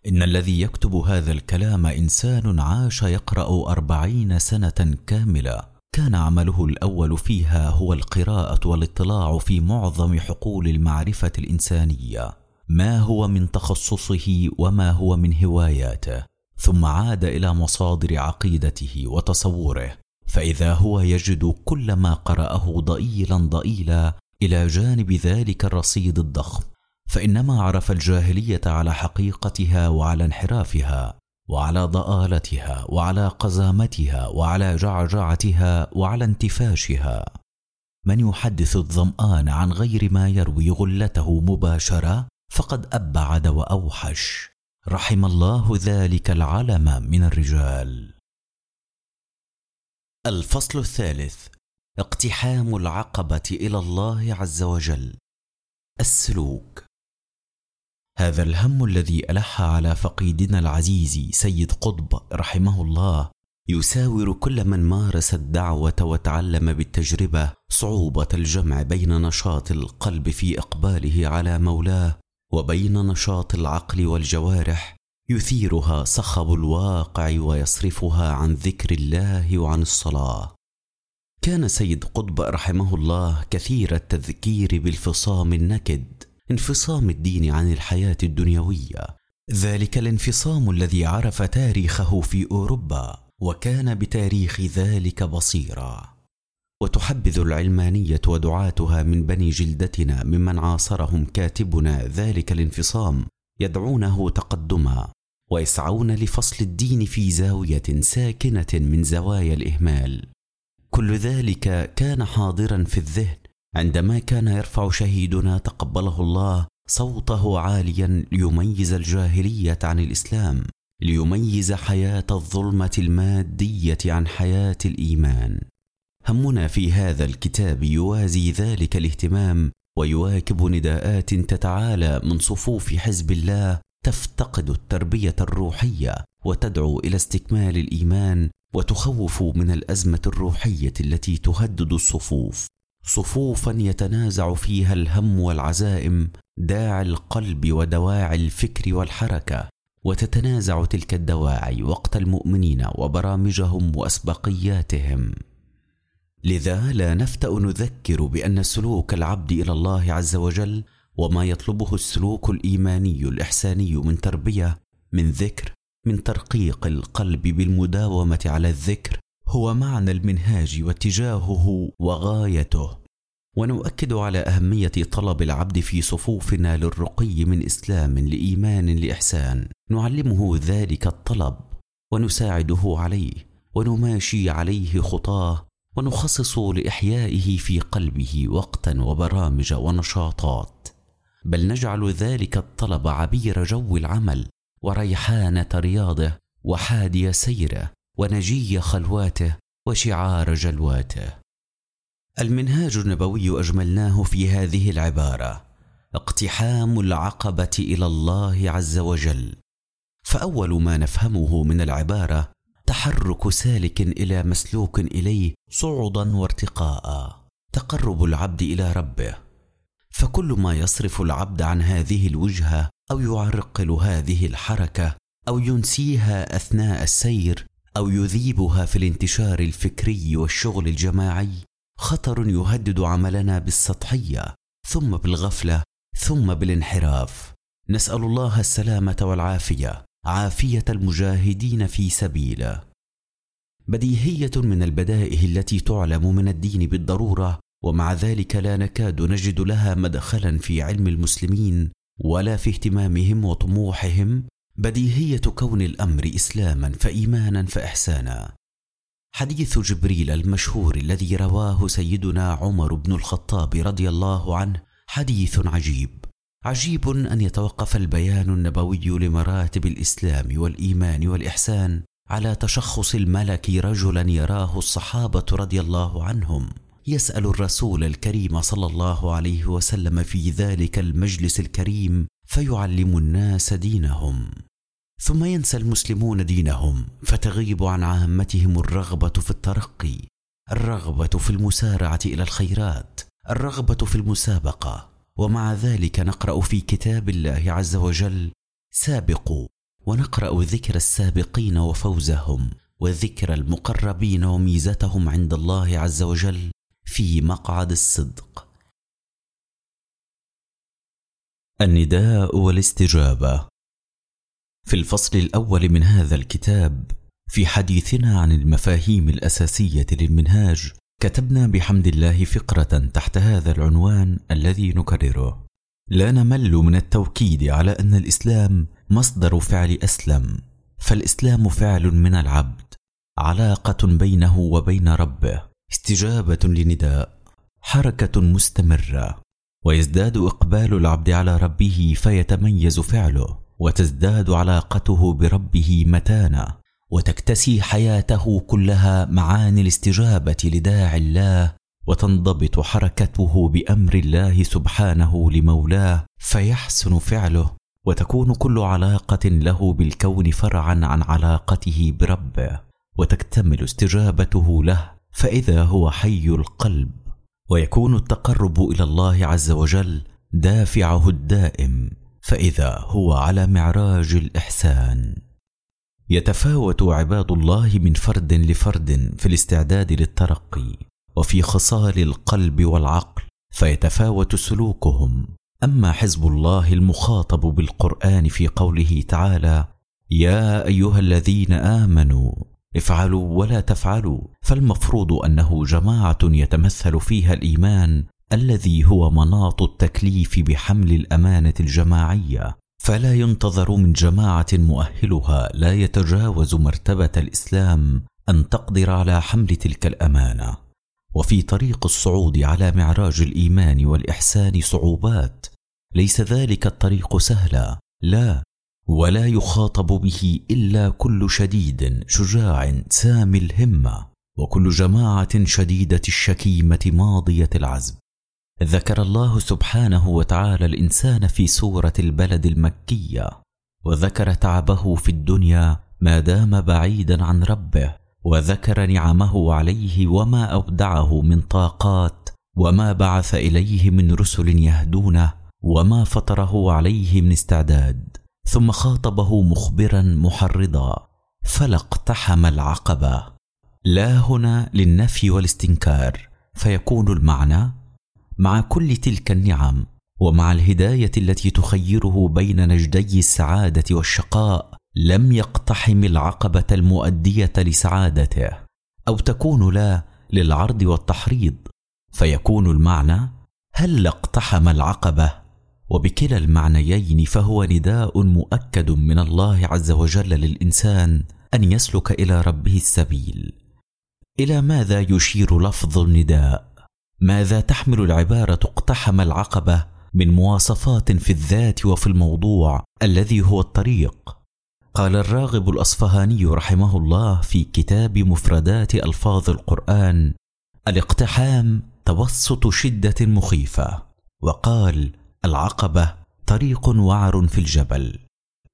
إن 0.06 0.22
الذي 0.22 0.60
يكتب 0.60 0.94
هذا 0.94 1.32
الكلام 1.32 1.86
إنسان 1.86 2.60
عاش 2.60 3.02
يقرأ 3.02 3.72
أربعين 3.72 4.38
سنة 4.38 4.96
كاملة. 5.06 5.60
كان 5.92 6.14
عمله 6.14 6.64
الأول 6.64 7.18
فيها 7.18 7.70
هو 7.70 7.92
القراءة 7.92 8.68
والاطلاع 8.68 9.38
في 9.38 9.60
معظم 9.60 10.20
حقول 10.20 10.68
المعرفة 10.68 11.32
الإنسانية. 11.38 12.30
ما 12.68 12.98
هو 12.98 13.28
من 13.28 13.50
تخصصه 13.50 14.48
وما 14.58 14.90
هو 14.90 15.16
من 15.16 15.44
هواياته 15.44 16.24
ثم 16.56 16.84
عاد 16.84 17.24
إلى 17.24 17.54
مصادر 17.54 18.18
عقيدته 18.18 19.04
وتصوره 19.06 19.98
فإذا 20.26 20.74
هو 20.74 21.00
يجد 21.00 21.54
كل 21.64 21.92
ما 21.92 22.14
قرأه 22.14 22.80
ضئيلا 22.80 23.36
ضئيلا 23.36 24.14
إلى 24.42 24.66
جانب 24.66 25.12
ذلك 25.12 25.64
الرصيد 25.64 26.18
الضخم 26.18 26.62
فإنما 27.08 27.62
عرف 27.62 27.90
الجاهلية 27.90 28.60
على 28.66 28.94
حقيقتها 28.94 29.88
وعلى 29.88 30.24
انحرافها 30.24 31.18
وعلى 31.48 31.84
ضآلتها 31.84 32.84
وعلى 32.88 33.28
قزامتها 33.28 34.26
وعلى 34.28 34.76
جعجعتها 34.76 35.90
وعلى 35.92 36.24
انتفاشها. 36.24 37.24
من 38.06 38.20
يحدث 38.20 38.76
الظمآن 38.76 39.48
عن 39.48 39.72
غير 39.72 40.12
ما 40.12 40.28
يروي 40.28 40.70
غلته 40.70 41.40
مباشرة؟ 41.40 42.28
فقد 42.52 42.94
أبعد 42.94 43.46
وأوحش. 43.46 44.50
رحم 44.88 45.24
الله 45.24 45.76
ذلك 45.76 46.30
العلم 46.30 47.02
من 47.10 47.24
الرجال. 47.24 48.14
الفصل 50.26 50.78
الثالث. 50.78 51.48
اقتحام 51.98 52.76
العقبة 52.76 53.48
إلى 53.50 53.78
الله 53.78 54.34
عز 54.34 54.62
وجل. 54.62 55.18
السلوك. 56.00 56.84
هذا 58.18 58.42
الهم 58.42 58.84
الذي 58.84 59.30
ألح 59.30 59.60
على 59.60 59.96
فقيدنا 59.96 60.58
العزيز 60.58 61.30
سيد 61.30 61.72
قطب 61.72 62.22
رحمه 62.32 62.82
الله 62.82 63.30
يساور 63.68 64.32
كل 64.32 64.64
من 64.64 64.84
مارس 64.84 65.34
الدعوة 65.34 65.94
وتعلم 66.00 66.72
بالتجربة 66.72 67.52
صعوبة 67.70 68.28
الجمع 68.34 68.82
بين 68.82 69.22
نشاط 69.22 69.70
القلب 69.70 70.30
في 70.30 70.58
إقباله 70.58 71.28
على 71.28 71.58
مولاه 71.58 72.18
وبين 72.52 72.92
نشاط 72.92 73.54
العقل 73.54 74.06
والجوارح 74.06 74.96
يثيرها 75.30 76.04
صخب 76.04 76.52
الواقع 76.52 77.40
ويصرفها 77.40 78.32
عن 78.32 78.54
ذكر 78.54 78.94
الله 78.94 79.58
وعن 79.58 79.82
الصلاة. 79.82 80.54
كان 81.42 81.68
سيد 81.68 82.04
قطب 82.04 82.40
رحمه 82.40 82.94
الله 82.94 83.44
كثير 83.50 83.94
التذكير 83.94 84.68
بالفصام 84.72 85.52
النكد 85.52 86.04
انفصام 86.50 87.10
الدين 87.10 87.50
عن 87.50 87.72
الحياة 87.72 88.16
الدنيوية. 88.22 89.06
ذلك 89.50 89.98
الانفصام 89.98 90.70
الذي 90.70 91.04
عرف 91.06 91.42
تاريخه 91.42 92.20
في 92.20 92.46
أوروبا 92.50 93.18
وكان 93.40 93.94
بتاريخ 93.94 94.60
ذلك 94.60 95.22
بصيرا. 95.22 96.17
وتحبذ 96.82 97.38
العلمانية 97.38 98.20
ودعاتها 98.26 99.02
من 99.02 99.26
بني 99.26 99.50
جلدتنا 99.50 100.24
ممن 100.24 100.58
عاصرهم 100.58 101.24
كاتبنا 101.24 102.06
ذلك 102.06 102.52
الانفصام 102.52 103.26
يدعونه 103.60 104.30
تقدما 104.30 105.12
ويسعون 105.50 106.14
لفصل 106.14 106.56
الدين 106.64 107.04
في 107.04 107.30
زاوية 107.30 108.00
ساكنة 108.00 108.66
من 108.74 109.04
زوايا 109.04 109.54
الإهمال. 109.54 110.26
كل 110.90 111.16
ذلك 111.16 111.94
كان 111.94 112.24
حاضرا 112.24 112.84
في 112.84 112.98
الذهن 112.98 113.36
عندما 113.76 114.18
كان 114.18 114.48
يرفع 114.48 114.90
شهيدنا 114.90 115.58
تقبله 115.58 116.20
الله 116.20 116.66
صوته 116.88 117.58
عاليا 117.58 118.24
ليميز 118.32 118.92
الجاهلية 118.92 119.78
عن 119.82 119.98
الإسلام 119.98 120.62
ليميز 121.02 121.72
حياة 121.72 122.26
الظلمة 122.30 122.90
المادية 122.98 123.98
عن 124.06 124.26
حياة 124.26 124.78
الإيمان. 124.84 125.60
همنا 126.28 126.68
في 126.68 126.92
هذا 126.92 127.24
الكتاب 127.24 127.82
يوازي 127.82 128.50
ذلك 128.50 128.96
الاهتمام 128.96 129.72
ويواكب 129.98 130.62
نداءات 130.62 131.34
تتعالى 131.34 132.20
من 132.24 132.38
صفوف 132.38 132.94
حزب 132.94 133.30
الله 133.30 133.80
تفتقد 134.04 134.70
التربية 134.70 135.36
الروحية 135.40 136.14
وتدعو 136.44 136.98
إلى 136.98 137.16
استكمال 137.16 137.76
الإيمان 137.76 138.50
وتخوف 138.74 139.42
من 139.42 139.70
الأزمة 139.70 140.20
الروحية 140.26 140.92
التي 141.00 141.36
تهدد 141.36 141.92
الصفوف. 141.92 142.66
صفوفا 143.04 143.70
يتنازع 143.78 144.54
فيها 144.54 144.92
الهم 144.92 145.40
والعزائم 145.40 146.30
داعي 146.58 147.02
القلب 147.02 147.72
ودواعي 147.72 148.36
الفكر 148.36 148.94
والحركة 148.94 149.68
وتتنازع 150.04 150.84
تلك 150.84 151.14
الدواعي 151.14 151.82
وقت 151.82 152.16
المؤمنين 152.16 152.86
وبرامجهم 152.94 153.96
وأسبقياتهم. 153.96 155.32
لذا 156.44 156.92
لا 156.92 157.14
نفتأ 157.14 157.50
نذكر 157.50 158.26
بأن 158.26 158.62
سلوك 158.62 159.14
العبد 159.14 159.52
إلى 159.52 159.72
الله 159.72 160.12
عز 160.12 160.36
وجل 160.36 160.84
وما 161.16 161.44
يطلبه 161.44 161.94
السلوك 161.94 162.50
الإيماني 162.50 163.22
الإحساني 163.22 163.96
من 163.96 164.20
تربية 164.20 164.78
من 165.12 165.30
ذكر 165.30 165.72
من 166.06 166.22
ترقيق 166.22 166.86
القلب 166.86 167.42
بالمداومة 167.42 168.40
على 168.46 168.68
الذكر 168.68 169.18
هو 169.48 169.74
معنى 169.74 170.10
المنهاج 170.10 170.82
واتجاهه 170.82 171.90
وغايته. 171.98 172.98
ونؤكد 173.56 174.12
على 174.12 174.38
أهمية 174.38 174.92
طلب 175.12 175.42
العبد 175.42 175.80
في 175.80 176.02
صفوفنا 176.02 176.76
للرقي 176.76 177.44
من 177.44 177.64
إسلام 177.64 178.18
لإيمان 178.18 178.86
لإحسان. 178.86 179.68
نعلمه 179.90 180.58
ذلك 180.62 181.06
الطلب 181.06 181.56
ونساعده 182.12 182.94
عليه 182.98 183.32
ونماشي 183.74 184.50
عليه 184.50 185.00
خطاه 185.00 185.67
ونخصص 185.98 186.58
لإحيائه 186.58 187.56
في 187.56 187.80
قلبه 187.80 188.48
وقتا 188.48 189.00
وبرامج 189.00 189.72
ونشاطات. 189.72 190.88
بل 191.44 191.68
نجعل 191.68 192.10
ذلك 192.10 192.56
الطلب 192.56 193.08
عبير 193.08 193.64
جو 193.64 193.96
العمل 193.96 194.48
وريحانه 194.82 195.68
رياضه 195.74 196.32
وحادي 196.64 197.32
سيره 197.32 197.90
ونجي 198.18 198.80
خلواته 198.80 199.56
وشعار 199.86 200.54
جلواته. 200.54 201.32
المنهاج 202.40 202.96
النبوي 202.96 203.60
أجملناه 203.60 204.22
في 204.22 204.50
هذه 204.50 204.90
العبارة 204.90 205.64
اقتحام 206.14 207.00
العقبة 207.00 207.76
إلى 207.78 208.06
الله 208.06 208.70
عز 208.70 208.98
وجل. 208.98 209.56
فأول 210.26 210.82
ما 210.82 210.96
نفهمه 210.96 211.62
من 211.62 211.80
العبارة 211.80 212.57
تحرك 212.88 213.50
سالك 213.50 214.00
إلى 214.00 214.42
مسلوك 214.42 215.00
إليه 215.00 215.54
صعدا 215.70 216.36
وارتقاء. 216.36 217.36
تقرب 217.72 218.24
العبد 218.24 218.62
إلى 218.62 218.92
ربه. 218.92 219.34
فكل 220.10 220.44
ما 220.58 220.74
يصرف 220.74 221.20
العبد 221.20 221.62
عن 221.62 221.82
هذه 221.82 222.26
الوجهة 222.26 222.90
أو 223.10 223.20
يعرقل 223.20 223.90
هذه 223.90 224.46
الحركة 224.46 225.16
أو 225.48 225.58
ينسيها 225.58 226.56
أثناء 226.56 227.02
السير 227.02 227.66
أو 227.96 228.08
يذيبها 228.08 228.84
في 228.84 228.96
الانتشار 228.96 229.60
الفكري 229.60 230.36
والشغل 230.36 230.88
الجماعي 230.88 231.64
خطر 231.98 232.48
يهدد 232.48 233.00
عملنا 233.00 233.58
بالسطحية 233.58 234.54
ثم 234.88 235.16
بالغفلة 235.16 235.82
ثم 236.18 236.54
بالانحراف. 236.54 237.52
نسأل 237.90 238.22
الله 238.24 238.60
السلامة 238.60 239.16
والعافية. 239.22 240.07
عافية 240.28 240.84
المجاهدين 240.88 241.86
في 241.86 242.10
سبيله 242.10 242.82
بديهية 243.88 244.50
من 244.56 244.82
البدائه 244.82 245.46
التي 245.46 245.80
تعلم 245.80 246.34
من 246.34 246.48
الدين 246.48 246.86
بالضرورة 246.86 247.60
ومع 247.84 248.12
ذلك 248.12 248.56
لا 248.56 248.76
نكاد 248.76 249.22
نجد 249.22 249.60
لها 249.60 249.94
مدخلا 249.94 250.58
في 250.58 250.82
علم 250.82 251.06
المسلمين 251.06 251.90
ولا 252.24 252.56
في 252.56 252.70
اهتمامهم 252.70 253.44
وطموحهم. 253.44 254.44
بديهية 254.76 255.40
كون 255.40 255.82
الأمر 255.82 256.30
اسلاما 256.34 256.90
فايمانا 256.90 257.66
فإحسانا. 257.66 258.54
حديث 259.32 259.78
جبريل 259.78 260.30
المشهور 260.30 260.96
الذي 260.96 261.36
رواه 261.36 261.88
سيدنا 261.88 262.52
عمر 262.52 262.94
بن 262.94 263.12
الخطاب 263.12 263.74
رضي 263.74 264.08
الله 264.08 264.56
عنه 264.56 264.82
حديث 265.06 265.66
عجيب. 265.66 266.27
عجيب 266.68 267.08
أن 267.08 267.40
يتوقف 267.40 267.96
البيان 267.96 268.50
النبوي 268.50 268.98
لمراتب 268.98 269.86
الإسلام 269.86 270.48
والإيمان 270.60 271.28
والإحسان 271.28 272.02
على 272.30 272.54
تشخص 272.54 273.14
الملك 273.14 273.70
رجلا 273.70 274.30
يراه 274.30 274.78
الصحابة 274.78 275.44
رضي 275.52 275.80
الله 275.80 276.24
عنهم. 276.24 276.70
يسأل 277.06 277.46
الرسول 277.46 278.04
الكريم 278.04 278.60
صلى 278.60 278.86
الله 278.86 279.34
عليه 279.34 279.66
وسلم 279.66 280.22
في 280.22 280.50
ذلك 280.50 280.98
المجلس 280.98 281.60
الكريم 281.60 282.26
فيعلم 282.46 283.18
الناس 283.18 283.72
دينهم. 283.72 284.50
ثم 285.22 285.44
ينسى 285.44 285.76
المسلمون 285.76 286.46
دينهم 286.46 287.06
فتغيب 287.22 287.82
عن 287.84 288.02
عامتهم 288.02 288.78
الرغبة 288.78 289.40
في 289.40 289.50
الترقي 289.50 290.18
الرغبة 290.72 291.38
في 291.38 291.50
المسارعة 291.50 292.20
إلى 292.26 292.42
الخيرات 292.42 293.20
الرغبة 293.50 294.06
في 294.06 294.16
المسابقة. 294.16 295.17
ومع 295.38 295.72
ذلك 295.72 296.20
نقرأ 296.20 296.60
في 296.60 296.80
كتاب 296.80 297.28
الله 297.28 297.72
عز 297.72 297.96
وجل 297.96 298.52
سابقوا 298.90 299.68
ونقرأ 300.06 300.62
ذكر 300.62 300.94
السابقين 300.96 301.78
وفوزهم 301.78 302.70
وذكر 303.00 303.54
المقربين 303.54 304.44
وميزتهم 304.44 305.28
عند 305.28 305.54
الله 305.54 305.98
عز 305.98 306.22
وجل 306.22 306.70
في 307.04 307.40
مقعد 307.40 307.90
الصدق. 307.90 308.68
النداء 311.80 312.56
والاستجابة. 312.56 313.68
في 314.86 314.96
الفصل 314.96 315.38
الأول 315.38 315.88
من 315.88 316.02
هذا 316.02 316.34
الكتاب 316.34 317.10
في 317.50 317.66
حديثنا 317.66 318.40
عن 318.40 318.52
المفاهيم 318.52 319.28
الأساسية 319.28 320.06
للمنهاج 320.12 320.92
كتبنا 321.20 321.66
بحمد 321.66 322.06
الله 322.06 322.44
فقرة 322.44 322.98
تحت 323.14 323.38
هذا 323.38 323.72
العنوان 323.72 324.38
الذي 324.50 324.92
نكرره. 324.92 325.66
لا 326.08 326.32
نمل 326.32 326.72
من 326.72 326.94
التوكيد 326.94 327.64
على 327.64 327.90
أن 327.90 328.14
الإسلام 328.14 328.86
مصدر 329.10 329.60
فعل 329.60 329.98
أسلم 330.04 330.58
فالإسلام 330.98 331.68
فعل 331.68 332.14
من 332.14 332.34
العبد 332.34 332.94
علاقة 333.38 334.06
بينه 334.06 334.58
وبين 334.58 335.08
ربه 335.08 335.62
استجابة 335.92 336.58
لنداء 336.64 337.38
حركة 337.80 338.40
مستمرة 338.40 339.40
ويزداد 339.84 340.36
إقبال 340.36 340.94
العبد 340.94 341.30
على 341.30 341.56
ربه 341.56 342.14
فيتميز 342.16 343.00
فعله 343.00 343.58
وتزداد 343.78 344.50
علاقته 344.50 345.32
بربه 345.32 346.04
متانه 346.06 346.66
وتكتسي 347.10 347.82
حياته 347.82 348.60
كلها 348.60 349.24
معاني 349.24 349.80
الاستجابة 349.80 350.56
لداعي 350.64 351.18
الله 351.18 351.74
وتنضبط 352.06 352.80
حركته 352.80 353.68
بأمر 353.68 354.14
الله 354.14 354.62
سبحانه 354.62 355.50
لمولاه 355.50 356.24
فيحسن 356.38 357.18
فعله 357.18 357.70
وتكون 358.04 358.54
كل 358.54 358.78
علاقة 358.78 359.48
له 359.48 359.92
بالكون 359.92 360.50
فرعا 360.50 361.00
عن 361.02 361.22
علاقته 361.22 362.14
بربه 362.20 362.80
وتكتمل 363.18 363.84
استجابته 363.84 364.84
له 364.84 365.10
فإذا 365.30 365.82
هو 365.82 366.10
حي 366.10 366.48
القلب. 366.48 367.10
ويكون 367.70 368.16
التقرب 368.16 368.82
إلى 368.82 369.04
الله 369.04 369.46
عز 369.46 369.70
وجل 369.70 370.22
دافعه 370.52 371.28
الدائم 371.28 372.10
فإذا 372.40 372.98
هو 372.98 373.32
على 373.32 373.66
معراج 373.66 374.34
الإحسان. 374.34 375.47
يتفاوت 376.30 377.02
عباد 377.02 377.52
الله 377.52 377.98
من 377.98 378.14
فرد 378.14 378.52
لفرد 378.52 379.34
في 379.38 379.46
الاستعداد 379.46 380.12
للترقي 380.12 380.96
وفي 381.36 381.62
خصال 381.62 382.18
القلب 382.18 382.84
والعقل 382.84 383.42
فيتفاوت 383.70 384.56
سلوكهم. 384.56 385.46
أما 385.84 386.12
حزب 386.12 386.46
الله 386.46 386.92
المخاطب 386.92 387.60
بالقرآن 387.60 388.48
في 388.48 388.66
قوله 388.66 389.24
تعالى 389.28 389.84
يا 390.30 390.86
أيها 390.86 391.18
الذين 391.18 391.72
آمنوا 391.72 392.52
افعلوا 392.96 393.58
ولا 393.58 393.80
تفعلوا 393.80 394.40
فالمفروض 394.62 395.32
أنه 395.32 395.84
جماعة 395.84 396.38
يتمثل 396.44 397.20
فيها 397.20 397.54
الإيمان 397.54 398.24
الذي 398.52 399.04
هو 399.04 399.30
مناط 399.30 399.82
التكليف 399.82 400.60
بحمل 400.60 401.12
الأمانة 401.12 401.74
الجماعية. 401.80 402.76
فلا 402.98 403.34
ينتظر 403.34 403.96
من 403.96 404.12
جماعة 404.12 404.66
مؤهلها 404.72 405.68
لا 405.74 405.92
يتجاوز 405.92 406.74
مرتبة 406.74 407.30
الإسلام 407.36 408.22
أن 408.48 408.68
تقدر 408.68 409.10
على 409.10 409.42
حمل 409.42 409.66
تلك 409.66 410.06
الأمانة. 410.06 410.76
وفي 411.34 411.62
طريق 411.62 412.04
الصعود 412.04 412.58
على 412.58 412.92
معراج 412.92 413.40
الإيمان 413.40 414.06
والإحسان 414.06 414.80
صعوبات. 414.80 415.66
ليس 416.14 416.40
ذلك 416.40 416.86
الطريق 416.86 417.38
سهلا. 417.38 417.98
لا 418.22 418.62
ولا 419.06 419.46
يخاطب 419.46 420.06
به 420.06 420.60
إلا 420.70 421.08
كل 421.08 421.50
شديد 421.50 422.24
شجاع 422.28 423.02
سامي 423.10 423.58
الهمة. 423.58 424.26
وكل 424.58 424.90
جماعة 424.90 425.64
شديدة 425.64 426.22
الشكيمة 426.28 427.10
ماضية 427.12 427.70
العزم. 427.74 428.14
ذكر 428.82 429.22
الله 429.22 429.58
سبحانه 429.58 430.28
وتعالى 430.28 430.86
الإنسان 430.86 431.46
في 431.46 431.66
سورة 431.66 432.12
البلد 432.18 432.66
المكية 432.66 433.50
وذكر 434.04 434.54
تعبه 434.54 435.14
في 435.14 435.28
الدنيا 435.28 435.96
ما 436.20 436.40
دام 436.40 436.80
بعيدا 436.80 437.44
عن 437.44 437.62
ربه 437.62 438.14
وذكر 438.44 439.06
نعمه 439.06 439.72
عليه 439.72 440.26
وما 440.26 440.64
أودعه 440.64 441.40
من 441.40 441.60
طاقات 441.60 442.48
وما 442.76 443.12
بعث 443.12 443.54
إليه 443.54 444.10
من 444.10 444.34
رسل 444.34 444.68
يهدونه 444.68 445.52
وما 445.82 446.24
فطره 446.24 446.92
عليه 446.92 447.40
من 447.42 447.52
استعداد 447.52 448.36
ثم 448.68 448.90
خاطبه 448.90 449.62
مخبرا 449.62 450.22
محرضا 450.22 451.28
فلا 451.64 451.96
اقتحم 451.96 452.66
العقبة. 452.66 453.44
لا 454.04 454.38
هنا 454.38 454.90
للنفي 454.94 455.50
والاستنكار 455.50 456.48
فيكون 456.74 457.32
المعنى 457.32 457.97
مع 458.58 458.80
كل 458.80 459.16
تلك 459.16 459.50
النعم 459.50 460.06
ومع 460.40 460.72
الهداية 460.72 461.30
التي 461.36 461.70
تخيره 461.70 462.48
بين 462.48 462.88
نجدي 462.88 463.38
السعادة 463.38 464.16
والشقاء 464.16 464.96
لم 465.16 465.52
يقتحم 465.52 466.24
العقبة 466.24 466.84
المؤدية 466.92 467.72
لسعادته 467.78 468.70
أو 469.28 469.36
تكون 469.36 469.94
لا 469.94 470.22
للعرض 470.52 471.02
والتحريض. 471.02 471.74
فيكون 472.32 472.90
المعنى 472.90 473.50
هل 473.94 474.26
اقتحم 474.26 474.88
العقبة؟ 474.88 475.52
وبكلا 476.10 476.56
المعنيين 476.56 477.44
فهو 477.44 477.84
نداء 477.84 478.42
مؤكد 478.42 479.10
من 479.10 479.38
الله 479.38 479.86
عز 479.86 480.10
وجل 480.10 480.48
للإنسان 480.48 481.44
أن 481.74 481.92
يسلك 481.92 482.40
إلى 482.40 482.60
ربه 482.60 482.96
السبيل. 482.96 483.72
إلى 484.60 484.80
ماذا 484.80 485.20
يشير 485.20 485.80
لفظ 485.80 486.18
النداء؟ 486.18 486.87
ماذا 487.40 487.80
تحمل 487.80 488.20
العبارة 488.20 488.78
اقتحم 488.84 489.40
العقبة 489.40 490.06
من 490.34 490.50
مواصفات 490.54 491.32
في 491.32 491.50
الذات 491.50 492.06
وفي 492.06 492.26
الموضوع 492.26 493.04
الذي 493.22 493.60
هو 493.60 493.80
الطريق؟ 493.80 494.56
قال 495.14 495.36
الراغب 495.36 495.90
الأصفهاني 495.90 496.64
رحمه 496.64 497.16
الله 497.16 497.60
في 497.60 497.84
كتاب 497.84 498.38
مفردات 498.38 499.14
ألفاظ 499.14 499.70
القرآن 499.70 500.54
الاقتحام 501.08 502.02
توسط 502.24 502.88
شدة 502.88 503.46
مخيفة 503.46 504.22
وقال 504.62 505.32
العقبة 505.64 506.34
طريق 506.66 507.08
وعر 507.08 507.66
في 507.66 507.78
الجبل 507.78 508.38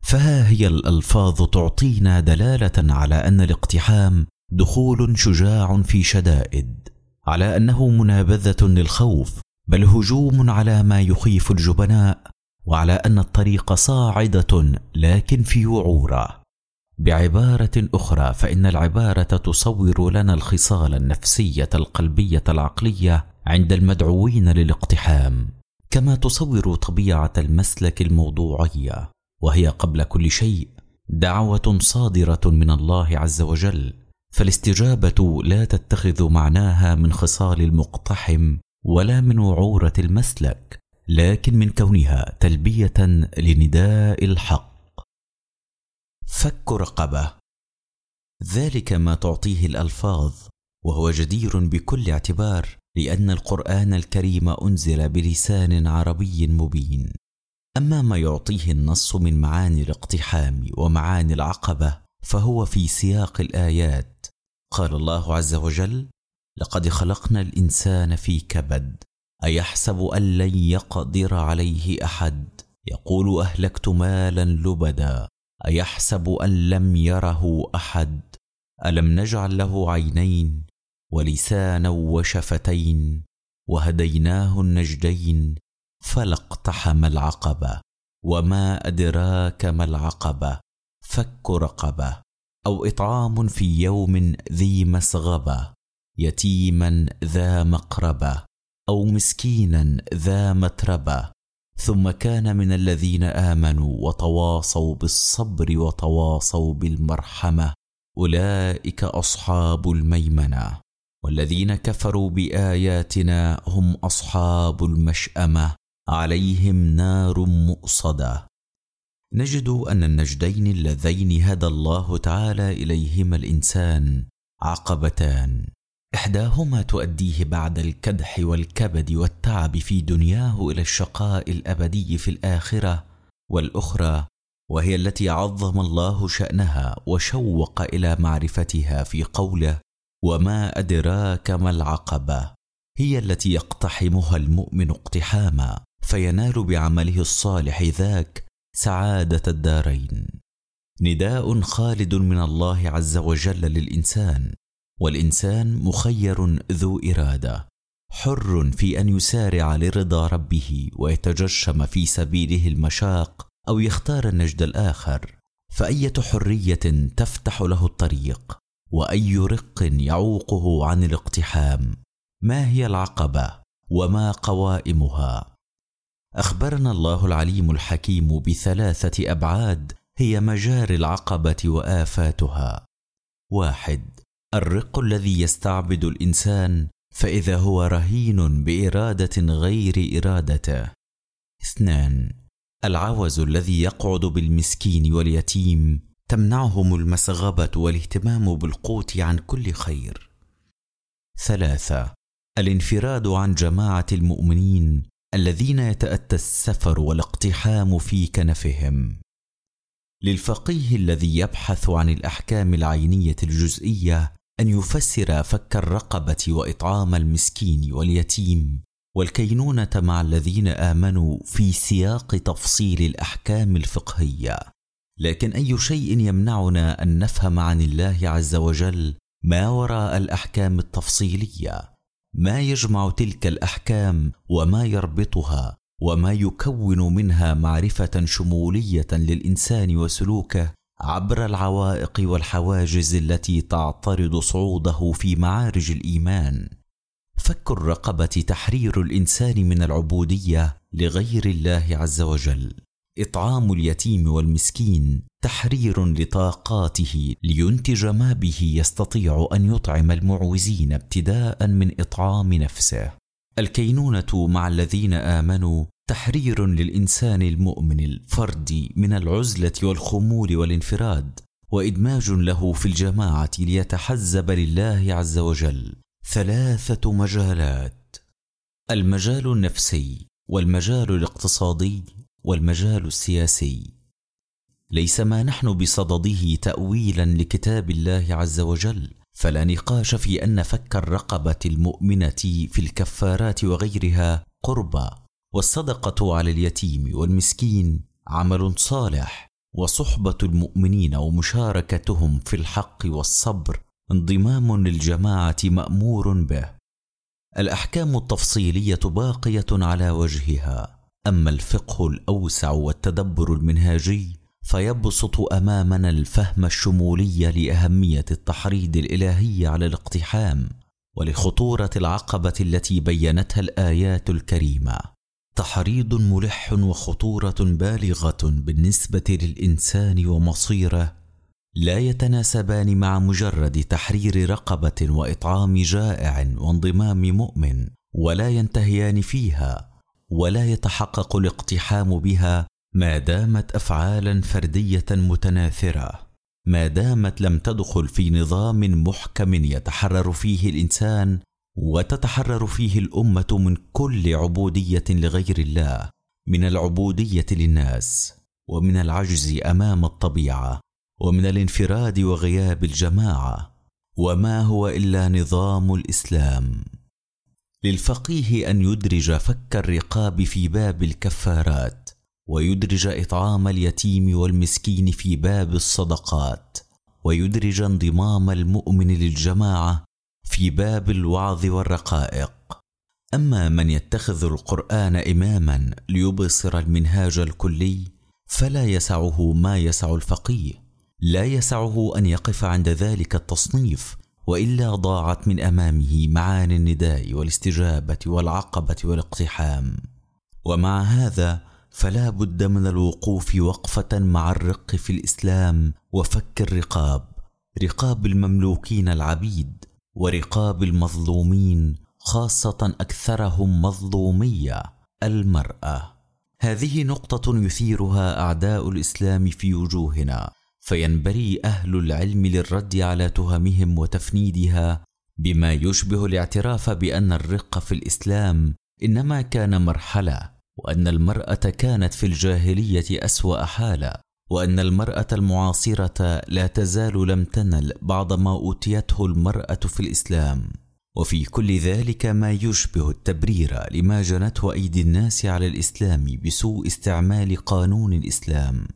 فها 0.02 0.48
هي 0.48 0.66
الألفاظ 0.66 1.42
تعطينا 1.42 2.20
دلالة 2.20 2.94
على 2.94 3.14
أن 3.14 3.40
الاقتحام 3.40 4.26
دخول 4.52 5.18
شجاع 5.18 5.82
في 5.82 6.02
شدائد. 6.02 6.93
على 7.26 7.56
أنه 7.56 7.88
منابذة 7.88 8.56
للخوف 8.62 9.40
بل 9.68 9.84
هجوم 9.84 10.50
على 10.50 10.82
ما 10.82 11.00
يخيف 11.00 11.50
الجبناء 11.50 12.18
وعلى 12.66 12.92
أن 12.92 13.18
الطريق 13.18 13.72
صاعدة 13.74 14.72
لكن 14.94 15.42
في 15.42 15.66
وعوره 15.66 16.40
بعبارة 16.98 17.88
أخرى 17.94 18.34
فإن 18.34 18.66
العبارة 18.66 19.22
تصور 19.22 20.10
لنا 20.10 20.34
الخصال 20.34 20.94
النفسية 20.94 21.68
القلبية 21.74 22.42
العقلية 22.48 23.26
عند 23.46 23.72
المدعوين 23.72 24.48
للاقتحام 24.48 25.48
كما 25.90 26.14
تصور 26.14 26.74
طبيعة 26.74 27.32
المسلك 27.38 28.02
الموضوعية 28.02 29.10
وهي 29.42 29.68
قبل 29.68 30.02
كل 30.02 30.30
شيء 30.30 30.68
دعوة 31.08 31.78
صادرة 31.80 32.40
من 32.46 32.70
الله 32.70 33.18
عز 33.18 33.42
وجل. 33.42 33.92
فالاستجابة 34.34 35.42
لا 35.42 35.64
تتخذ 35.64 36.30
معناها 36.30 36.94
من 36.94 37.12
خصال 37.12 37.60
المقتحم 37.60 38.58
ولا 38.84 39.20
من 39.20 39.38
وعوره 39.38 39.92
المسلك 39.98 40.78
لكن 41.08 41.54
من 41.54 41.70
كونها 41.70 42.36
تلبية 42.40 42.94
لنداء 43.38 44.24
الحق. 44.24 45.00
فك 46.26 46.72
رقبة. 46.72 47.32
ذلك 48.54 48.92
ما 48.92 49.14
تعطيه 49.14 49.66
الألفاظ 49.66 50.32
وهو 50.84 51.10
جدير 51.10 51.58
بكل 51.58 52.10
اعتبار 52.10 52.68
لأن 52.96 53.30
القرآن 53.30 53.94
الكريم 53.94 54.48
أنزل 54.48 55.08
بلسان 55.08 55.86
عربي 55.86 56.46
مبين. 56.46 57.12
أما 57.76 58.02
ما 58.02 58.16
يعطيه 58.16 58.72
النص 58.72 59.16
من 59.16 59.40
معاني 59.40 59.82
الاقتحام 59.82 60.66
ومعاني 60.78 61.34
العقبة 61.34 62.03
فهو 62.24 62.64
في 62.64 62.88
سياق 62.88 63.40
الآيات. 63.40 64.26
قال 64.72 64.94
الله 64.94 65.34
عز 65.34 65.54
وجل 65.54 66.08
لقد 66.58 66.88
خلقنا 66.88 67.40
الإنسان 67.40 68.16
في 68.16 68.40
كبد 68.40 69.04
أيحسب 69.44 70.00
أن 70.00 70.38
لن 70.38 70.58
يقدر 70.58 71.34
عليه 71.34 72.04
أحد؟ 72.04 72.48
يقول 72.86 73.40
أهلكت 73.40 73.88
مالا 73.88 74.44
لبدا 74.44 75.28
أيحسب 75.66 76.28
أن 76.28 76.70
لم 76.70 76.96
يره 76.96 77.70
أحد؟ 77.74 78.20
ألم 78.86 79.20
نجعل 79.20 79.56
له 79.56 79.92
عينين 79.92 80.66
ولسانا 81.12 81.88
وشفتين 81.88 83.24
وهديناه 83.68 84.60
النجدين 84.60 85.54
فلا 86.04 86.34
اقتحم 86.34 87.04
العقبة 87.04 87.80
وما 88.24 88.88
أدراك 88.88 89.64
ما 89.64 89.84
العقبة؟ 89.84 90.60
فك 91.04 91.50
رقبة 91.50 92.20
أو 92.66 92.84
إطعام 92.84 93.46
في 93.48 93.82
يوم 93.82 94.36
ذي 94.52 94.84
مسغبة 94.84 95.74
يتيما 96.18 97.06
ذا 97.24 97.64
مقربة 97.64 98.44
أو 98.88 99.04
مسكينا 99.04 100.04
ذا 100.14 100.52
متربة. 100.52 101.30
ثم 101.76 102.10
كان 102.10 102.56
من 102.56 102.72
الذين 102.72 103.22
آمنوا 103.22 104.08
وتواصوا 104.08 104.94
بالصبر 104.94 105.78
وتواصوا 105.78 106.74
بالمرحمة 106.74 107.74
أولئك 108.18 109.04
أصحاب 109.04 109.90
الميمنة. 109.90 110.80
والذين 111.24 111.74
كفروا 111.74 112.30
بآياتنا 112.30 113.60
هم 113.66 113.94
أصحاب 113.94 114.84
المشأمة 114.84 115.74
عليهم 116.08 116.76
نار 116.76 117.44
مؤصدة. 117.44 118.46
نجد 119.36 119.68
أن 119.68 120.04
النجدين 120.04 120.66
اللذين 120.66 121.42
هدى 121.42 121.66
الله 121.66 122.18
تعالى 122.18 122.72
إليهما 122.72 123.36
الإنسان 123.36 124.24
عقبتان. 124.62 125.66
إحداهما 126.14 126.82
تؤديه 126.82 127.44
بعد 127.44 127.78
الكدح 127.78 128.36
والكبد 128.38 129.12
والتعب 129.12 129.78
في 129.78 130.00
دنياه 130.00 130.68
إلى 130.68 130.80
الشقاء 130.80 131.50
الأبدي 131.50 132.18
في 132.18 132.30
الآخرة 132.30 133.04
والأخرى 133.50 134.26
وهي 134.70 134.94
التي 134.94 135.28
عظم 135.28 135.80
الله 135.80 136.28
شأنها 136.28 136.96
وشوق 137.06 137.82
إلى 137.82 138.16
معرفتها 138.18 139.04
في 139.04 139.24
قوله 139.24 139.80
وما 140.24 140.78
أدراك 140.78 141.50
ما 141.50 141.70
العقبة؟ 141.70 142.50
هي 142.98 143.18
التي 143.18 143.52
يقتحمها 143.52 144.36
المؤمن 144.36 144.90
اقتحاما 144.90 145.84
فينال 146.02 146.64
بعمله 146.64 147.20
الصالح 147.20 147.82
ذاك 147.82 148.44
سعادة 148.76 149.42
الدارين. 149.48 150.26
نداء 151.00 151.60
خالد 151.60 152.14
من 152.14 152.40
الله 152.40 152.88
عز 152.88 153.16
وجل 153.16 153.60
للإنسان 153.60 154.54
والإنسان 155.00 155.76
مخير 155.76 156.58
ذو 156.72 156.98
إرادة 156.98 157.68
حر 158.10 158.70
في 158.70 159.00
أن 159.00 159.08
يسارع 159.08 159.76
لرضا 159.76 160.26
ربه 160.26 160.90
ويتجشم 160.96 161.86
في 161.86 162.06
سبيله 162.06 162.68
المشاق 162.68 163.46
أو 163.68 163.78
يختار 163.78 164.28
النجد 164.28 164.62
الآخر. 164.62 165.38
فأية 165.72 166.12
حرية 166.20 167.10
تفتح 167.16 167.62
له 167.62 167.86
الطريق؟ 167.86 168.58
وأي 168.90 169.36
رق 169.36 169.82
يعوقه 169.82 170.86
عن 170.86 171.04
الاقتحام؟ 171.04 171.96
ما 172.42 172.68
هي 172.68 172.86
العقبة؟ 172.86 173.60
وما 173.90 174.30
قوائمها؟ 174.30 175.53
أخبرنا 176.36 176.90
الله 176.90 177.26
العليم 177.26 177.70
الحكيم 177.70 178.38
بثلاثة 178.38 179.30
أبعاد 179.30 179.92
هي 180.18 180.40
مجاري 180.40 180.94
العقبة 180.94 181.56
وآفاتها. 181.64 182.86
واحد 183.52 184.00
الرق 184.54 184.98
الذي 184.98 185.40
يستعبد 185.40 186.04
الإنسان 186.04 186.88
فإذا 187.14 187.56
هو 187.56 187.84
رهين 187.84 188.64
بإرادة 188.64 189.42
غير 189.42 190.18
إرادته. 190.18 190.90
اثنان 191.62 192.32
العوز 192.84 193.40
الذي 193.40 193.82
يقعد 193.82 194.20
بالمسكين 194.20 195.12
واليتيم 195.12 196.00
تمنعهم 196.30 196.94
المسغبة 196.94 197.70
والاهتمام 197.76 198.54
بالقوت 198.54 199.16
عن 199.16 199.38
كل 199.38 199.72
خير. 199.72 200.30
ثلاثة 201.46 202.14
الانفراد 202.58 203.26
عن 203.26 203.54
جماعة 203.54 204.06
المؤمنين 204.12 205.13
الذين 205.34 205.78
يتأتى 205.78 206.36
السفر 206.36 207.00
والاقتحام 207.00 207.98
في 207.98 208.26
كنفهم. 208.26 209.20
للفقيه 210.22 210.96
الذي 210.96 211.38
يبحث 211.38 211.90
عن 211.90 212.08
الأحكام 212.08 212.74
العينية 212.74 213.36
الجزئية 213.42 214.32
أن 214.60 214.68
يفسر 214.68 215.42
فك 215.42 215.76
الرقبة 215.76 216.44
وإطعام 216.48 217.14
المسكين 217.14 217.92
واليتيم 217.92 218.82
والكينونة 219.16 219.90
مع 219.96 220.20
الذين 220.20 220.68
آمنوا 220.68 221.38
في 221.44 221.72
سياق 221.72 222.36
تفصيل 222.36 223.02
الأحكام 223.02 223.76
الفقهية. 223.76 224.58
لكن 225.20 225.52
أي 225.52 225.78
شيء 225.78 226.18
يمنعنا 226.18 227.02
أن 227.02 227.18
نفهم 227.18 227.58
عن 227.58 227.80
الله 227.80 228.18
عز 228.22 228.54
وجل 228.54 229.14
ما 229.44 229.68
وراء 229.68 230.16
الأحكام 230.16 230.78
التفصيلية؟ 230.78 231.93
ما 232.34 232.60
يجمع 232.60 233.10
تلك 233.10 233.46
الأحكام 233.46 234.32
وما 234.48 234.84
يربطها 234.84 235.76
وما 236.02 236.32
يكون 236.32 237.14
منها 237.14 237.54
معرفة 237.54 238.24
شمولية 238.24 239.06
للإنسان 239.12 239.96
وسلوكه 239.96 240.72
عبر 241.00 241.46
العوائق 241.46 242.20
والحواجز 242.20 243.14
التي 243.14 243.60
تعترض 243.60 244.38
صعوده 244.38 245.12
في 245.12 245.36
معارج 245.36 245.90
الإيمان. 245.90 246.68
فك 247.36 247.70
الرقبة 247.70 248.26
تحرير 248.26 249.00
الإنسان 249.00 249.68
من 249.68 249.82
العبودية 249.82 250.76
لغير 250.92 251.46
الله 251.46 251.86
عز 251.90 252.20
وجل. 252.20 252.72
إطعام 253.18 253.72
اليتيم 253.72 254.32
والمسكين 254.32 255.22
تحرير 255.44 256.04
لطاقاته 256.04 257.36
لينتج 257.42 258.06
ما 258.06 258.32
به 258.32 258.58
يستطيع 258.62 259.48
أن 259.52 259.74
يطعم 259.74 260.10
المعوزين 260.10 260.92
ابتداء 260.92 261.66
من 261.66 262.00
إطعام 262.00 262.52
نفسه. 262.52 263.12
الكينونة 263.58 264.46
مع 264.46 264.68
الذين 264.68 265.12
آمنوا 265.14 265.84
تحرير 266.08 266.66
للإنسان 266.66 267.42
المؤمن 267.42 268.00
الفردي 268.00 268.92
من 268.96 269.12
العزلة 269.12 269.72
والخمول 269.82 270.56
والانفراد 270.56 271.40
وإدماج 271.72 272.30
له 272.30 272.72
في 272.72 272.86
الجماعة 272.86 273.50
ليتحزب 273.58 274.50
لله 274.50 275.14
عز 275.14 275.38
وجل. 275.38 275.94
ثلاثة 276.26 277.12
مجالات 277.12 278.16
المجال 278.90 279.52
النفسي 279.52 280.26
والمجال 280.48 281.12
الاقتصادي 281.12 282.02
والمجال 282.44 283.06
السياسي. 283.06 283.93
ليس 284.90 285.20
ما 285.20 285.42
نحن 285.42 285.72
بصدده 285.72 286.54
تاويلا 286.54 287.24
لكتاب 287.24 287.90
الله 287.90 288.26
عز 288.30 288.60
وجل 288.60 289.14
فلا 289.32 289.64
نقاش 289.64 290.14
في 290.14 290.44
أن 290.44 290.62
فك 290.62 290.96
الرقبة 290.96 291.58
المؤمنة 291.66 292.68
في 292.70 292.78
الكفارات 292.78 293.64
وغيرها 293.64 294.44
قربى 294.62 295.10
والصدقة 295.54 296.36
على 296.36 296.50
اليتيم 296.50 297.10
والمسكين 297.14 298.04
عمل 298.28 298.74
صالح 298.78 299.48
وصحبة 299.74 300.38
المؤمنين 300.42 301.14
ومشاركتهم 301.14 302.38
في 302.38 302.56
الحق 302.56 303.02
والصبر 303.06 303.80
انضمام 304.12 304.86
للجماعة 304.86 305.56
مأمور 305.64 306.42
به. 306.42 306.70
الأحكام 307.58 308.16
التفصيلية 308.16 309.00
باقية 309.04 309.66
على 309.72 310.10
وجهها 310.10 311.04
أما 311.26 311.50
الفقه 311.50 312.06
الأوسع 312.06 312.70
والتدبر 312.70 313.52
المنهاجي 313.52 314.43
فيبسط 314.64 315.52
أمامنا 315.52 316.10
الفهم 316.10 316.64
الشمولي 316.64 317.52
لأهمية 317.52 318.24
التحريض 318.30 318.96
الإلهي 318.96 319.66
على 319.66 319.86
الاقتحام 319.86 320.68
ولخطورة 321.16 321.90
العقبة 321.96 322.52
التي 322.60 323.00
بينتها 323.00 323.60
الآيات 323.60 324.30
الكريمة. 324.30 324.98
تحريض 325.56 326.14
ملح 326.14 326.72
وخطورة 326.72 327.54
بالغة 327.60 328.38
بالنسبة 328.42 329.24
للإنسان 329.28 330.26
ومصيره 330.26 331.16
لا 331.74 331.98
يتناسبان 331.98 332.96
مع 332.96 333.18
مجرد 333.18 333.84
تحرير 333.84 334.50
رقبة 334.50 335.08
وإطعام 335.10 335.82
جائع 335.82 336.54
وانضمام 336.58 337.22
مؤمن 337.22 337.88
ولا 338.14 338.48
ينتهيان 338.48 339.20
فيها 339.20 339.90
ولا 340.30 340.66
يتحقق 340.66 341.36
الاقتحام 341.36 342.18
بها 342.18 342.66
ما 342.94 343.18
دامت 343.18 343.74
افعالا 343.74 344.40
فردية 344.40 345.04
متناثرة 345.10 346.30
ما 346.66 346.86
دامت 346.86 347.40
لم 347.40 347.58
تدخل 347.58 348.08
في 348.08 348.30
نظام 348.30 348.80
محكم 348.80 349.54
يتحرر 349.54 350.32
فيه 350.32 350.70
الإنسان 350.70 351.38
وتتحرر 351.76 352.66
فيه 352.66 352.98
الأمة 352.98 353.46
من 353.52 353.76
كل 353.92 354.34
عبودية 354.34 355.04
لغير 355.10 355.58
الله 355.58 356.10
من 356.48 356.64
العبودية 356.64 357.46
للناس 357.52 358.34
ومن 358.68 358.96
العجز 358.96 359.60
أمام 359.66 360.04
الطبيعة 360.04 360.80
ومن 361.20 361.46
الانفراد 361.46 362.20
وغياب 362.20 362.84
الجماعة 362.84 363.74
وما 364.16 364.60
هو 364.60 364.88
إلا 364.88 365.28
نظام 365.28 365.94
الإسلام. 365.94 366.84
للفقيه 367.84 368.70
أن 368.70 368.82
يدرج 368.82 369.32
فك 369.32 369.76
الرقاب 369.76 370.44
في 370.44 370.68
باب 370.68 371.02
الكفارات 371.02 372.03
ويدرج 372.46 373.06
إطعام 373.06 373.68
اليتيم 373.68 374.38
والمسكين 374.38 375.10
في 375.10 375.36
باب 375.36 375.74
الصدقات 375.74 376.78
ويدرج 377.24 377.82
انضمام 377.82 378.50
المؤمن 378.50 379.08
للجماعة 379.08 380.04
في 380.44 380.70
باب 380.70 381.10
الوعظ 381.10 381.66
والرقائق. 381.66 382.52
أما 383.34 383.68
من 383.68 383.90
يتخذ 383.90 384.44
القرآن 384.44 385.16
إماما 385.16 385.94
ليبصر 386.08 386.78
المنهاج 386.78 387.38
الكلي 387.38 388.04
فلا 388.46 388.84
يسعه 388.84 389.52
ما 389.52 389.78
يسع 389.78 390.14
الفقيه. 390.14 390.72
لا 391.20 391.44
يسعه 391.44 392.18
أن 392.18 392.26
يقف 392.26 392.64
عند 392.64 392.88
ذلك 392.88 393.34
التصنيف 393.34 394.16
وإلا 394.46 394.94
ضاعت 394.94 395.48
من 395.48 395.60
أمامه 395.60 396.28
معاني 396.28 396.76
النداء 396.76 397.34
والاستجابة 397.34 398.18
والعقبة 398.26 398.96
والاقتحام. 399.04 399.96
ومع 400.64 401.02
هذا 401.02 401.73
فلا 401.94 402.30
بد 402.30 402.62
من 402.62 402.86
الوقوف 402.86 403.54
وقفة 403.54 404.18
مع 404.18 404.50
الرق 404.50 404.96
في 404.96 405.12
الإسلام 405.12 405.94
وفك 406.12 406.60
الرقاب 406.60 407.28
رقاب 407.82 408.26
المملوكين 408.26 409.08
العبيد 409.08 409.84
ورقاب 410.14 410.82
المظلومين 410.82 411.96
خاصة 412.18 412.94
أكثرهم 413.00 413.82
مظلومية 413.82 414.82
المرأة. 415.22 416.12
هذه 416.60 417.04
نقطة 417.04 417.56
يثيرها 417.56 418.40
أعداء 418.40 418.88
الإسلام 418.88 419.50
في 419.50 419.74
وجوهنا 419.74 420.52
فينبري 420.80 421.60
أهل 421.64 421.96
العلم 421.96 422.46
للرد 422.46 422.96
على 422.96 423.30
تهمهم 423.30 423.98
وتفنيدها 423.98 425.04
بما 425.38 425.72
يشبه 425.72 426.26
الاعتراف 426.26 426.90
بأن 426.90 427.32
الرق 427.32 427.78
في 427.78 427.92
الإسلام 427.92 428.74
إنما 429.02 429.42
كان 429.42 429.84
مرحلة 429.84 430.53
وأن 430.76 431.08
المرأة 431.08 431.54
كانت 431.54 432.14
في 432.14 432.26
الجاهلية 432.26 433.04
أسوأ 433.24 433.64
حالا 433.64 434.20
وأن 434.50 434.78
المرأة 434.78 435.26
المعاصرة 435.32 436.42
لا 436.48 436.66
تزال 436.66 437.28
لم 437.28 437.44
تنل 437.44 437.92
بعض 438.02 438.32
ما 438.32 438.50
أوتيته 438.50 439.26
المرأة 439.26 439.74
في 439.74 440.00
الإسلام. 440.00 440.72
وفي 441.16 441.44
كل 441.44 441.78
ذلك 441.78 442.26
ما 442.26 442.52
يشبه 442.52 443.10
التبرير 443.10 443.92
لما 443.92 444.22
جنته 444.22 444.72
أيدي 444.72 445.00
الناس 445.00 445.46
على 445.46 445.66
الإسلام 445.66 446.40
بسوء 446.44 446.86
استعمال 446.86 447.56
قانون 447.56 448.12
الإسلام. 448.12 448.86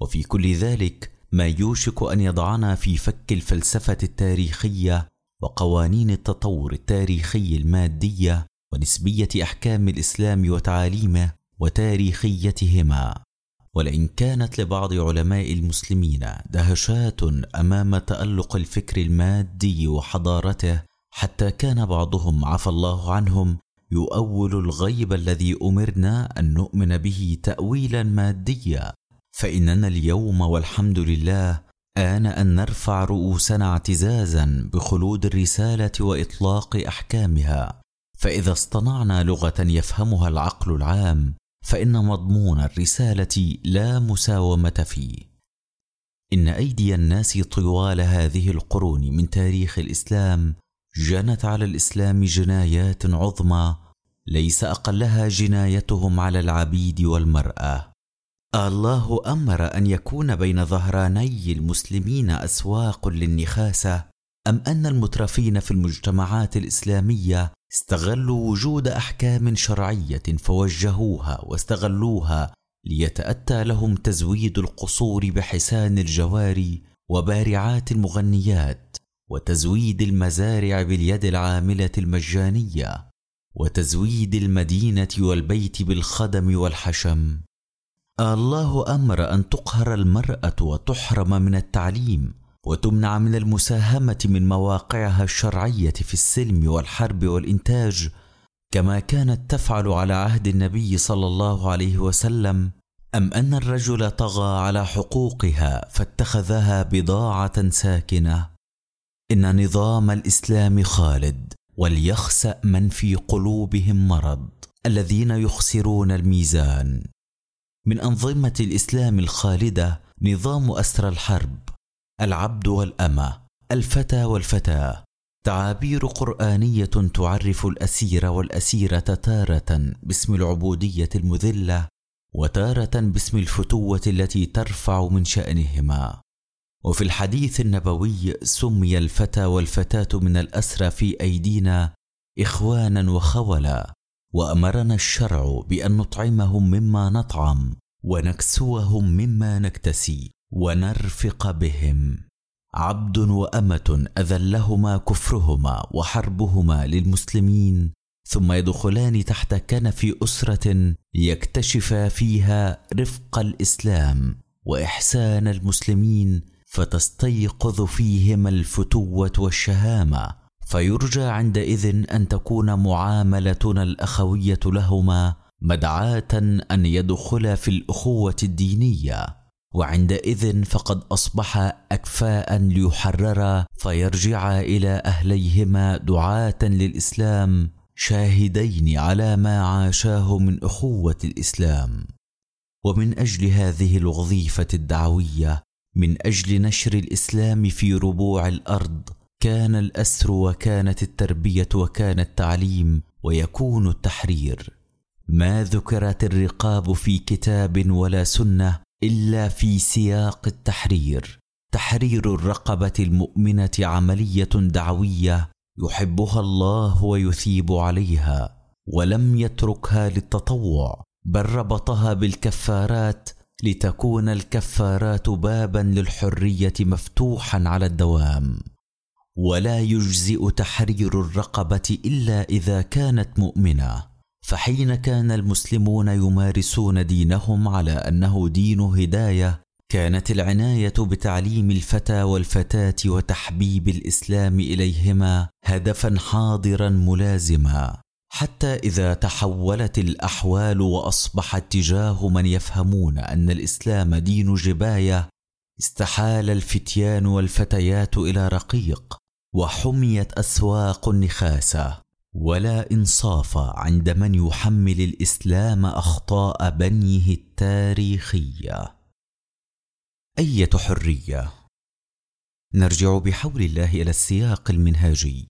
وفي 0.00 0.22
كل 0.22 0.54
ذلك 0.54 1.10
ما 1.32 1.46
يوشك 1.46 2.02
أن 2.02 2.20
يضعنا 2.20 2.74
في 2.74 2.96
فك 2.96 3.32
الفلسفة 3.32 3.98
التاريخية 4.02 5.08
وقوانين 5.42 6.10
التطور 6.10 6.72
التاريخي 6.72 7.56
المادية 7.56 8.46
ونسبية 8.72 9.28
أحكام 9.42 9.88
الإسلام 9.88 10.50
وتعاليمه 10.50 11.32
وتاريخيتهما. 11.60 13.22
ولئن 13.74 14.08
كانت 14.08 14.60
لبعض 14.60 14.94
علماء 14.94 15.52
المسلمين 15.52 16.26
دهشات 16.50 17.20
أمام 17.54 17.98
تألق 17.98 18.56
الفكر 18.56 19.00
المادي 19.00 19.88
وحضارته 19.88 20.82
حتى 21.10 21.50
كان 21.50 21.86
بعضهم 21.86 22.44
عفى 22.44 22.66
الله 22.66 23.12
عنهم 23.12 23.58
يؤول 23.92 24.54
الغيب 24.54 25.12
الذي 25.12 25.58
أمرنا 25.62 26.38
أن 26.38 26.54
نؤمن 26.54 26.98
به 26.98 27.38
تاويلا 27.42 28.02
ماديا. 28.02 28.92
فإننا 29.32 29.88
اليوم 29.88 30.40
والحمد 30.40 30.98
لله 30.98 31.60
آن 31.96 32.26
أن 32.26 32.54
نرفع 32.54 33.04
رؤوسنا 33.04 33.72
اعتزازا 33.72 34.70
بخلود 34.72 35.26
الرسالة 35.26 35.92
وإطلاق 36.00 36.76
أحكامها. 36.88 37.81
فإذا 38.22 38.52
اصطنعنا 38.52 39.22
لغة 39.22 39.54
يفهمها 39.58 40.28
العقل 40.28 40.74
العام 40.74 41.34
فإن 41.64 42.04
مضمون 42.04 42.60
الرسالة 42.60 43.56
لا 43.64 43.98
مساومة 43.98 44.84
فيه. 44.86 45.16
إن 46.32 46.48
أيدي 46.48 46.94
الناس 46.94 47.38
طوال 47.38 48.00
هذه 48.00 48.50
القرون 48.50 49.16
من 49.16 49.30
تاريخ 49.30 49.78
الإسلام 49.78 50.54
جنت 50.96 51.44
على 51.44 51.64
الإسلام 51.64 52.24
جنايات 52.24 53.06
عظمى 53.06 53.76
ليس 54.26 54.64
أقلها 54.64 55.28
جنايتهم 55.28 56.20
على 56.20 56.40
العبيد 56.40 57.00
والمرأة. 57.04 57.92
الله 58.54 59.20
أمر 59.26 59.76
أن 59.76 59.86
يكون 59.86 60.36
بين 60.36 60.64
ظهراني 60.64 61.52
المسلمين 61.52 62.30
أسواق 62.30 63.08
للنخاسة 63.08 64.04
أم 64.46 64.62
أن 64.66 64.86
المترفين 64.86 65.60
في 65.60 65.70
المجتمعات 65.70 66.56
الإسلامية 66.56 67.52
استغلوا 67.74 68.50
وجود 68.50 68.88
أحكام 68.88 69.54
شرعية 69.54 70.22
فوجهوها 70.38 71.40
واستغلوها 71.44 72.54
ليتأتى 72.86 73.64
لهم 73.64 73.94
تزويد 73.94 74.58
القصور 74.58 75.30
بحسان 75.30 75.98
الجواري 75.98 76.82
وبارعات 77.08 77.92
المغنيات 77.92 78.96
وتزويد 79.30 80.02
المزارع 80.02 80.82
باليد 80.82 81.24
العاملة 81.24 81.90
المجانية 81.98 83.08
وتزويد 83.54 84.34
المدينة 84.34 85.08
والبيت 85.20 85.82
بالخدم 85.82 86.56
والحشم. 86.56 87.40
الله 88.20 88.94
أمر 88.94 89.34
أن 89.34 89.48
تقهر 89.48 89.94
المرأة 89.94 90.56
وتحرم 90.60 91.42
من 91.42 91.54
التعليم 91.54 92.41
وتمنع 92.66 93.18
من 93.18 93.34
المساهمة 93.34 94.18
من 94.24 94.48
مواقعها 94.48 95.24
الشرعية 95.24 95.92
في 95.92 96.14
السلم 96.14 96.68
والحرب 96.68 97.24
والإنتاج 97.24 98.10
كما 98.72 99.00
كانت 99.00 99.50
تفعل 99.50 99.88
على 99.88 100.14
عهد 100.14 100.46
النبي 100.46 100.98
صلى 100.98 101.26
الله 101.26 101.70
عليه 101.70 101.98
وسلم 101.98 102.70
أم 103.14 103.34
أن 103.34 103.54
الرجل 103.54 104.10
طغى 104.10 104.58
على 104.58 104.86
حقوقها 104.86 105.88
فاتخذها 105.90 106.82
بضاعة 106.82 107.70
ساكنة. 107.70 108.50
إن 109.32 109.64
نظام 109.64 110.10
الإسلام 110.10 110.82
خالد 110.82 111.52
وليخسأ 111.76 112.60
من 112.64 112.88
في 112.88 113.14
قلوبهم 113.14 114.08
مرض 114.08 114.48
الذين 114.86 115.30
يخسرون 115.30 116.10
الميزان. 116.10 117.02
من 117.86 118.00
أنظمة 118.00 118.54
الإسلام 118.60 119.18
الخالدة 119.18 120.00
نظام 120.22 120.70
اسرى 120.70 121.08
الحرب 121.08 121.58
العبد 122.22 122.68
والأمة 122.68 123.40
الفتى 123.72 124.24
والفتاة. 124.24 125.04
تعابير 125.46 126.06
قرآنية 126.06 126.84
تعرف 127.14 127.66
الأسير 127.66 128.26
والأسيرة 128.26 128.98
تارة 128.98 129.92
باسم 130.02 130.34
العبودية 130.34 131.08
المذلة 131.14 131.88
وتارة 132.34 133.00
باسم 133.00 133.38
الفتوة 133.38 134.00
التي 134.06 134.46
ترفع 134.46 135.08
من 135.08 135.24
شأنهما. 135.24 136.20
وفي 136.84 137.04
الحديث 137.04 137.60
النبوي 137.60 138.34
سمي 138.42 138.98
الفتى 138.98 139.44
والفتاة 139.44 140.20
من 140.20 140.36
الأسرى 140.36 140.90
في 140.90 141.20
أيدينا 141.20 141.94
إخوانا 142.38 143.10
وخولا 143.10 143.92
وأمرنا 144.34 144.94
الشرع 144.94 145.62
بأن 145.68 145.96
نطعمهم 145.96 146.70
مما 146.70 147.10
نطعم 147.10 147.76
ونكسوهم 148.04 149.04
مما 149.04 149.58
نكتسي. 149.58 150.30
ونرفق 150.52 151.50
بهم. 151.50 152.18
عبد 152.74 153.18
وأمة 153.18 154.06
أذلهما 154.18 154.96
كفرهما 154.96 155.86
وحربهما 155.90 156.86
للمسلمين 156.86 157.92
ثم 158.28 158.52
يدخلان 158.52 159.24
تحت 159.24 159.54
كنف 159.54 160.16
أسرة 160.22 160.94
ليكتشفا 161.14 162.08
فيها 162.08 162.78
رفق 162.94 163.38
الإسلام 163.38 164.36
وإحسان 164.64 165.48
المسلمين 165.48 166.42
فتستيقظ 166.66 167.80
فيهما 167.80 168.48
الفتوة 168.48 169.32
والشهامة. 169.38 170.42
فيرجى 170.66 171.22
عندئذ 171.22 172.04
أن 172.12 172.28
تكون 172.28 172.74
معاملتنا 172.74 173.82
الأخوية 173.82 174.60
لهما 174.66 175.34
مدعاة 175.62 176.62
أن 176.70 176.86
يدخلا 176.86 177.54
في 177.54 177.68
الأخوة 177.68 178.36
الدينية. 178.42 179.41
وعندئذ 179.74 180.64
فقد 180.64 181.02
أصبح 181.12 181.56
أكفاء 181.92 182.58
ليحررا 182.58 183.66
فيرجعا 183.76 184.60
إلى 184.60 185.02
أهليهما 185.06 185.96
دعاة 185.96 186.58
للإسلام 186.62 187.70
شاهدين 187.94 188.98
على 188.98 189.36
ما 189.36 189.60
عاشاه 189.66 190.38
من 190.38 190.64
أخوة 190.64 191.16
الإسلام. 191.24 192.06
ومن 192.84 193.18
أجل 193.18 193.46
هذه 193.46 193.96
الوظيفة 193.96 194.66
الدعوية 194.74 195.62
من 195.96 196.26
أجل 196.26 196.62
نشر 196.62 196.94
الإسلام 196.94 197.68
في 197.68 197.94
ربوع 197.94 198.48
الأرض 198.48 199.08
كان 199.40 199.74
الأسر 199.74 200.30
وكانت 200.30 201.02
التربية 201.02 201.68
وكان 201.74 202.20
التعليم 202.20 203.02
ويكون 203.22 203.88
التحرير. 203.88 204.76
ما 205.28 205.64
ذكرت 205.64 206.24
الرقاب 206.24 206.92
في 206.92 207.18
كتاب 207.18 207.90
ولا 207.90 208.24
سنة 208.24 208.80
إلا 209.04 209.48
في 209.48 209.78
سياق 209.78 210.46
التحرير. 210.46 211.38
تحرير 211.72 212.34
الرقبة 212.34 212.92
المؤمنة 212.98 213.70
عملية 213.78 214.48
دعوية 214.54 215.50
يحبها 215.84 216.40
الله 216.40 217.04
ويثيب 217.04 217.72
عليها 217.72 218.56
ولم 218.86 219.38
يتركها 219.38 220.08
للتطوع 220.08 221.02
بل 221.24 221.46
ربطها 221.46 222.12
بالكفارات 222.12 223.30
لتكون 223.62 224.28
الكفارات 224.28 225.28
بابا 225.30 225.78
للحرية 225.78 226.72
مفتوحا 226.80 227.62
على 227.66 227.86
الدوام. 227.86 228.58
ولا 229.36 229.80
يجزئ 229.80 230.50
تحرير 230.50 231.20
الرقبة 231.20 231.98
إلا 232.04 232.42
إذا 232.42 232.82
كانت 232.82 233.38
مؤمنة. 233.38 234.11
فحين 234.42 234.94
كان 234.94 235.30
المسلمون 235.30 236.08
يمارسون 236.08 237.06
دينهم 237.06 237.68
على 237.68 237.92
أنه 237.92 238.48
دين 238.48 238.80
هداية 238.80 239.62
كانت 239.92 240.30
العناية 240.30 240.94
بتعليم 240.98 241.70
الفتى 241.70 242.22
والفتاة 242.22 242.94
وتحبيب 243.06 243.88
الإسلام 243.88 244.60
إليهما 244.60 245.48
هدفا 245.64 246.18
حاضرا 246.18 246.88
ملازما. 246.88 248.00
حتى 248.32 248.74
إذا 248.74 249.14
تحولت 249.14 249.98
الأحوال 249.98 250.80
واصبح 250.80 251.56
اتجاه 251.56 252.28
من 252.28 252.46
يفهمون 252.46 253.18
أن 253.18 253.50
الإسلام 253.50 254.14
دين 254.14 254.54
جباية 254.54 255.28
استحال 255.80 256.50
الفتيان 256.50 257.26
والفتيات 257.26 258.18
إلى 258.18 258.48
رقيق 258.48 259.16
وحميت 259.54 260.32
أسواق 260.32 261.08
النخاسة. 261.08 262.01
ولا 262.34 262.90
إنصاف 262.90 263.58
عند 263.58 264.10
من 264.10 264.34
يحمل 264.34 265.00
الإسلام 265.00 265.86
أخطاء 265.86 266.70
بنيه 266.70 267.34
التاريخية. 267.34 268.96
أية 270.38 270.70
حرية. 270.74 271.52
نرجع 272.74 273.18
بحول 273.18 273.62
الله 273.62 273.92
إلى 274.02 274.10
السياق 274.10 274.70
المنهاجي 274.70 275.48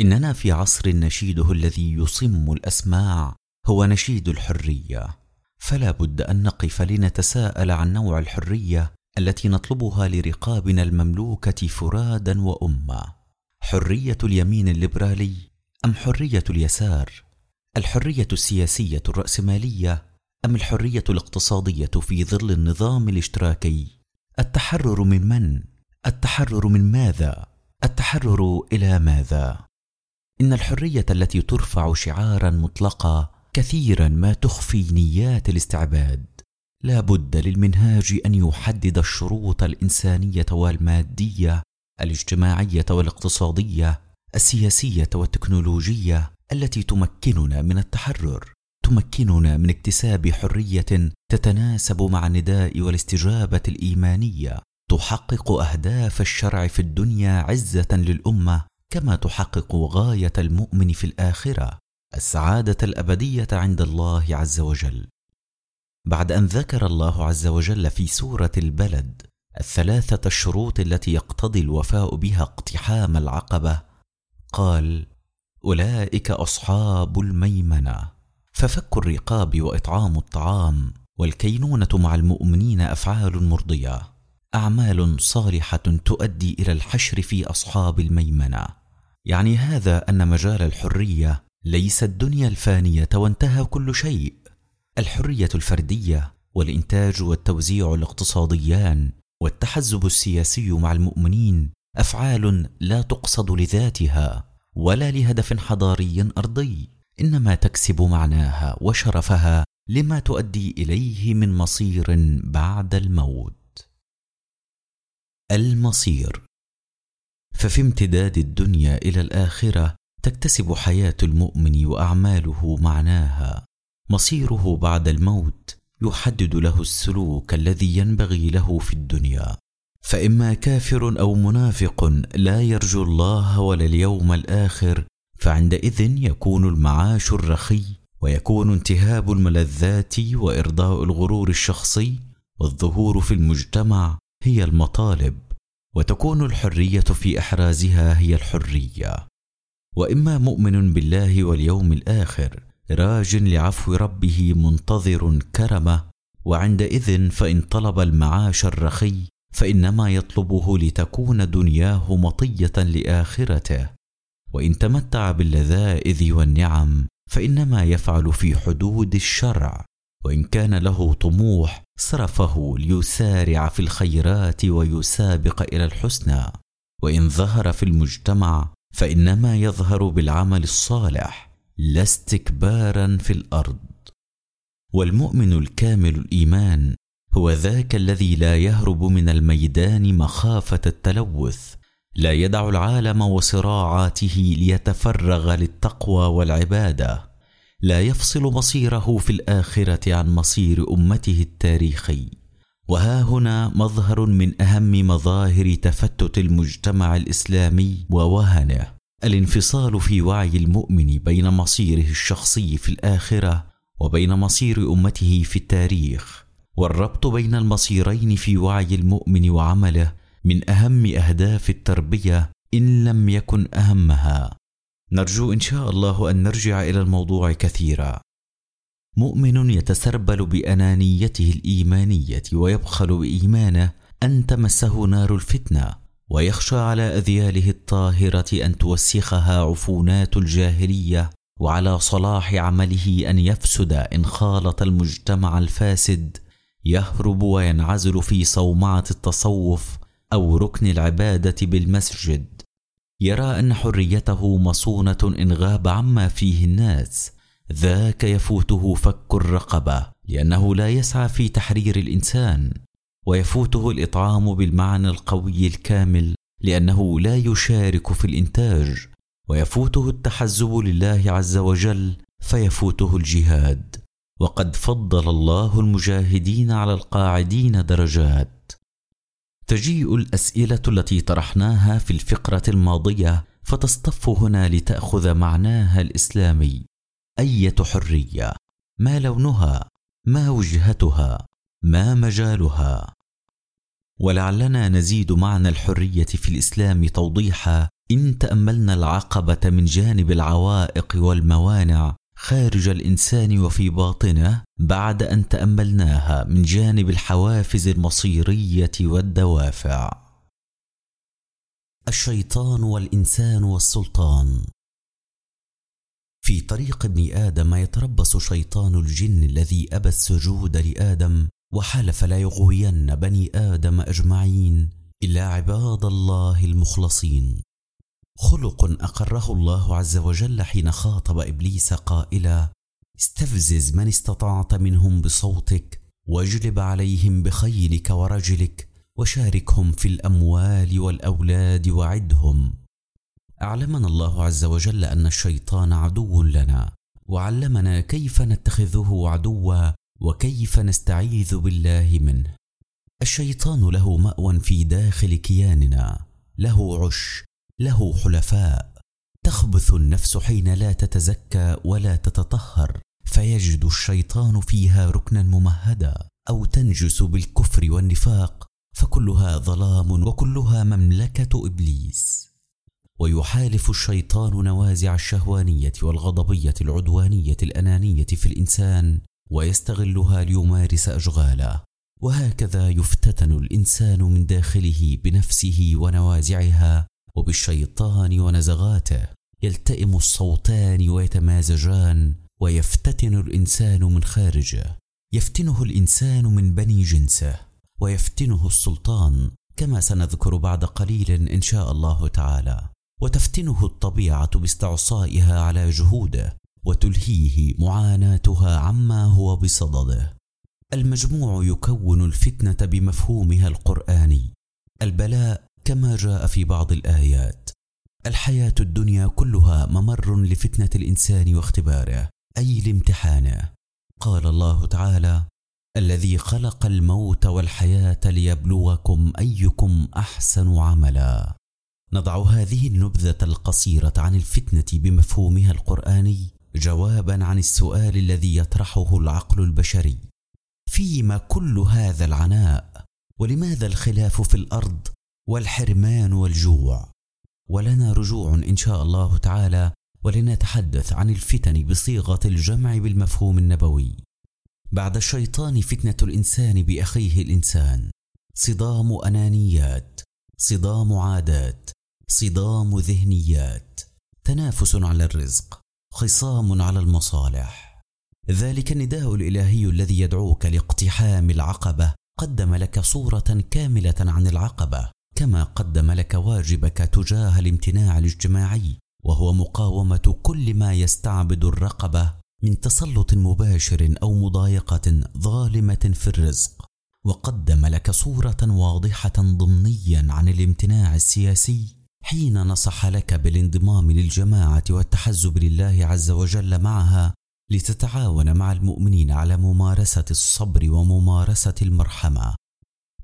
إننا 0.00 0.32
في 0.32 0.52
عصر 0.52 0.88
نشيده 0.88 1.52
الذي 1.52 1.92
يصم 1.92 2.52
الأسماع 2.52 3.36
هو 3.66 3.84
نشيد 3.84 4.28
الحرية. 4.28 5.18
فلا 5.58 5.90
بد 5.90 6.20
أن 6.20 6.42
نقف 6.42 6.82
لنتساءل 6.82 7.70
عن 7.70 7.92
نوع 7.92 8.18
الحرية 8.18 8.92
التي 9.18 9.48
نطلبها 9.48 10.08
لرقابنا 10.08 10.82
المملوكة 10.82 11.66
فرادا 11.66 12.40
وأمة. 12.40 13.14
حرية 13.62 14.18
اليمين 14.24 14.68
الليبرالي 14.68 15.55
أم 15.86 15.94
حرية 15.94 16.44
اليسار؟ 16.50 17.12
الحرية 17.76 18.28
السياسية 18.32 19.02
الرأسمالية 19.08 20.02
أم 20.44 20.54
الحرية 20.54 21.04
الاقتصادية 21.08 21.90
في 22.00 22.24
ظل 22.24 22.50
النظام 22.50 23.08
الاشتراكي؟ 23.08 23.98
التحرر 24.38 25.04
من 25.04 25.28
من؟ 25.28 25.62
التحرر 26.06 26.68
من 26.68 26.92
ماذا؟ 26.92 27.46
التحرر 27.84 28.66
إلى 28.72 28.98
ماذا؟ 28.98 29.66
إن 30.40 30.52
الحرية 30.52 31.06
التي 31.10 31.42
ترفع 31.42 31.94
شعارا 31.94 32.50
مطلقا 32.50 33.30
كثيرا 33.52 34.08
ما 34.08 34.32
تخفي 34.32 34.92
نيات 34.92 35.48
الاستعباد. 35.48 36.26
لا 36.84 37.00
بد 37.00 37.36
للمنهاج 37.36 38.20
أن 38.26 38.34
يحدد 38.34 38.98
الشروط 38.98 39.62
الإنسانية 39.62 40.46
والمادية 40.52 41.62
الاجتماعية 42.00 42.86
والاقتصادية 42.90 44.05
السياسية 44.36 45.10
والتكنولوجية 45.14 46.32
التي 46.52 46.82
تمكننا 46.82 47.62
من 47.62 47.78
التحرر 47.78 48.52
تمكننا 48.84 49.56
من 49.56 49.70
اكتساب 49.70 50.28
حرية 50.30 51.10
تتناسب 51.32 52.02
مع 52.02 52.26
النداء 52.26 52.80
والاستجابة 52.80 53.60
الإيمانية 53.68 54.58
تحقق 54.90 55.50
أهداف 55.52 56.20
الشرع 56.20 56.66
في 56.66 56.78
الدنيا 56.78 57.32
عزة 57.32 57.86
للأمة 57.92 58.64
كما 58.92 59.16
تحقق 59.16 59.74
غاية 59.74 60.32
المؤمن 60.38 60.92
في 60.92 61.04
الآخرة 61.04 61.78
السعادة 62.16 62.76
الأبدية 62.82 63.48
عند 63.52 63.80
الله 63.80 64.36
عز 64.36 64.60
وجل. 64.60 65.08
بعد 66.06 66.32
أن 66.32 66.46
ذكر 66.46 66.86
الله 66.86 67.24
عز 67.24 67.46
وجل 67.46 67.90
في 67.90 68.06
سورة 68.06 68.52
البلد 68.56 69.22
الثلاثة 69.60 70.20
الشروط 70.26 70.80
التي 70.80 71.12
يقتضي 71.12 71.60
الوفاء 71.60 72.14
بها 72.14 72.42
اقتحام 72.42 73.16
العقبة 73.16 73.85
قال 74.52 75.06
أولئك 75.64 76.30
أصحاب 76.30 77.20
الميمنة. 77.20 78.16
ففك 78.52 78.96
الرقاب 78.96 79.62
وإطعام 79.62 80.16
الطعام 80.16 80.94
والكينونة 81.18 81.88
مع 81.94 82.14
المؤمنين 82.14 82.80
أفعال 82.80 83.44
مرضية. 83.44 84.02
أعمال 84.54 85.20
صالحة 85.20 85.76
تؤدي 85.76 86.56
إلى 86.58 86.72
الحشر 86.72 87.22
في 87.22 87.46
أصحاب 87.46 88.00
الميمنة. 88.00 88.66
يعني 89.24 89.56
هذا 89.56 89.98
أن 89.98 90.28
مجال 90.28 90.62
الحرية 90.62 91.44
ليس 91.64 92.02
الدنيا 92.02 92.48
الفانية 92.48 93.08
وانتهى 93.14 93.64
كل 93.64 93.94
شيء. 93.94 94.34
الحرية 94.98 95.48
الفردية 95.54 96.32
والإنتاج 96.54 97.22
والتوزيع 97.22 97.94
الاقتصاديان 97.94 99.12
والتحزب 99.40 100.06
السياسي 100.06 100.72
مع 100.72 100.92
المؤمنين 100.92 101.70
أفعال 101.96 102.70
لا 102.80 103.02
تقصد 103.02 103.50
لذاتها 103.50 104.54
ولا 104.74 105.10
لهدف 105.10 105.60
حضاري 105.60 106.30
أرضي. 106.38 106.90
إنما 107.20 107.54
تكسب 107.54 108.02
معناها 108.02 108.76
وشرفها 108.80 109.64
لما 109.88 110.18
تؤدي 110.18 110.70
إليه 110.78 111.34
من 111.34 111.54
مصير 111.54 112.06
بعد 112.44 112.94
الموت. 112.94 113.88
المصير. 115.52 116.42
ففي 117.54 117.80
امتداد 117.80 118.38
الدنيا 118.38 118.96
إلى 118.96 119.20
الآخرة 119.20 119.96
تكتسب 120.22 120.74
حياة 120.74 121.16
المؤمن 121.22 121.86
وأعماله 121.86 122.76
معناها. 122.76 123.64
مصيره 124.10 124.76
بعد 124.76 125.08
الموت 125.08 125.76
يحدد 126.02 126.54
له 126.54 126.80
السلوك 126.80 127.54
الذي 127.54 127.96
ينبغي 127.96 128.50
له 128.50 128.78
في 128.78 128.92
الدنيا. 128.92 129.56
فإما 130.06 130.54
كافر 130.54 131.20
أو 131.20 131.34
منافق 131.34 132.04
لا 132.34 132.62
يرجو 132.62 133.02
الله 133.02 133.60
ولا 133.60 133.84
اليوم 133.84 134.32
الآخر 134.32 135.04
فعندئذ 135.38 136.00
يكون 136.00 136.68
المعاش 136.68 137.32
الرخي 137.32 137.84
ويكون 138.20 138.72
انتهاب 138.72 139.32
الملذات 139.32 140.14
وإرضاء 140.34 141.02
الغرور 141.02 141.48
الشخصي 141.48 142.18
والظهور 142.60 143.20
في 143.20 143.34
المجتمع 143.34 144.18
هي 144.42 144.64
المطالب 144.64 145.38
وتكون 145.94 146.44
الحرية 146.44 147.00
في 147.00 147.38
أحرازها 147.38 148.18
هي 148.18 148.34
الحرية. 148.34 149.26
وإما 149.96 150.38
مؤمن 150.38 150.92
بالله 150.92 151.44
واليوم 151.44 151.92
الآخر 151.92 152.62
راج 152.90 153.36
لعفو 153.36 153.94
ربه 153.94 154.52
منتظر 154.56 155.38
كرمه 155.54 156.04
وعندئذ 156.44 157.30
فإن 157.30 157.60
طلب 157.60 158.00
المعاش 158.00 158.64
الرخي 158.64 159.35
فإنما 159.56 160.14
يطلبه 160.14 160.78
لتكون 160.78 161.50
دنياه 161.50 162.16
مطية 162.16 162.82
لآخرته. 162.82 163.90
وإن 164.52 164.78
تمتع 164.78 165.30
باللذائذ 165.30 166.32
والنعم 166.32 167.06
فإنما 167.30 167.84
يفعل 167.84 168.32
في 168.32 168.56
حدود 168.56 169.14
الشرع. 169.14 169.84
وإن 170.24 170.44
كان 170.44 170.74
له 170.74 171.12
طموح 171.14 171.82
صرفه 171.98 172.74
ليسارع 172.78 173.68
في 173.68 173.80
الخيرات 173.80 174.64
ويسابق 174.64 175.62
إلى 175.74 175.84
الحسنى. 175.84 176.42
وإن 177.02 177.28
ظهر 177.28 177.72
في 177.72 177.82
المجتمع 177.82 178.72
فإنما 178.94 179.56
يظهر 179.56 180.08
بالعمل 180.08 180.62
الصالح 180.62 181.50
لا 181.78 182.02
استكبارا 182.02 183.16
في 183.20 183.32
الأرض. 183.32 183.78
والمؤمن 184.94 185.52
الكامل 185.52 186.14
الإيمان 186.14 186.96
هو 187.36 187.50
ذاك 187.50 187.94
الذي 187.94 188.36
لا 188.36 188.56
يهرب 188.56 189.04
من 189.04 189.28
الميدان 189.28 190.16
مخافة 190.16 190.80
التلوث 190.86 191.74
لا 192.16 192.32
يدع 192.32 192.68
العالم 192.68 193.22
وصراعاته 193.22 194.54
ليتفرغ 194.58 195.54
للتقوى 195.54 196.26
والعبادة 196.26 197.30
لا 197.80 198.00
يفصل 198.00 198.42
مصيره 198.42 199.16
في 199.18 199.30
الآخرة 199.30 200.14
عن 200.14 200.34
مصير 200.34 200.92
أمته 200.92 201.40
التاريخي. 201.40 202.30
وها 202.88 203.22
هنا 203.22 203.72
مظهر 203.74 204.26
من 204.26 204.62
أهم 204.62 205.06
مظاهر 205.06 205.74
تفتت 205.74 206.38
المجتمع 206.38 207.16
الإسلامي 207.16 208.06
ووهنه. 208.10 208.92
الانفصال 209.24 210.00
في 210.00 210.22
وعي 210.22 210.56
المؤمن 210.56 211.18
بين 211.18 211.48
مصيره 211.48 212.10
الشخصي 212.10 212.76
في 212.76 212.88
الآخرة 212.88 213.66
وبين 214.00 214.32
مصير 214.32 214.92
أمته 214.92 215.42
في 215.42 215.56
التاريخ. 215.56 216.45
والربط 216.76 217.26
بين 217.26 217.54
المصيرين 217.54 218.36
في 218.36 218.56
وعي 218.56 218.94
المؤمن 218.94 219.50
وعمله 219.50 220.12
من 220.44 220.70
أهم 220.70 221.06
أهداف 221.06 221.70
التربية 221.70 222.50
إن 222.74 223.04
لم 223.04 223.28
يكن 223.28 223.68
أهمها. 223.74 224.56
نرجو 225.12 225.52
إن 225.52 225.60
شاء 225.60 225.90
الله 225.90 226.30
أن 226.30 226.42
نرجع 226.42 226.82
إلى 226.82 227.00
الموضوع 227.00 227.52
كثيرا. 227.52 228.20
مؤمن 229.16 229.70
يتسربل 229.70 230.46
بأنانيته 230.46 231.52
الإيمانية 231.56 232.42
ويبخل 232.52 233.18
بإيمانه 233.18 233.92
أن 234.22 234.46
تمسه 234.46 235.04
نار 235.04 235.34
الفتنة 235.34 235.94
ويخشى 236.30 236.76
على 236.76 237.02
أذياله 237.02 237.70
الطاهرة 237.70 238.64
أن 238.66 238.78
توسخها 238.78 239.62
عفونات 239.62 240.36
الجاهلية 240.36 241.30
وعلى 241.60 241.98
صلاح 241.98 242.54
عمله 242.54 243.30
أن 243.30 243.38
يفسد 243.38 243.92
إن 243.92 244.24
خالط 244.24 244.82
المجتمع 244.82 245.58
الفاسد 245.58 246.36
يهرب 246.86 247.42
وينعزل 247.42 248.22
في 248.22 248.44
صومعة 248.44 249.04
التصوف 249.10 249.98
أو 250.32 250.56
ركن 250.56 250.86
العبادة 250.86 251.66
بالمسجد. 251.66 252.46
يرى 253.20 253.58
أن 253.58 253.74
حريته 253.74 254.56
مصونة 254.56 255.18
إن 255.24 255.52
غاب 255.52 255.88
عما 255.88 256.28
فيه 256.28 256.64
الناس. 256.64 257.32
ذاك 257.72 258.24
يفوته 258.24 258.94
فك 258.94 259.34
الرقبة 259.34 260.06
لأنه 260.28 260.74
لا 260.74 260.88
يسعى 260.88 261.28
في 261.28 261.48
تحرير 261.48 261.96
الإنسان. 261.96 262.72
ويفوته 263.26 263.90
الإطعام 263.90 264.54
بالمعنى 264.54 265.08
القوي 265.08 265.66
الكامل 265.66 266.34
لأنه 266.60 267.20
لا 267.20 267.36
يشارك 267.36 268.12
في 268.12 268.24
الإنتاج. 268.24 269.06
ويفوته 269.48 270.08
التحزب 270.08 270.74
لله 270.74 271.22
عز 271.26 271.56
وجل 271.56 272.16
فيفوته 272.40 273.16
الجهاد. 273.16 274.05
وقد 274.40 274.76
فضل 274.76 275.28
الله 275.28 275.80
المجاهدين 275.80 276.70
على 276.70 276.92
القاعدين 276.92 277.86
درجات. 277.86 278.72
تجيء 279.66 280.14
الأسئلة 280.14 280.82
التي 280.88 281.20
طرحناها 281.20 281.98
في 281.98 282.10
الفقرة 282.10 282.62
الماضية 282.68 283.44
فتصطف 283.62 284.28
هنا 284.28 284.68
لتأخذ 284.68 285.34
معناها 285.34 286.00
الإسلامي. 286.00 286.86
أية 287.38 287.74
حرية؟ 287.80 288.52
ما 288.98 289.18
لونها؟ 289.18 289.88
ما 290.26 290.50
وجهتها؟ 290.50 291.46
ما 291.82 292.14
مجالها؟ 292.14 293.14
ولعلنا 294.20 294.88
نزيد 294.88 295.32
معنى 295.32 295.68
الحرية 295.68 296.24
في 296.24 296.48
الإسلام 296.48 297.06
توضيحا 297.06 297.88
إن 298.10 298.38
تأملنا 298.38 298.94
العقبة 298.94 299.70
من 299.70 299.84
جانب 299.84 300.30
العوائق 300.30 301.16
والموانع 301.16 302.16
خارج 302.38 302.88
الإنسان 302.88 303.58
وفي 303.58 303.90
باطنه 303.90 304.64
بعد 304.78 305.22
أن 305.22 305.48
تأملناها 305.48 306.44
من 306.44 306.62
جانب 306.62 307.10
الحوافز 307.10 307.88
المصيرية 307.88 308.90
والدوافع. 309.00 310.10
الشيطان 312.08 312.82
والإنسان 312.82 313.64
والسلطان. 313.64 314.66
في 316.42 316.60
طريق 316.60 317.04
ابن 317.04 317.32
آدم 317.32 317.74
يتربص 317.74 318.36
شيطان 318.36 318.94
الجن 318.94 319.42
الذي 319.44 319.88
أبى 319.92 320.08
السجود 320.08 320.76
لآدم 320.76 321.48
وحلف 321.72 322.24
لا 322.24 322.38
يغوين 322.38 323.14
بني 323.14 323.50
آدم 323.54 324.00
أجمعين 324.00 324.90
إلا 325.22 325.48
عباد 325.48 326.04
الله 326.04 326.64
المخلصين. 326.64 327.62
خلق 328.38 328.84
أقره 328.84 329.52
الله 329.52 329.96
عز 329.96 330.16
وجل 330.16 330.62
حين 330.62 330.92
خاطب 330.92 331.38
إبليس 331.38 331.92
قائلا 331.92 332.72
استفزز 333.18 333.94
من 333.94 334.08
استطعت 334.08 334.74
منهم 334.74 335.20
بصوتك 335.20 336.02
واجلب 336.26 336.78
عليهم 336.78 337.42
بخيلك 337.42 338.10
ورجلك 338.10 338.88
وشاركهم 339.18 339.92
في 339.92 340.08
الأموال 340.08 341.00
والأولاد 341.00 341.88
وعدهم. 341.88 342.72
أعلمنا 343.62 344.06
الله 344.06 344.44
عز 344.44 344.64
وجل 344.64 345.04
أن 345.04 345.26
الشيطان 345.26 345.92
عدو 345.92 346.42
لنا 346.42 346.92
وعلمنا 347.26 348.00
كيف 348.00 348.42
نتخذه 348.42 349.22
عدوا 349.26 349.92
وكيف 350.20 350.78
نستعيذ 350.78 351.56
بالله 351.56 352.18
منه. 352.22 352.54
الشيطان 353.22 353.88
له 353.88 354.16
مأوى 354.16 354.60
في 354.60 354.84
داخل 354.84 355.34
كياننا 355.34 356.26
له 356.58 357.06
عش 357.06 357.44
له 357.80 358.14
حلفاء. 358.14 358.92
تخبث 359.44 359.94
النفس 359.94 360.36
حين 360.36 360.74
لا 360.74 360.92
تتزكى 360.92 361.76
ولا 361.84 362.16
تتطهر 362.16 363.00
فيجد 363.24 363.84
الشيطان 363.84 364.60
فيها 364.60 365.10
ركنا 365.10 365.42
ممهدا 365.42 366.14
أو 366.48 366.64
تنجس 366.64 367.22
بالكفر 367.22 367.92
والنفاق 367.92 368.66
فكلها 368.96 369.58
ظلام 369.58 370.10
وكلها 370.10 370.84
مملكة 370.84 371.66
إبليس. 371.66 372.48
ويحالف 373.18 373.90
الشيطان 373.90 374.64
نوازع 374.64 375.14
الشهوانية 375.14 375.92
والغضبية 376.02 376.74
العدوانية 376.80 377.56
الأنانية 377.62 378.26
في 378.26 378.46
الإنسان 378.46 379.20
ويستغلها 379.50 380.44
ليمارس 380.44 381.08
أشغاله. 381.08 381.82
وهكذا 382.20 382.88
يفتتن 382.88 383.52
الإنسان 383.52 384.22
من 384.22 384.46
داخله 384.46 385.18
بنفسه 385.24 385.92
ونوازعها 385.96 387.06
وبالشيطان 387.36 388.40
ونزغاته 388.40 389.28
يلتئم 389.62 390.16
الصوتان 390.16 391.08
ويتمازجان 391.08 392.34
ويفتتن 392.60 393.34
الإنسان 393.40 394.04
من 394.04 394.24
خارجه. 394.24 394.98
يفتنه 395.34 395.82
الإنسان 395.82 396.44
من 396.44 396.74
بني 396.74 397.02
جنسه. 397.02 397.60
ويفتنه 398.00 398.66
السلطان 398.66 399.50
كما 399.76 400.00
سنذكر 400.00 400.56
بعد 400.56 400.84
قليل 400.84 401.48
إن 401.48 401.62
شاء 401.62 401.92
الله 401.92 402.28
تعالى. 402.28 402.88
وتفتنه 403.22 403.84
الطبيعة 403.86 404.58
باستعصائها 404.58 405.60
على 405.60 405.90
جهوده 405.90 406.56
وتلهيه 406.84 407.74
معاناتها 407.78 408.78
عما 408.78 409.24
هو 409.24 409.56
بصدده. 409.56 410.36
المجموع 410.92 411.64
يكون 411.64 412.24
الفتنة 412.24 412.86
بمفهومها 412.86 413.68
القرآني. 413.68 414.52
البلاء 415.02 415.65
كما 415.86 416.16
جاء 416.16 416.46
في 416.46 416.64
بعض 416.64 416.92
الآيات. 416.92 417.70
الحياة 418.26 418.74
الدنيا 418.80 419.26
كلها 419.26 419.86
ممر 419.86 420.42
لفتنة 420.42 420.90
الإنسان 420.94 421.54
واختباره. 421.54 422.28
أي 422.58 422.80
لامتحانه. 422.80 423.72
قال 424.20 424.46
الله 424.46 424.86
تعالى 424.86 425.46
الذي 425.96 426.38
خلق 426.38 426.86
الموت 426.86 427.46
والحياة 427.46 428.20
ليبلوكم 428.24 429.32
أيكم 429.38 430.08
أحسن 430.16 430.78
عملا. 430.78 431.56
نضع 432.12 432.42
هذه 432.42 432.86
النبذة 432.86 433.38
القصيرة 433.42 434.12
عن 434.16 434.34
الفتنة 434.34 435.00
بمفهومها 435.00 435.72
القرآني 435.72 436.50
جوابا 436.76 437.44
عن 437.44 437.58
السؤال 437.58 438.16
الذي 438.16 438.56
يطرحه 438.56 439.16
العقل 439.18 439.62
البشري. 439.62 440.18
فيما 440.90 441.38
كل 441.38 441.78
هذا 441.78 442.24
العناء؟ 442.24 443.04
ولماذا 443.40 443.86
الخلاف 443.86 444.40
في 444.40 444.54
الأرض 444.54 445.08
والحرمان 445.48 446.32
والجوع. 446.32 447.10
ولنا 447.68 448.12
رجوع 448.12 448.54
إن 448.54 448.76
شاء 448.76 449.02
الله 449.02 449.38
تعالى 449.38 449.92
ولنتحدث 450.24 451.12
عن 451.12 451.30
الفتن 451.30 451.82
بصيغة 451.86 452.40
الجمع 452.44 452.98
بالمفهوم 452.98 453.58
النبوي. 453.58 454.16
بعد 454.92 455.16
الشيطان 455.16 455.80
فتنة 455.80 456.16
الإنسان 456.22 456.82
بأخيه 456.82 457.42
الإنسان. 457.42 458.10
صدام 458.54 459.18
أنانيات 459.26 460.20
صدام 460.58 461.12
عادات 461.12 461.90
صدام 462.28 462.98
ذهنيات. 462.98 464.00
تنافس 464.44 464.94
على 464.94 465.24
الرزق 465.24 465.80
خصام 466.12 466.82
على 466.82 466.98
المصالح. 466.98 468.02
ذلك 468.50 468.92
النداء 468.92 469.34
الإلهي 469.34 469.84
الذي 469.86 470.20
يدعوك 470.20 470.66
لاقتحام 470.66 471.50
العقبة 471.50 472.14
قدم 472.38 472.74
لك 472.74 473.00
صورة 473.00 473.64
كاملة 473.70 474.14
عن 474.20 474.46
العقبة. 474.46 475.15
كما 475.36 475.62
قدم 475.62 476.10
لك 476.10 476.34
واجبك 476.34 476.96
تجاه 476.96 477.58
الامتناع 477.58 478.18
الاجتماعي 478.18 478.98
وهو 479.24 479.52
مقاومة 479.52 480.36
كل 480.42 480.74
ما 480.74 480.92
يستعبد 480.92 481.64
الرقبة 481.64 482.32
من 482.62 482.80
تسلط 482.80 483.34
مباشر 483.34 484.14
أو 484.22 484.34
مضايقة 484.34 485.20
ظالمة 485.38 486.10
في 486.14 486.26
الرزق. 486.26 486.84
وقدم 487.24 487.86
لك 487.86 488.10
صورة 488.10 488.56
واضحة 488.62 489.32
ضمنيا 489.38 490.26
عن 490.30 490.48
الامتناع 490.48 491.14
السياسي 491.14 491.96
حين 492.22 492.62
نصح 492.62 493.06
لك 493.06 493.34
بالانضمام 493.34 494.10
للجماعة 494.10 494.84
والتحزب 494.90 495.58
لله 495.58 496.06
عز 496.06 496.30
وجل 496.30 496.82
معها 496.82 497.34
لتتعاون 497.70 498.56
مع 498.56 498.72
المؤمنين 498.72 499.30
على 499.30 499.56
ممارسة 499.56 500.24
الصبر 500.30 500.90
وممارسة 500.90 501.74
المرحمة. 501.82 502.54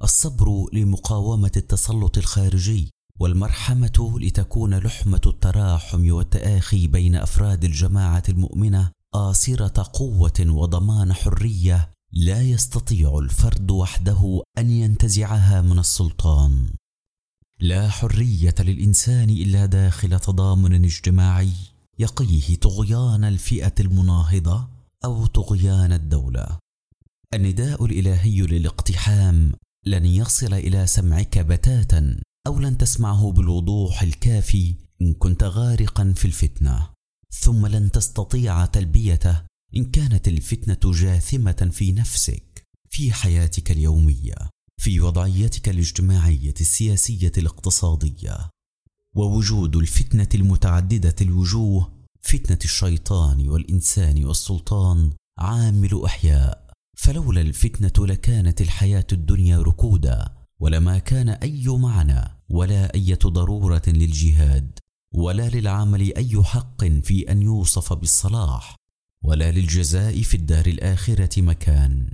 الصبر 0.03 0.67
لمقاومة 0.73 1.53
التسلط 1.57 2.19
الخارجي 2.19 2.91
والمرحمة 3.21 4.19
لتكون 4.21 4.75
لحمة 4.75 5.21
التراحم 5.27 6.13
والتآخي 6.13 6.87
بين 6.87 7.17
أفراد 7.17 7.65
الجماعة 7.65 8.23
المؤمنة 8.29 8.91
آصرة 9.15 9.91
قوة 9.93 10.41
وضمان 10.41 11.13
حرية 11.13 11.91
لا 12.13 12.43
يستطيع 12.43 13.19
الفرد 13.19 13.71
وحده 13.71 14.43
أن 14.59 14.71
ينتزعها 14.71 15.61
من 15.61 15.79
السلطان. 15.79 16.71
لا 17.61 17.89
حرية 17.89 18.55
للإنسان 18.61 19.31
إلا 19.31 19.67
داخل 19.67 20.21
تضامن 20.21 20.85
اجتماعي 20.85 21.53
يقيه 21.99 22.57
طغيان 22.57 23.25
الفئة 23.25 23.75
المناهضة 23.81 24.69
أو 25.05 25.27
طغيان 25.27 25.93
الدولة. 25.93 26.59
النداء 27.35 27.85
الإلهي 27.85 28.41
للاقتحام 28.41 29.53
لن 29.87 30.07
يصل 30.07 30.55
إلى 30.55 30.87
سمعك 30.87 31.39
بتاتا 31.39 32.21
أو 32.47 32.59
لن 32.59 32.79
تسمعه 32.79 33.33
بالوضوح 33.33 34.03
الكافي 34.03 34.75
إن 35.03 35.15
كنت 35.15 35.43
غارقا 35.43 36.13
في 36.17 36.25
الفتنة. 36.25 36.91
ثم 37.31 37.67
لن 37.67 37.91
تستطيع 37.91 38.67
تلبيته 38.67 39.43
إن 39.77 39.85
كانت 39.85 40.29
الفتنة 40.29 40.93
جاثمة 40.93 41.71
في 41.73 41.93
نفسك 41.93 42.67
في 42.91 43.13
حياتك 43.13 43.71
اليومية 43.71 44.35
في 44.81 45.01
وضعيتك 45.01 45.69
الاجتماعية 45.69 46.55
السياسية 46.61 47.33
الاقتصادية. 47.39 48.51
ووجود 49.17 49.77
الفتنة 49.77 50.29
المتعددة 50.35 51.17
الوجوه 51.21 51.93
فتنة 52.23 52.59
الشيطان 52.65 53.49
والإنسان 53.49 54.25
والسلطان 54.25 55.13
عامل 55.39 56.03
أحياء. 56.05 56.62
فلولا 56.97 57.41
الفتنة 57.41 58.07
لكانت 58.07 58.61
الحياة 58.61 59.07
الدنيا 59.13 59.59
ركودا 59.59 60.29
ولما 60.61 60.99
كان 60.99 61.29
أي 61.29 61.69
معنى 61.69 62.41
ولا 62.49 62.95
إيه 62.95 63.19
ضرورة 63.27 63.83
للجهاد 63.87 64.79
ولا 65.15 65.49
للعمل 65.49 66.15
أي 66.17 66.43
حق 66.43 66.85
في 66.85 67.33
أن 67.33 67.43
يوصف 67.43 67.93
بالصلاح 67.93 68.77
ولا 69.25 69.53
للجزاء 69.53 70.23
في 70.23 70.37
الدار 70.37 70.67
الآخرة 70.67 71.43
مكان. 71.43 72.11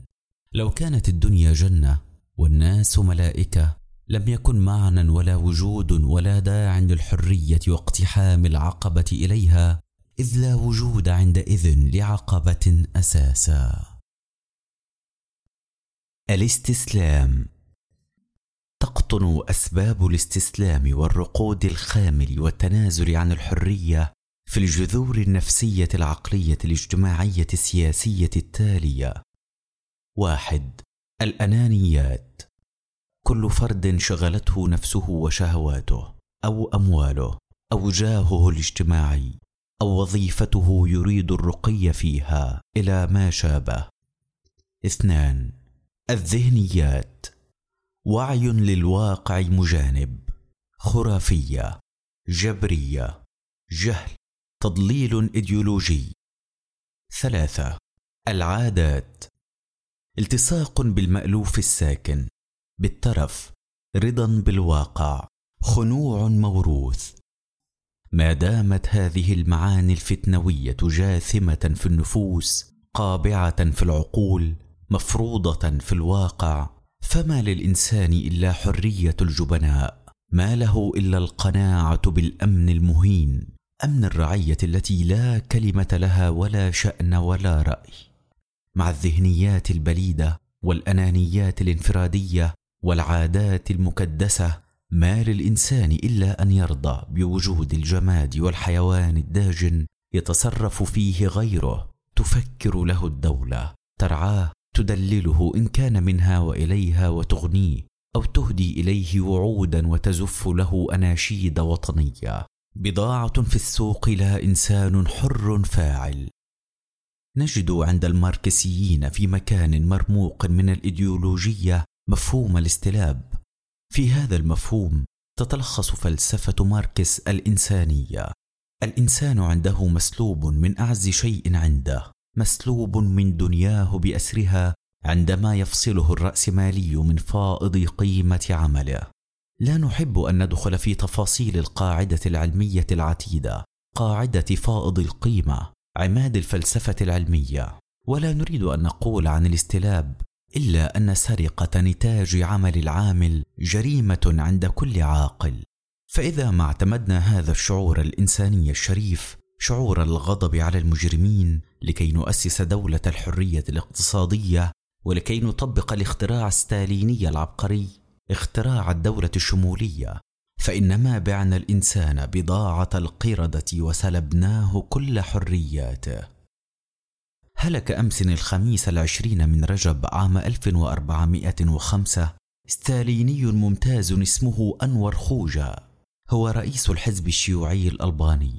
لو 0.52 0.70
كانت 0.70 1.08
الدنيا 1.08 1.52
جنة 1.52 1.98
والناس 2.36 2.98
ملائكة 2.98 3.76
لم 4.08 4.28
يكن 4.28 4.56
معنى 4.58 5.08
ولا 5.08 5.36
وجود 5.36 5.92
ولا 5.92 6.38
داع 6.38 6.78
للحرية 6.78 7.60
واقتحام 7.68 8.46
العقبة 8.46 9.04
إليها 9.12 9.80
إذ 10.18 10.38
لا 10.38 10.54
وجود 10.54 11.08
عندئذ 11.08 11.74
لعقبة 11.76 12.84
أساسا. 12.96 13.97
الاستسلام. 16.30 17.48
تقطن 18.80 19.42
أسباب 19.50 20.06
الاستسلام 20.06 20.98
والرقود 20.98 21.64
الخامل 21.64 22.40
والتنازل 22.40 23.16
عن 23.16 23.32
الحرية 23.32 24.12
في 24.50 24.60
الجذور 24.60 25.18
النفسية 25.18 25.88
العقلية 25.94 26.58
الاجتماعية 26.64 27.46
السياسية 27.52 28.30
التالية. 28.36 29.22
واحد 30.18 30.80
الأنانيات. 31.22 32.42
كل 33.26 33.50
فرد 33.50 33.96
شغلته 33.96 34.68
نفسه 34.68 35.10
وشهواته 35.10 36.14
أو 36.44 36.68
أمواله 36.74 37.38
أو 37.72 37.90
جاهه 37.90 38.48
الاجتماعي 38.48 39.38
أو 39.82 39.86
وظيفته 39.86 40.82
يريد 40.88 41.32
الرقي 41.32 41.92
فيها 41.92 42.60
إلى 42.76 43.06
ما 43.06 43.30
شابه. 43.30 43.88
اثنان 44.86 45.57
الذهنيات. 46.10 47.26
وعي 48.06 48.48
للواقع 48.48 49.40
مجانب. 49.40 50.28
خرافية. 50.78 51.80
جبرية. 52.28 53.24
جهل. 53.70 54.10
تضليل 54.62 55.32
إيديولوجي. 55.34 56.12
ثلاثة. 57.20 57.78
العادات. 58.28 59.24
التصاق 60.18 60.80
بالمألوف 60.82 61.58
الساكن. 61.58 62.28
بالترف 62.80 63.52
رضا 63.96 64.42
بالواقع. 64.46 65.28
خنوع 65.62 66.28
موروث. 66.28 67.18
ما 68.12 68.32
دامت 68.32 68.88
هذه 68.88 69.32
المعاني 69.32 69.92
الفتنوية 69.92 70.76
جاثمة 70.82 71.74
في 71.74 71.86
النفوس 71.86 72.74
قابعة 72.94 73.70
في 73.70 73.82
العقول 73.82 74.67
مفروضة 74.90 75.78
في 75.78 75.92
الواقع 75.92 76.70
فما 77.00 77.42
للإنسان 77.42 78.12
إلا 78.12 78.52
حرية 78.52 79.16
الجبناء. 79.20 80.08
ما 80.32 80.56
له 80.56 80.92
إلا 80.96 81.18
القناعة 81.18 82.10
بالأمن 82.10 82.68
المهين 82.68 83.48
أمن 83.84 84.04
الرعية 84.04 84.56
التي 84.62 85.04
لا 85.04 85.38
كلمة 85.38 85.88
لها 85.92 86.28
ولا 86.28 86.70
شأن 86.70 87.14
ولا 87.14 87.62
رأي. 87.62 87.92
مع 88.74 88.90
الذهنيات 88.90 89.70
البليدة 89.70 90.40
والأنانيات 90.62 91.62
الانفرادية 91.62 92.54
والعادات 92.82 93.70
المكدسة 93.70 94.60
ما 94.90 95.22
للإنسان 95.22 95.92
إلا 95.92 96.42
أن 96.42 96.52
يرضى 96.52 97.02
بوجود 97.10 97.74
الجماد 97.74 98.38
والحيوان 98.38 99.16
الداجن 99.16 99.86
يتصرف 100.14 100.82
فيه 100.82 101.26
غيره 101.26 101.90
تفكر 102.16 102.84
له 102.84 103.06
الدولة 103.06 103.74
ترعاه 104.00 104.52
تدلله 104.78 105.52
إن 105.56 105.66
كان 105.66 106.02
منها 106.02 106.38
وإليها 106.38 107.08
وتغنيه 107.08 107.86
أو 108.16 108.24
تهدي 108.24 108.80
إليه 108.80 109.20
وعودا 109.20 109.88
وتزف 109.88 110.48
له 110.48 110.86
أناشيد 110.94 111.60
وطنية. 111.60 112.46
بضاعة 112.76 113.42
في 113.42 113.56
السوق 113.56 114.08
لا 114.08 114.42
إنسان 114.42 115.08
حر 115.08 115.62
فاعل. 115.64 116.30
نجد 117.36 117.70
عند 117.70 118.04
الماركسيين 118.04 119.08
في 119.08 119.26
مكان 119.26 119.88
مرموق 119.88 120.46
من 120.46 120.70
الإيديولوجية 120.70 121.84
مفهوم 122.08 122.58
الاستلاب. 122.58 123.34
في 123.94 124.10
هذا 124.10 124.36
المفهوم 124.36 125.04
تتلخص 125.38 125.90
فلسفة 125.90 126.64
ماركس 126.64 127.18
الإنسانية. 127.18 128.32
الإنسان 128.82 129.38
عنده 129.38 129.86
مسلوب 129.86 130.46
من 130.46 130.78
أعز 130.78 131.08
شيء 131.08 131.56
عنده. 131.56 132.12
مسلوب 132.38 132.96
من 132.96 133.36
دنياه 133.36 133.98
بأسرها 133.98 134.74
عندما 135.04 135.56
يفصله 135.56 136.12
الراسمالي 136.12 136.96
من 136.96 137.16
فائض 137.16 137.76
قيمة 137.76 138.46
عمله. 138.50 139.02
لا 139.60 139.76
نحب 139.76 140.18
أن 140.18 140.42
ندخل 140.42 140.78
في 140.78 140.94
تفاصيل 140.94 141.58
القاعدة 141.58 142.20
العلمية 142.26 142.86
العتيدة 142.92 143.64
قاعدة 143.96 144.54
فائض 144.54 144.98
القيمة 144.98 145.72
عماد 145.96 146.36
الفلسفة 146.36 146.96
العلمية. 147.00 147.78
ولا 148.06 148.32
نريد 148.32 148.62
أن 148.62 148.82
نقول 148.82 149.26
عن 149.26 149.46
الاستلاب 149.46 150.20
إلا 150.56 150.96
أن 150.96 151.14
سرقة 151.14 151.80
نتاج 151.80 152.36
عمل 152.36 152.78
العامل 152.78 153.44
جريمة 153.58 154.34
عند 154.38 154.66
كل 154.66 155.02
عاقل. 155.02 155.64
فإذا 156.06 156.50
ما 156.50 156.64
اعتمدنا 156.64 157.18
هذا 157.18 157.50
الشعور 157.50 158.00
الإنساني 158.00 158.70
الشريف 158.70 159.36
شعور 159.58 160.02
الغضب 160.02 160.56
على 160.56 160.78
المجرمين 160.78 161.67
لكي 161.82 162.12
نؤسس 162.12 162.62
دولة 162.62 163.00
الحرية 163.06 163.64
الاقتصادية 163.68 164.72
ولكي 165.04 165.40
نطبق 165.40 165.92
الاختراع 165.92 166.48
الستاليني 166.48 167.28
العبقري. 167.28 167.88
اختراع 168.30 168.90
الدولة 168.90 169.30
الشمولية. 169.36 170.20
فانما 170.60 171.18
بعنا 171.18 171.56
الإنسان 171.56 172.26
بضاعة 172.26 172.90
القردة 172.94 173.64
وسلبناه 173.74 174.86
كل 174.88 175.20
حرياته. 175.20 176.20
هلك 177.56 177.90
أمس 177.90 178.22
الخميس 178.22 178.88
العشرين 178.88 179.48
من 179.48 179.64
رجب 179.64 180.06
عام 180.12 180.38
1405 180.38 182.34
ستاليني 182.66 183.44
ممتاز 183.44 184.12
اسمه 184.12 184.78
أنور 184.82 185.14
خوجا. 185.14 185.76
هو 186.30 186.48
رئيس 186.48 186.90
الحزب 186.90 187.28
الشيوعي 187.28 187.88
الألباني. 187.88 188.58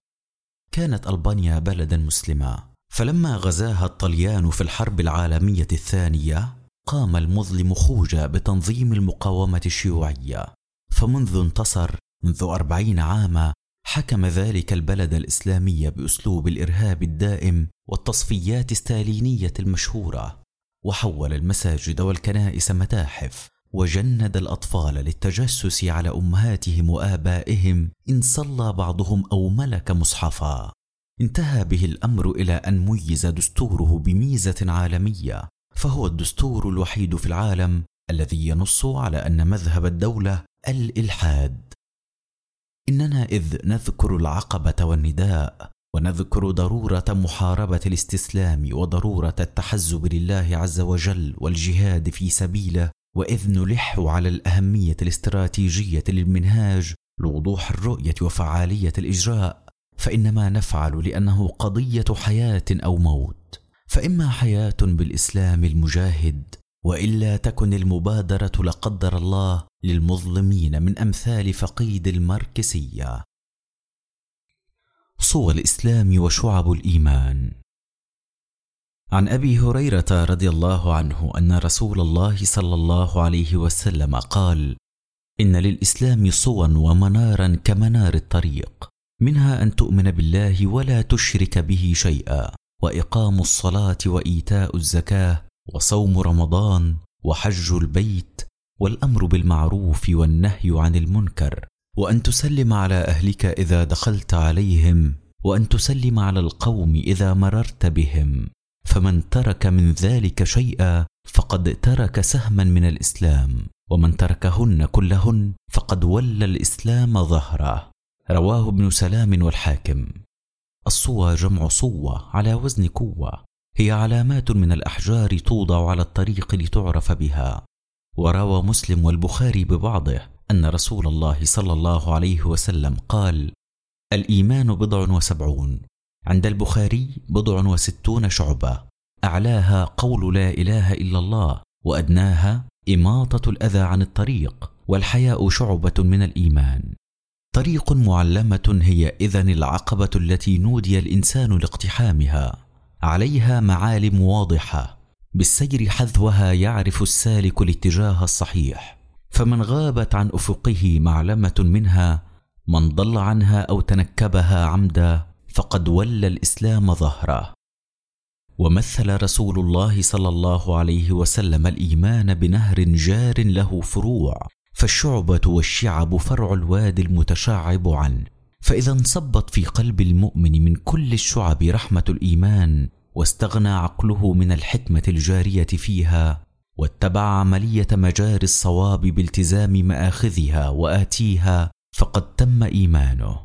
كانت 0.72 1.08
ألبانيا 1.08 1.60
بلدا 1.60 1.98
مسلما. 1.98 2.69
فلما 2.90 3.36
غزاها 3.36 3.86
الطليان 3.86 4.50
في 4.50 4.62
الحرب 4.62 5.00
العالمية 5.00 5.68
الثانية 5.72 6.56
قام 6.88 7.16
المظلم 7.16 7.74
خوجا 7.74 8.26
بتنظيم 8.28 8.94
المقاومة 8.94 9.62
الشيوعية. 9.66 10.54
فمنذ 10.92 11.36
انتصر 11.36 11.96
منذ 12.24 12.44
أربعين 12.44 13.00
عاما 13.00 13.54
حكم 13.86 14.26
ذلك 14.26 14.74
البلد 14.74 15.14
الإسلامي 15.14 15.90
بأسلوب 15.90 16.48
الإرهاب 16.48 17.04
الدائم 17.04 17.68
والتصفيات 17.88 18.72
الستالينية 18.72 19.54
المشهورة. 19.60 20.44
وحول 20.86 21.34
المساجد 21.34 22.02
والكنائس 22.02 22.72
متاحف 22.72 23.50
وجند 23.74 24.38
الأطفال 24.38 24.94
للتجسس 24.94 25.84
على 25.84 26.10
أمهاتهم 26.10 26.90
وآبائهم 26.90 27.92
إن 28.10 28.22
صلى 28.22 28.74
بعضهم 28.74 29.24
أو 29.32 29.50
ملك 29.50 29.92
مصحفا. 29.92 30.72
انتهى 31.22 31.66
به 31.66 31.86
الأمر 31.86 32.32
إلى 32.32 32.54
أن 32.54 32.86
ميز 32.86 33.26
دستوره 33.26 34.00
بميزة 34.00 34.56
عالمية 34.62 35.50
فهو 35.76 36.08
الدستور 36.08 36.70
الوحيد 36.70 37.16
في 37.16 37.26
العالم 37.26 37.84
الذي 38.10 38.48
ينص 38.48 38.86
على 38.86 39.18
أن 39.18 39.48
مذهب 39.48 39.86
الدولة 39.86 40.44
الإلحاد. 40.68 41.74
إننا 42.90 43.24
إذ 43.24 43.68
نذكر 43.68 44.16
العقبة 44.16 44.86
والنداء 44.86 45.72
ونذكر 45.96 46.52
ضرورة 46.52 47.06
محاربة 47.10 47.80
الاستسلام 47.86 48.70
وضرورة 48.74 49.36
التحزب 49.40 50.14
لله 50.14 50.50
عز 50.52 50.80
وجل 50.80 51.36
والجهاد 51.38 52.10
في 52.10 52.30
سبيله 52.30 52.92
وإذ 53.16 53.52
نلح 53.52 54.00
على 54.00 54.30
الأهمية 54.30 54.98
الاستراتيجية 55.02 56.04
للمنهاج 56.10 56.94
لوضوح 57.22 57.72
الرؤية 57.72 58.16
وفعالية 58.22 58.94
الإجراء. 58.98 59.69
فإنما 60.00 60.50
نفعل 60.50 61.08
لأنه 61.08 61.48
قضية 61.48 62.06
حياة 62.16 62.66
أو 62.72 62.98
موت. 62.98 63.60
فإما 63.88 64.30
حياة 64.30 64.78
بالإسلام 64.82 65.64
المجاهد 65.64 66.56
وإلا 66.84 67.38
تكن 67.38 67.74
المبادرة 67.74 68.52
لقدر 68.64 69.18
الله 69.18 69.68
للمظلمين 69.84 70.84
من 70.84 71.00
أمثال 71.00 71.54
فقيد 71.54 72.08
الماركسية. 72.08 73.24
صور 75.20 75.54
الإسلام 75.54 76.20
وشعب 76.20 76.72
الإيمان. 76.72 77.52
عن 79.12 79.28
أبي 79.28 79.60
هريرة 79.60 80.12
رضي 80.12 80.50
الله 80.50 80.94
عنه 80.94 81.32
أن 81.38 81.58
رسول 81.58 82.00
الله 82.02 82.46
صلى 82.46 82.74
الله 82.74 83.22
عليه 83.22 83.56
وسلم 83.56 84.16
قال 84.16 84.78
إن 85.40 85.56
للإسلام 85.56 86.32
صوا 86.32 86.68
ومنارا 86.68 87.56
كمنار 87.64 88.14
الطريق. 88.14 88.90
منها 89.22 89.64
أن 89.64 89.76
تؤمن 89.76 90.12
بالله 90.12 90.68
ولا 90.68 91.02
تشرك 91.02 91.58
به 91.58 91.94
شيئا 91.96 92.52
وإقام 92.82 93.40
الصلاة 93.40 93.98
وإيتاء 94.06 94.76
الزكاة 94.76 95.42
وصوم 95.74 96.20
رمضان 96.20 96.96
وحج 97.24 97.72
البيت 97.72 98.42
والأمر 98.80 99.26
بالمعروف 99.26 100.10
والنهي 100.10 100.72
عن 100.76 100.96
المنكر 100.96 101.66
وأن 101.98 102.24
تسلم 102.24 102.74
على 102.74 102.96
أهلك 102.96 103.46
إذا 103.46 103.84
دخلت 103.84 104.34
عليهم 104.34 105.16
وأن 105.44 105.70
تسلم 105.70 106.20
على 106.20 106.40
القوم 106.40 106.96
إذا 106.96 107.34
مررت 107.34 107.86
بهم. 107.86 108.50
فمن 108.86 109.30
ترك 109.30 109.66
من 109.66 109.92
ذلك 109.92 110.44
شيئا 110.44 111.06
فقد 111.28 111.78
ترك 111.82 112.22
سهما 112.22 112.64
من 112.64 112.84
الإسلام 112.84 113.68
ومن 113.90 114.18
تركهن 114.18 114.86
كلهن 114.86 115.54
فقد 115.72 116.04
ولى 116.04 116.46
الإسلام 116.46 117.24
ظهره. 117.24 117.89
رواه 118.32 118.70
ابن 118.70 118.90
سلام 118.90 119.44
والحاكم. 119.44 120.08
الصوى 120.88 121.36
جمع 121.36 121.68
صوة 121.68 122.36
على 122.36 122.54
وزن 122.54 122.88
قوة. 122.88 123.44
هي 123.76 123.92
علامات 123.92 124.52
من 124.52 124.72
الأحجار 124.72 125.38
توضع 125.38 125.90
على 125.90 126.02
الطريق 126.02 126.56
لتعرف 126.56 127.12
بها. 127.12 127.66
وروى 128.18 128.64
مسلم 128.64 129.06
والبخاري 129.06 129.64
ببعضه 129.64 130.22
أن 130.52 130.66
رسول 130.66 131.08
الله 131.08 131.46
صلى 131.46 131.74
الله 131.74 132.14
عليه 132.14 132.44
وسلم 132.46 132.98
قال 133.10 133.52
الإيمان 134.14 134.76
بضع 134.76 135.16
وسبعون 135.16 135.82
عند 136.28 136.46
البخاري 136.46 137.10
بضع 137.30 137.68
وستون 137.68 138.30
شعبة. 138.30 138.84
أعلاها 139.24 139.86
قول 139.86 140.36
لا 140.36 140.50
إله 140.50 140.94
إلا 140.94 141.20
الله 141.20 141.62
وأدناها 141.86 142.66
إماطة 142.90 143.50
الأذى 143.50 143.80
عن 143.80 144.02
الطريق 144.02 144.72
والحياء 144.88 145.50
شعبة 145.50 145.94
من 146.04 146.24
الإيمان. 146.24 146.94
طريق 147.54 147.92
معلمة 147.92 148.80
هي 148.82 149.16
إذن 149.22 149.50
العقبة 149.50 150.10
التي 150.16 150.58
نودي 150.58 151.00
الإنسان 151.00 151.58
لاقتحامها. 151.58 152.66
عليها 153.02 153.60
معالم 153.60 154.22
واضحة. 154.22 155.00
بالسير 155.34 155.90
حذوها 155.90 156.54
يعرف 156.54 157.02
السالك 157.02 157.62
الاتجاه 157.62 158.24
الصحيح. 158.24 158.98
فمن 159.30 159.62
غابت 159.62 160.16
عن 160.16 160.30
أفقه 160.34 161.00
معلمة 161.00 161.54
منها 161.60 162.24
من 162.68 162.90
ضل 162.90 163.18
عنها 163.18 163.62
أو 163.62 163.82
تنكبها 163.82 164.66
عمدا 164.66 165.26
فقد 165.54 165.90
ولى 165.90 166.28
الإسلام 166.28 166.94
ظهره 166.94 167.54
ومثل 168.58 169.24
رسول 169.24 169.60
الله 169.60 170.02
صلى 170.02 170.30
الله 170.30 170.78
عليه 170.78 171.12
وسلم 171.12 171.68
الإيمان 171.68 172.34
بنهر 172.34 172.84
جار 172.84 173.44
له 173.46 173.82
فروع. 173.82 174.48
فالشعبة 174.80 175.42
والشعب 175.46 176.18
فرع 176.18 176.54
الوادي 176.54 177.02
المتشعب 177.02 177.88
عنه. 177.88 178.24
فإذا 178.62 178.92
انصبت 178.92 179.50
في 179.50 179.66
قلب 179.66 180.02
المؤمن 180.02 180.66
من 180.66 180.76
كل 180.76 181.14
الشعب 181.14 181.64
رحمة 181.64 182.04
الإيمان 182.10 182.90
واستغنى 183.16 183.70
عقله 183.70 184.34
من 184.34 184.52
الحكمة 184.52 185.04
الجارية 185.08 185.64
فيها 185.64 186.44
واتبع 186.78 187.22
عملية 187.22 187.88
مجاري 187.92 188.44
الصواب 188.44 189.02
بالتزام 189.02 189.72
مآخذها 189.72 190.70
وآتيها 190.70 191.72
فقد 191.98 192.36
تم 192.36 192.64
إيمانه. 192.64 193.40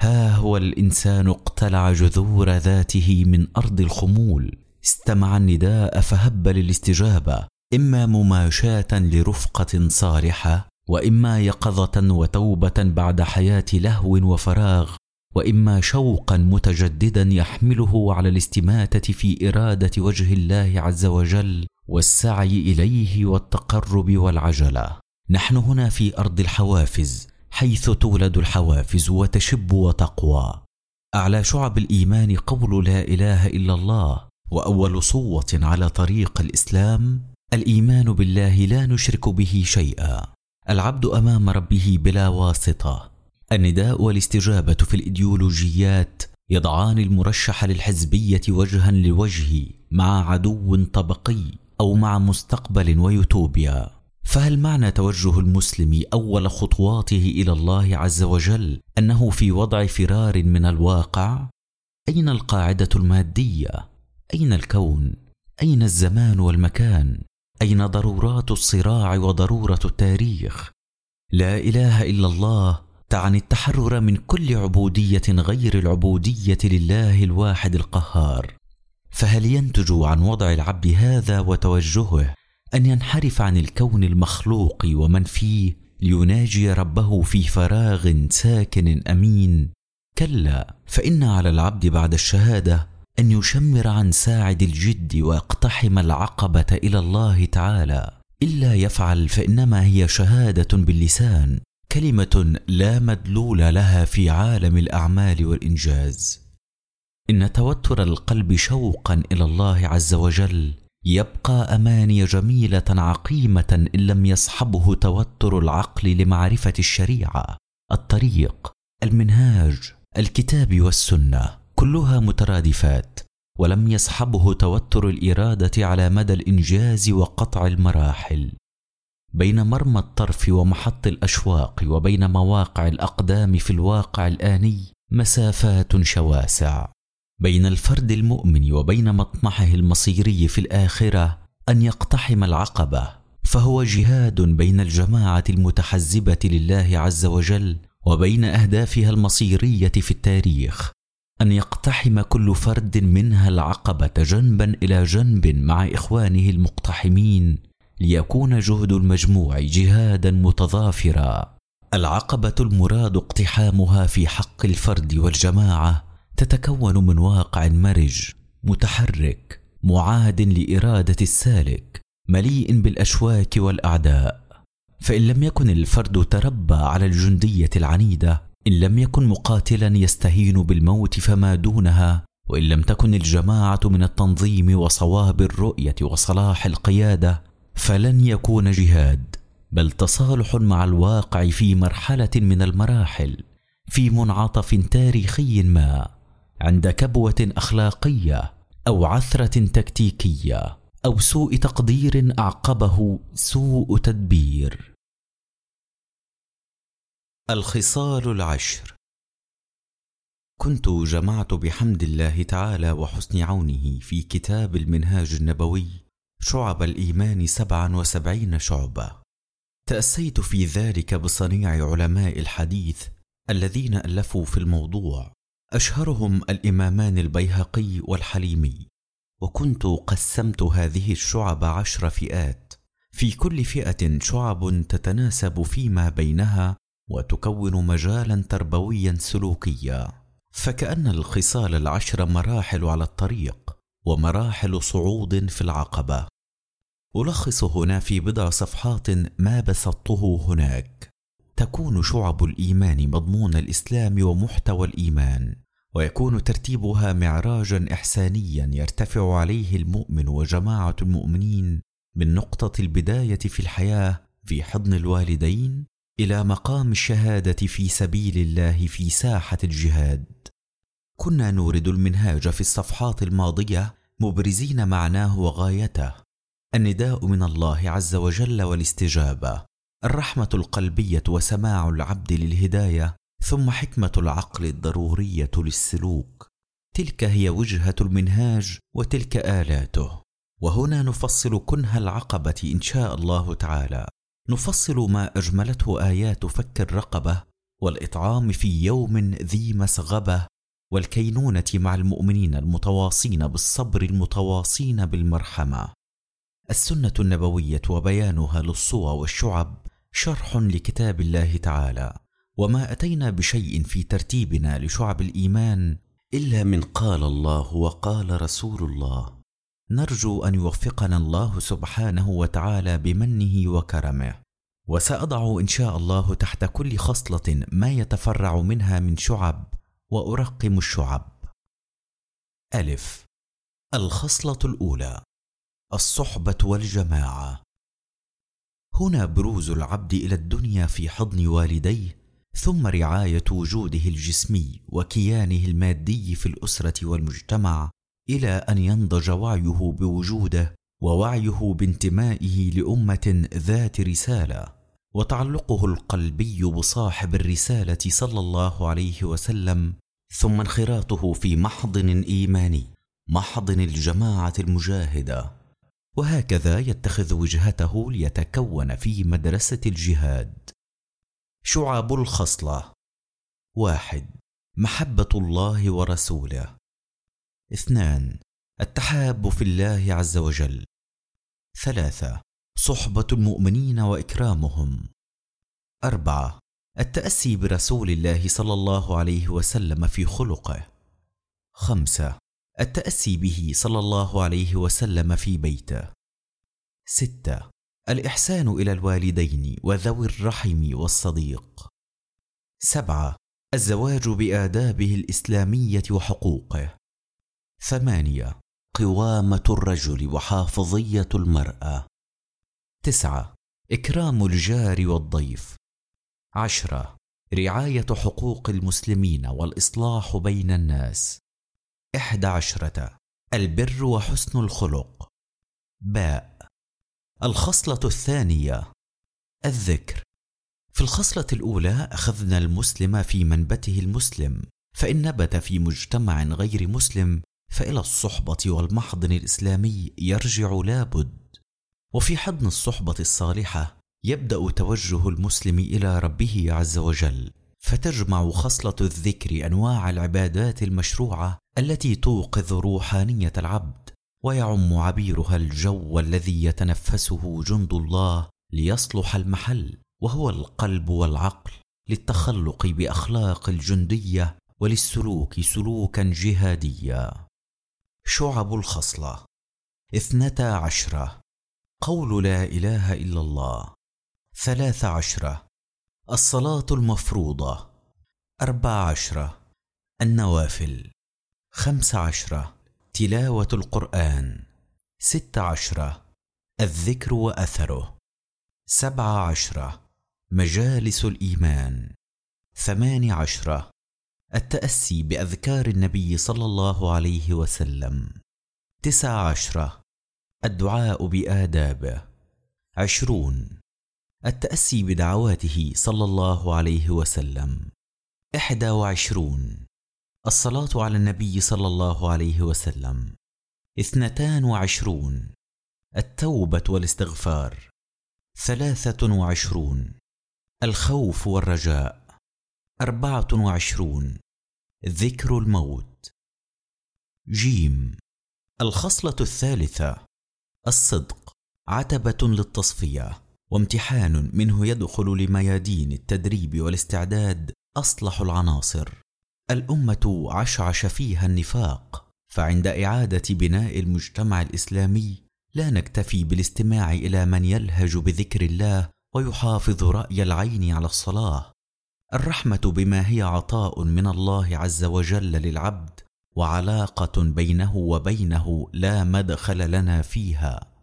ها 0.00 0.36
هو 0.36 0.56
الإنسان 0.56 1.28
اقتلع 1.28 1.92
جذور 1.92 2.50
ذاته 2.50 3.24
من 3.26 3.46
أرض 3.56 3.80
الخمول 3.80 4.56
استمع 4.84 5.36
النداء 5.36 6.00
فهب 6.00 6.48
للاستجابة 6.48 7.46
إما 7.74 8.06
مماشاة 8.06 8.86
لرفقة 8.92 9.88
صالحة 9.88 10.68
وإما 10.88 11.40
يقظة 11.40 12.12
وتوبة 12.14 12.74
بعد 12.78 13.22
حياة 13.22 13.64
لهو 13.72 14.32
وفراغ 14.32 14.96
وإما 15.34 15.80
شوقا 15.80 16.36
متجددا 16.36 17.28
يحمله 17.32 18.14
على 18.14 18.28
الاستماتة 18.28 19.12
في 19.12 19.48
إرادة 19.48 20.02
وجه 20.02 20.32
الله 20.32 20.80
عز 20.80 21.06
وجل 21.06 21.66
والسعي 21.88 22.60
إليه 22.60 23.26
والتقرب 23.26 24.16
والعجلة. 24.16 24.98
نحن 25.30 25.56
هنا 25.56 25.88
في 25.88 26.18
أرض 26.18 26.40
الحوافز 26.40 27.28
حيث 27.50 27.90
تولد 27.90 28.38
الحوافز 28.38 29.10
وتشب 29.10 29.72
وتقوى. 29.72 30.62
أعلى 31.14 31.44
شعب 31.44 31.78
الإيمان 31.78 32.36
قول 32.36 32.84
لا 32.84 33.00
إله 33.02 33.46
إلا 33.46 33.74
الله 33.74 34.20
وأول 34.50 35.02
صوه 35.02 35.46
على 35.52 35.88
طريق 35.88 36.40
الإسلام 36.40 37.33
الإيمان 37.54 38.12
بالله 38.12 38.66
لا 38.66 38.86
نشرك 38.86 39.28
به 39.28 39.62
شيئا. 39.66 40.22
العبد 40.70 41.06
أمام 41.06 41.50
ربه 41.50 41.98
بلا 42.00 42.28
واسطة. 42.28 43.10
النداء 43.52 44.02
والاستجابة 44.02 44.74
في 44.74 44.94
الإيديولوجيات 44.94 46.22
يضعان 46.50 46.98
المرشح 46.98 47.64
للحزبية 47.64 48.40
وجها 48.48 48.90
لوجه 48.90 49.66
مع 49.90 50.30
عدو 50.30 50.84
طبقي 50.84 51.42
أو 51.80 51.94
مع 51.94 52.18
مستقبل 52.18 52.98
ويوتوبيا. 52.98 53.90
فهل 54.24 54.58
معنى 54.58 54.90
توجه 54.90 55.38
المسلم 55.38 56.02
أول 56.12 56.50
خطواته 56.50 57.32
إلى 57.36 57.52
الله 57.52 57.96
عز 57.96 58.22
وجل 58.22 58.80
أنه 58.98 59.30
في 59.30 59.52
وضع 59.52 59.86
فرار 59.86 60.42
من 60.42 60.64
الواقع؟ 60.64 61.48
أين 62.08 62.28
القاعدة 62.28 62.88
المادية؟ 62.96 63.88
أين 64.34 64.52
الكون؟ 64.52 65.14
أين 65.62 65.82
الزمان 65.82 66.40
والمكان؟ 66.40 67.18
أين 67.62 67.86
ضرورات 67.86 68.50
الصراع 68.50 69.16
وضرورة 69.16 69.80
التاريخ؟ 69.84 70.70
لا 71.32 71.58
إله 71.58 72.02
إلا 72.02 72.26
الله 72.26 72.80
تعني 73.08 73.38
التحرر 73.38 74.00
من 74.00 74.16
كل 74.16 74.56
عبودية 74.56 75.22
غير 75.28 75.78
العبودية 75.78 76.58
لله 76.64 77.24
الواحد 77.24 77.74
القهار. 77.74 78.54
فهل 79.10 79.44
ينتج 79.44 79.92
عن 79.92 80.22
وضع 80.22 80.52
العبد 80.52 80.86
هذا 80.86 81.40
وتوجهه 81.40 82.34
أن 82.74 82.86
ينحرف 82.86 83.42
عن 83.42 83.56
الكون 83.56 84.04
المخلوق 84.04 84.86
ومن 84.86 85.24
فيه 85.24 85.76
ليناجي 86.00 86.72
ربه 86.72 87.22
في 87.22 87.42
فراغ 87.42 88.26
ساكن 88.30 89.02
أمين؟ 89.08 89.70
كلا 90.18 90.76
فإن 90.86 91.22
على 91.22 91.50
العبد 91.50 91.86
بعد 91.86 92.12
الشهادة 92.12 92.93
أن 93.18 93.30
يشمر 93.30 93.88
عن 93.88 94.12
ساعد 94.12 94.62
الجد 94.62 95.16
ويقتحم 95.16 95.98
العقبة 95.98 96.66
إلى 96.72 96.98
الله 96.98 97.44
تعالى. 97.44 98.20
إلا 98.42 98.74
يفعل 98.74 99.28
فإنما 99.28 99.84
هي 99.84 100.08
شهادة 100.08 100.78
باللسان 100.78 101.60
كلمة 101.92 102.60
لا 102.68 102.98
مدلول 102.98 103.58
لها 103.58 104.04
في 104.04 104.30
عالم 104.30 104.76
الأعمال 104.76 105.46
والإنجاز. 105.46 106.40
إن 107.30 107.52
توتر 107.52 108.02
القلب 108.02 108.56
شوقا 108.56 109.22
إلى 109.32 109.44
الله 109.44 109.88
عز 109.88 110.14
وجل 110.14 110.74
يبقى 111.04 111.74
أماني 111.74 112.24
جميلة 112.24 112.84
عقيمة 112.88 113.88
إن 113.94 114.00
لم 114.00 114.26
يصحبه 114.26 114.94
توتر 114.94 115.58
العقل 115.58 116.16
لمعرفة 116.16 116.72
الشريعة 116.78 117.56
الطريق 117.92 118.72
المنهاج 119.02 119.92
الكتاب 120.18 120.80
والسنة. 120.80 121.63
كلها 121.84 122.20
مترادفات 122.20 123.20
ولم 123.58 123.88
يصحبه 123.88 124.52
توتر 124.52 125.08
الإرادة 125.08 125.86
على 125.86 126.08
مدى 126.08 126.32
الإنجاز 126.32 127.10
وقطع 127.10 127.66
المراحل. 127.66 128.52
بين 129.32 129.66
مرمى 129.66 129.98
الطرف 129.98 130.48
ومحط 130.48 131.06
الأشواق 131.06 131.84
وبين 131.86 132.30
مواقع 132.30 132.88
الأقدام 132.88 133.56
في 133.56 133.70
الواقع 133.70 134.26
الآني 134.26 134.92
مسافات 135.12 136.02
شواسع. 136.02 136.88
بين 137.42 137.66
الفرد 137.66 138.10
المؤمن 138.10 138.72
وبين 138.72 139.14
مطمحه 139.14 139.74
المصيري 139.74 140.48
في 140.48 140.60
الآخرة 140.60 141.38
أن 141.68 141.82
يقتحم 141.82 142.44
العقبة 142.44 143.08
فهو 143.42 143.82
جهاد 143.82 144.40
بين 144.40 144.80
الجماعة 144.80 145.44
المتحزبة 145.50 146.38
لله 146.44 146.98
عز 146.98 147.26
وجل 147.26 147.76
وبين 148.06 148.44
أهدافها 148.44 149.10
المصيرية 149.10 149.92
في 149.92 150.10
التاريخ. 150.10 150.94
أن 151.40 151.52
يقتحم 151.52 152.20
كل 152.20 152.54
فرد 152.54 152.98
منها 152.98 153.48
العقبة 153.48 154.10
جنبا 154.18 154.74
إلى 154.82 155.02
جنب 155.02 155.46
مع 155.46 155.86
إخوانه 155.86 156.50
المقتحمين 156.50 157.58
ليكون 158.00 158.58
جهد 158.58 158.92
المجموع 158.92 159.60
جهادا 159.60 160.30
متضافرا. 160.30 161.54
العقبة 161.94 162.54
المراد 162.60 163.16
اقتحامها 163.16 164.06
في 164.06 164.28
حق 164.28 164.64
الفرد 164.64 165.14
والجماعة 165.14 166.04
تتكون 166.36 167.06
من 167.06 167.18
واقع 167.18 167.68
مرج 167.68 168.30
متحرك 168.64 169.60
معاد 169.82 170.40
لإرادة 170.40 171.16
السالك 171.20 172.00
مليء 172.28 172.80
بالأشواك 172.80 173.54
والأعداء. 173.56 174.44
فإن 175.00 175.26
لم 175.26 175.42
يكن 175.42 175.70
الفرد 175.70 176.24
تربى 176.24 176.74
على 176.74 177.06
الجندية 177.06 177.70
العنيدة 177.76 178.42
إن 178.66 178.72
لم 178.72 178.98
يكن 178.98 179.26
مقاتلا 179.26 179.96
يستهين 179.96 180.62
بالموت 180.62 181.20
فما 181.20 181.54
دونها 181.54 182.24
وإن 182.48 182.62
لم 182.62 182.82
تكن 182.82 183.14
الجماعة 183.14 183.80
من 183.84 184.02
التنظيم 184.02 184.78
وصواب 184.78 185.42
الرؤية 185.42 185.94
وصلاح 186.02 186.66
القيادة 186.66 187.42
فلن 187.74 188.26
يكون 188.26 188.70
جهاد 188.70 189.36
بل 189.72 189.90
تصالح 189.90 190.54
مع 190.54 190.84
الواقع 190.84 191.50
في 191.50 191.74
مرحلة 191.74 192.30
من 192.36 192.62
المراحل 192.62 193.36
في 193.86 194.10
منعطف 194.10 194.74
تاريخي 194.74 195.62
ما 195.62 196.08
عند 196.60 196.88
كبوة 196.88 197.48
أخلاقية 197.56 198.52
أو 198.86 199.04
عثرة 199.04 199.66
تكتيكية 199.66 200.76
أو 201.04 201.18
سوء 201.18 201.56
تقدير 201.56 202.34
أعقبه 202.38 203.18
سوء 203.34 203.98
تدبير. 203.98 204.93
الخصال 207.50 208.28
العشر. 208.30 208.94
كنت 210.60 210.88
جمعت 210.88 211.54
بحمد 211.54 212.02
الله 212.02 212.42
تعالى 212.42 212.92
وحسن 212.92 213.42
عونه 213.42 213.98
في 214.00 214.22
كتاب 214.22 214.76
المنهاج 214.76 215.32
النبوي 215.32 215.86
شعب 216.40 216.82
الإيمان 216.82 217.46
سبعا 217.46 217.96
وسبعين 217.96 218.58
شعبه 218.58 219.12
تأسيت 219.88 220.40
في 220.40 220.64
ذلك 220.64 221.14
بصنيع 221.14 221.90
علماء 221.90 222.38
الحديث 222.38 223.06
الذين 223.50 223.94
ألفوا 223.94 224.44
في 224.44 224.58
الموضوع. 224.58 225.32
أشهرهم 225.72 226.42
الإمامان 226.42 227.18
البيهقي 227.18 228.00
والحليمي. 228.04 228.88
وكنت 229.42 229.86
قسمت 229.86 230.62
هذه 230.62 231.12
الشعب 231.12 231.64
عشر 231.64 232.10
فئات. 232.10 232.74
في 233.12 233.32
كل 233.32 233.64
فئة 233.64 234.18
شعب 234.18 234.84
تتناسب 234.88 235.62
فيما 235.62 236.08
بينها 236.08 236.76
وتكون 237.08 237.86
مجالا 237.86 238.42
تربويا 238.48 239.16
سلوكيا. 239.18 240.08
فكأن 240.50 241.06
الخصال 241.06 241.74
العشر 241.74 242.26
مراحل 242.26 242.84
على 242.84 243.04
الطريق 243.04 243.76
ومراحل 244.06 244.82
صعود 244.82 245.50
في 245.50 245.60
العقبة. 245.60 246.26
ألخص 247.16 247.64
هنا 247.64 248.00
في 248.00 248.20
بضع 248.20 248.50
صفحات 248.50 249.10
ما 249.40 249.60
بسطته 249.60 250.46
هناك. 250.48 251.14
تكون 251.56 252.02
شعب 252.02 252.44
الإيمان 252.44 253.10
مضمون 253.10 253.56
الإسلام 253.56 254.22
ومحتوى 254.22 254.86
الإيمان 254.86 255.56
ويكون 255.94 256.44
ترتيبها 256.44 257.12
معراجا 257.12 257.86
إحسانيا 257.92 258.70
يرتفع 258.72 259.34
عليه 259.36 259.76
المؤمن 259.76 260.28
وجماعة 260.28 260.96
المؤمنين 261.02 261.80
من 262.16 262.34
نقطة 262.34 262.80
البداية 262.80 263.38
في 263.38 263.60
الحياة 263.60 264.20
في 264.44 264.62
حضن 264.62 264.94
الوالدين 264.94 265.86
إلى 266.20 266.44
مقام 266.44 266.92
الشهادة 266.92 267.66
في 267.66 267.88
سبيل 267.88 268.38
الله 268.38 268.86
في 268.86 269.10
ساحة 269.10 269.58
الجهاد. 269.64 270.24
كنا 271.16 271.50
نورد 271.50 271.88
المنهاج 271.88 272.48
في 272.48 272.60
الصفحات 272.60 273.22
الماضية 273.22 273.94
مبرزين 274.20 274.88
معناه 274.88 275.38
وغايته. 275.38 276.12
النداء 276.74 277.26
من 277.26 277.42
الله 277.42 277.90
عز 277.90 278.14
وجل 278.14 278.62
والاستجابة. 278.62 279.64
الرحمة 280.04 280.48
القلبية 280.54 281.22
وسماع 281.28 281.88
العبد 281.88 282.32
للهداية 282.32 283.16
ثم 283.44 283.70
حكمة 283.70 284.12
العقل 284.16 284.64
الضرورية 284.64 285.50
للسلوك. 285.56 286.48
تلك 286.96 287.24
هي 287.24 287.48
وجهة 287.48 287.94
المنهاج 288.00 288.78
وتلك 288.96 289.36
آلاته. 289.36 290.22
وهنا 290.60 291.02
نفصل 291.02 291.64
كنه 291.66 291.98
العقبة 291.98 292.70
إن 292.74 292.80
شاء 292.80 293.14
الله 293.14 293.54
تعالى. 293.54 294.08
نفصل 294.48 295.10
ما 295.10 295.38
أجملته 295.38 296.08
آيات 296.08 296.46
فك 296.46 296.80
الرقبة 296.80 297.42
والإطعام 297.80 298.52
في 298.52 298.84
يوم 298.84 299.18
ذي 299.42 299.72
مسغبة 299.72 300.46
والكينونة 300.90 301.64
مع 301.74 301.94
المؤمنين 301.94 302.54
المتواصين 302.54 303.46
بالصبر 303.46 304.02
المتواصين 304.02 305.06
بالمرحمة. 305.06 305.92
السنة 306.70 307.12
النبوية 307.20 307.82
وبيانها 307.88 308.62
للصور 308.62 309.14
والشعب 309.14 309.86
شرح 310.12 310.56
لكتاب 310.56 311.20
الله 311.20 311.56
تعالى 311.56 312.18
وما 312.56 312.92
أتينا 312.92 313.30
بشيء 313.30 313.82
في 313.82 314.02
ترتيبنا 314.02 314.78
لشعب 314.78 315.20
الإيمان 315.20 315.98
إلا 316.34 316.64
من 316.64 316.80
قال 316.80 317.24
الله 317.24 317.74
وقال 317.74 318.42
رسول 318.42 318.82
الله. 318.82 319.43
نرجو 319.90 320.44
أن 320.44 320.54
يوفقنا 320.54 321.16
الله 321.16 321.60
سبحانه 321.60 322.30
وتعالى 322.30 322.98
بمنه 322.98 323.70
وكرمه. 323.70 324.40
وسأضع 324.88 325.60
إن 325.60 325.66
شاء 325.66 325.96
الله 325.96 326.34
تحت 326.34 326.64
كل 326.64 326.96
خصلة 326.96 327.66
ما 327.72 327.92
يتفرع 327.92 328.60
منها 328.60 329.00
من 329.00 329.16
شعب 329.16 329.74
وأرقم 330.10 330.78
الشعب. 330.78 331.44
ألف. 332.74 333.24
الخصلة 333.94 334.58
الأولى. 334.64 335.22
الصحبة 335.92 336.58
والجماعة. 336.64 337.62
هنا 339.00 339.24
بروز 339.24 339.70
العبد 339.70 340.14
إلى 340.14 340.34
الدنيا 340.34 340.86
في 340.86 341.08
حضن 341.08 341.46
والديه 341.46 342.16
ثم 342.56 342.86
رعاية 342.86 343.44
وجوده 343.50 343.98
الجسمي 343.98 344.80
وكيانه 344.88 345.64
المادي 345.64 346.34
في 346.34 346.46
الأسرة 346.46 347.06
والمجتمع 347.06 347.90
إلى 348.30 348.48
أن 348.48 348.78
ينضج 348.78 349.30
وعيه 349.30 349.92
بوجوده 349.92 350.74
ووعيه 351.02 351.74
بانتمائه 351.74 352.70
لأمة 352.70 353.48
ذات 353.54 354.00
رسالة 354.00 354.74
وتعلقه 355.14 355.84
القلبي 355.84 356.64
بصاحب 356.64 357.34
الرسالة 357.34 357.98
صلى 358.08 358.40
الله 358.40 358.88
عليه 358.88 359.24
وسلم 359.24 359.94
ثم 360.32 360.60
انخراطه 360.60 361.32
في 361.32 361.56
محضن 361.56 362.22
إيماني 362.22 362.86
محضن 363.28 363.80
الجماعة 363.80 364.52
المجاهدة. 364.58 365.52
وهكذا 366.16 366.78
يتخذ 366.78 367.34
وجهته 367.34 368.12
ليتكون 368.12 368.96
في 368.96 369.24
مدرسة 369.24 369.80
الجهاد. 369.86 370.70
شعاب 371.64 372.14
الخصلة. 372.14 372.92
واحد 373.76 374.26
محبة 374.76 375.28
الله 375.34 375.90
ورسوله. 375.90 376.76
اثنان 377.74 378.38
التحاب 378.80 379.48
في 379.48 379.64
الله 379.64 380.14
عز 380.14 380.36
وجل. 380.36 380.84
ثلاثة 381.84 382.40
صحبة 382.78 383.26
المؤمنين 383.32 384.00
وإكرامهم. 384.00 385.08
أربعة 386.04 386.58
التأسي 386.98 387.56
برسول 387.56 388.10
الله 388.10 388.48
صلى 388.48 388.72
الله 388.72 389.18
عليه 389.18 389.48
وسلم 389.48 390.06
في 390.06 390.24
خلقه. 390.24 390.88
خمسة 391.72 392.38
التأسي 392.80 393.36
به 393.36 393.72
صلى 393.74 393.98
الله 393.98 394.42
عليه 394.42 394.76
وسلم 394.76 395.36
في 395.36 395.56
بيته. 395.56 396.08
ستة 397.06 397.70
الإحسان 398.08 398.68
إلى 398.68 398.92
الوالدين 398.92 399.76
وذوي 399.82 400.26
الرحم 400.26 400.94
والصديق. 400.94 401.88
سبعة 402.78 403.36
الزواج 403.74 404.28
بآدابه 404.28 405.14
الإسلامية 405.14 406.02
وحقوقه. 406.10 406.96
ثمانية. 407.88 408.60
قوامة 408.96 409.62
الرجل 409.70 410.34
وحافظية 410.34 411.28
المرأة. 411.34 412.06
تسعة. 413.04 413.54
إكرام 413.92 414.46
الجار 414.46 415.08
والضيف. 415.08 415.76
عشرة. 416.54 417.16
رعاية 417.54 418.06
حقوق 418.10 418.70
المسلمين 418.70 419.46
والإصلاح 419.46 420.36
بين 420.36 420.70
الناس. 420.70 421.38
إحدى 422.16 422.46
عشرة. 422.46 423.16
البر 423.54 424.04
وحسن 424.04 424.58
الخلق. 424.58 425.28
باء. 426.00 426.68
الخصلة 427.42 428.00
الثانية. 428.04 428.92
الذكر. 429.64 430.22
في 430.92 431.00
الخصلة 431.00 431.46
الأولى 431.52 432.08
أخذنا 432.12 432.58
المسلم 432.58 433.22
في 433.22 433.44
منبته 433.44 433.98
المسلم 433.98 434.62
فإن 434.96 435.22
نبت 435.22 435.56
في 435.56 435.78
مجتمع 435.78 436.42
غير 436.42 436.88
مسلم 436.88 437.42
فإلى 437.74 438.00
الصحبة 438.00 438.56
والمحضن 438.66 439.32
الإسلامي 439.32 440.12
يرجع 440.18 440.80
لابد. 440.84 441.38
وفي 442.14 442.36
حضن 442.36 442.66
الصحبة 442.66 443.14
الصالحة 443.20 443.98
يبدأ 444.24 444.70
توجه 444.70 445.28
المسلم 445.28 445.78
إلى 445.78 446.18
ربه 446.18 446.66
عز 446.70 446.98
وجل 446.98 447.50
فتجمع 447.80 448.50
خصلة 448.50 448.94
الذكر 449.00 449.66
أنواع 449.66 450.10
العبادات 450.10 450.82
المشروعة 450.82 451.58
التي 451.78 452.14
توقظ 452.14 452.72
روحانية 452.72 453.52
العبد 453.58 454.10
ويعم 454.44 454.94
عبيرها 454.94 455.56
الجو 455.56 456.18
الذي 456.18 456.64
يتنفسه 456.64 457.62
جند 457.62 457.94
الله 457.94 458.48
ليصلح 458.72 459.36
المحل 459.36 459.98
وهو 460.22 460.50
القلب 460.50 461.08
والعقل 461.08 461.72
للتخلق 462.08 462.86
بأخلاق 462.86 463.68
الجندية 463.68 464.58
وللسلوك 464.80 465.60
سلوكا 465.60 466.22
جهاديا. 466.22 467.43
شعب 468.26 468.74
الخصلة. 468.74 469.44
اثنتا 470.14 470.62
عشرة. 470.62 471.40
قول 472.00 472.44
لا 472.44 472.64
إله 472.64 473.12
إلا 473.12 473.40
الله. 473.40 473.94
ثلاث 474.64 475.04
عشرة. 475.04 475.66
الصلاة 476.30 476.86
المفروضة. 476.90 477.90
أربع 478.62 479.08
عشرة. 479.08 479.72
النوافل. 480.22 481.10
خمس 481.72 482.14
عشرة. 482.14 482.76
تلاوة 483.12 483.68
القرآن. 483.72 484.66
ست 485.18 485.58
عشرة. 485.58 486.32
الذكر 486.80 487.34
وأثره. 487.34 488.18
سبع 488.86 489.48
عشرة. 489.48 490.06
مجالس 490.50 491.24
الإيمان. 491.24 492.14
ثمان 492.76 493.30
عشرة. 493.30 493.90
التأسي 494.54 495.22
بأذكار 495.22 495.86
النبي 495.86 496.36
صلى 496.36 496.64
الله 496.64 497.14
عليه 497.14 497.54
وسلم. 497.54 498.28
تسع 499.02 499.48
عشرة. 499.48 500.02
الدعاء 500.64 501.26
بآدابه. 501.26 502.24
عشرون. 502.96 503.80
التأسي 504.46 505.02
بدعواته 505.02 505.92
صلى 505.96 506.24
الله 506.24 506.74
عليه 506.74 507.10
وسلم. 507.10 507.90
إحدى 508.56 508.90
وعشرون. 508.90 509.86
الصلاة 510.46 510.88
على 510.94 511.16
النبي 511.16 511.60
صلى 511.60 511.86
الله 511.86 512.30
عليه 512.30 512.62
وسلم. 512.62 513.34
اثنتان 514.00 514.64
وعشرون. 514.64 515.54
التوبة 516.16 516.82
والاستغفار. 516.88 517.90
ثلاثة 518.66 519.32
وعشرون. 519.34 520.14
الخوف 520.82 521.46
والرجاء. 521.46 522.38
أربعة 523.00 523.48
وعشرون. 523.52 524.43
ذكر 525.08 525.58
الموت. 525.58 526.30
جيم. 527.48 528.16
الخصلة 528.80 529.36
الثالثة. 529.40 530.26
الصدق. 530.86 531.52
عتبة 531.88 532.48
للتصفية. 532.48 533.42
وامتحان 533.70 534.50
منه 534.52 534.86
يدخل 534.86 535.24
لميادين 535.24 536.12
التدريب 536.12 536.80
والاستعداد 536.80 537.72
أصلح 537.96 538.40
العناصر. 538.40 539.08
الأمة 539.70 540.48
عشعش 540.50 541.06
فيها 541.06 541.46
النفاق 541.46 542.30
فعند 542.48 542.86
إعادة 542.86 543.54
بناء 543.54 544.00
المجتمع 544.00 544.62
الإسلامي 544.62 545.42
لا 545.74 545.90
نكتفي 545.90 546.44
بالاستماع 546.44 547.12
إلى 547.12 547.46
من 547.46 547.64
يلهج 547.64 548.16
بذكر 548.16 548.62
الله 548.62 549.10
ويحافظ 549.34 550.04
رأي 550.04 550.42
العين 550.42 550.92
على 550.92 551.06
الصلاة. 551.06 551.73
الرحمة 552.34 552.92
بما 552.96 553.28
هي 553.30 553.42
عطاء 553.42 554.04
من 554.04 554.26
الله 554.26 554.76
عز 554.76 555.04
وجل 555.04 555.52
للعبد 555.52 556.20
وعلاقة 556.56 557.42
بينه 557.42 557.96
وبينه 557.96 558.86
لا 558.92 559.24
مدخل 559.24 559.90
لنا 559.90 560.22
فيها. 560.22 560.94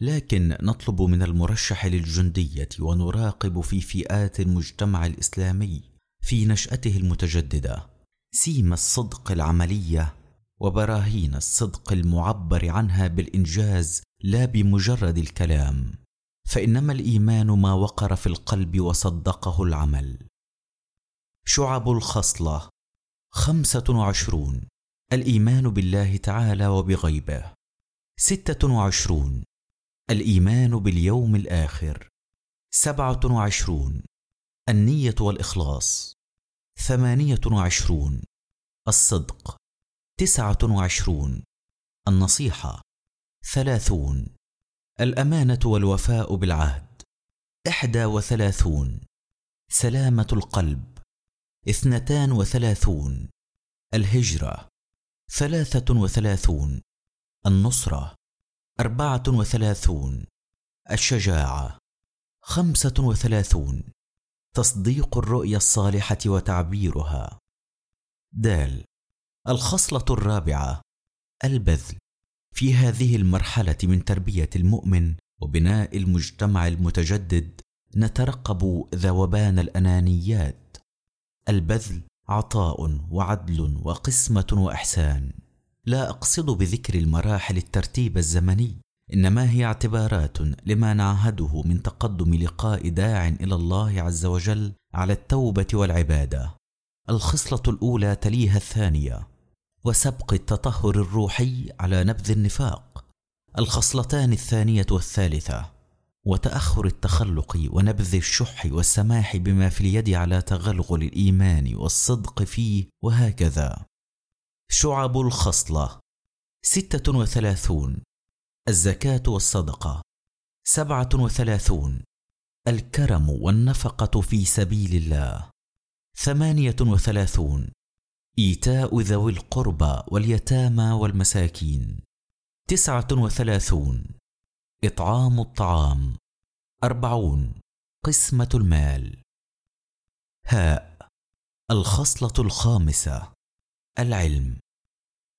لكن 0.00 0.56
نطلب 0.62 1.02
من 1.02 1.22
المرشح 1.22 1.86
للجندية 1.86 2.68
ونراقب 2.80 3.60
في 3.60 3.80
فئات 3.80 4.40
المجتمع 4.40 5.06
الإسلامي 5.06 5.82
في 6.22 6.46
نشأته 6.46 6.96
المتجددة 6.96 7.86
سيم 8.32 8.72
الصدق 8.72 9.30
العملية 9.30 10.14
وبراهين 10.60 11.34
الصدق 11.34 11.92
المعبر 11.92 12.68
عنها 12.68 13.06
بالإنجاز 13.06 14.02
لا 14.22 14.44
بمجرد 14.44 15.18
الكلام 15.18 15.92
فإنما 16.48 16.92
الإيمان 16.92 17.46
ما 17.46 17.72
وقر 17.72 18.16
في 18.16 18.26
القلب 18.26 18.80
وصدقه 18.80 19.62
العمل. 19.62 20.29
شعب 21.44 21.90
الخصلة. 21.90 22.68
خمسة 23.32 23.84
وعشرون. 23.88 24.68
الإيمان 25.12 25.68
بالله 25.68 26.16
تعالى 26.16 26.66
وبغيبه. 26.66 27.52
ستة 28.16 28.68
وعشرون. 28.68 29.44
الإيمان 30.10 30.78
باليوم 30.78 31.36
الآخر. 31.36 32.08
سبعة 32.70 33.20
وعشرون. 33.24 34.02
النية 34.68 35.14
والإخلاص. 35.20 36.14
ثمانية 36.78 37.40
وعشرون. 37.46 38.22
الصدق. 38.88 39.56
تسعة 40.18 40.58
وعشرون. 40.62 41.42
النصيحة. 42.08 42.82
ثلاثون. 43.52 44.26
الأمانة 45.00 45.58
والوفاء 45.64 46.34
بالعهد. 46.34 47.02
إحدى 47.68 48.04
وثلاثون. 48.04 49.00
سلامة 49.68 50.26
القلب. 50.32 50.89
اثنتان 51.68 52.32
وثلاثون. 52.32 53.28
الهجرة. 53.94 54.68
ثلاثة 55.30 55.94
وثلاثون. 55.94 56.82
النصرة. 57.46 58.14
أربعة 58.80 59.22
وثلاثون. 59.28 60.26
الشجاعة. 60.90 61.78
خمسة 62.42 62.94
وثلاثون. 62.98 63.82
تصديق 64.56 65.18
الرؤيا 65.18 65.56
الصالحة 65.56 66.18
وتعبيرها. 66.26 67.38
دال. 68.32 68.84
الخصلة 69.48 70.04
الرابعة. 70.10 70.80
البذل. 71.44 71.98
في 72.54 72.74
هذه 72.74 73.16
المرحلة 73.16 73.78
من 73.82 74.04
تربية 74.04 74.50
المؤمن 74.56 75.16
وبناء 75.40 75.96
المجتمع 75.96 76.68
المتجدد 76.68 77.60
نترقب 77.96 78.88
ذوبان 78.94 79.58
الأنانيات. 79.58 80.69
البذل 81.48 82.00
عطاء 82.28 82.98
وعدل 83.10 83.80
وقسمة 83.82 84.46
وإحسان. 84.52 85.32
لا 85.86 86.10
أقصد 86.10 86.50
بذكر 86.50 86.94
المراحل 86.94 87.56
الترتيب 87.56 88.18
الزمني 88.18 88.80
إنما 89.14 89.50
هي 89.50 89.64
اعتبارات 89.64 90.38
لما 90.66 90.94
نعهده 90.94 91.62
من 91.62 91.82
تقدم 91.82 92.34
لقاء 92.34 92.88
داع 92.88 93.28
إلى 93.28 93.54
الله 93.54 94.02
عز 94.02 94.26
وجل 94.26 94.72
على 94.94 95.12
التوبة 95.12 95.66
والعبادة. 95.74 96.54
الخصلة 97.10 97.62
الأولى 97.68 98.16
تليها 98.16 98.56
الثانية 98.56 99.28
وسبق 99.84 100.32
التطهر 100.32 100.94
الروحي 100.94 101.72
على 101.80 102.04
نبذ 102.04 102.30
النفاق. 102.30 103.04
الخصلتان 103.58 104.32
الثانية 104.32 104.86
والثالثة 104.90 105.79
وتأخر 106.26 106.86
التخلق 106.86 107.68
ونبذ 107.70 108.14
الشح 108.14 108.66
والسماح 108.66 109.36
بما 109.36 109.68
في 109.68 109.80
اليد 109.80 110.10
على 110.10 110.42
تغلغل 110.42 111.02
الإيمان 111.02 111.74
والصدق 111.74 112.42
فيه 112.42 112.88
وهكذا. 113.04 113.86
شعب 114.70 115.20
الخصلة. 115.20 116.00
ستة 116.64 117.18
وثلاثون. 117.18 118.02
الزكاة 118.68 119.22
والصدقة. 119.28 120.02
سبعة 120.66 121.08
وثلاثون. 121.14 122.04
الكرم 122.68 123.30
والنفقة 123.30 124.20
في 124.20 124.44
سبيل 124.44 124.94
الله. 124.94 125.50
ثمانية 126.18 126.76
وثلاثون. 126.80 127.72
إيتاء 128.38 129.00
ذوي 129.00 129.32
القربى 129.32 130.02
واليتامى 130.08 130.90
والمساكين. 130.90 132.00
تسعة 132.68 133.08
وثلاثون. 133.12 134.19
إطعام 134.84 135.40
الطعام. 135.40 136.16
أربعون. 136.84 137.52
قسمة 138.06 138.48
المال. 138.54 139.22
هاء. 140.46 141.08
الخصلة 141.70 142.32
الخامسة. 142.38 143.32
العلم. 143.98 144.58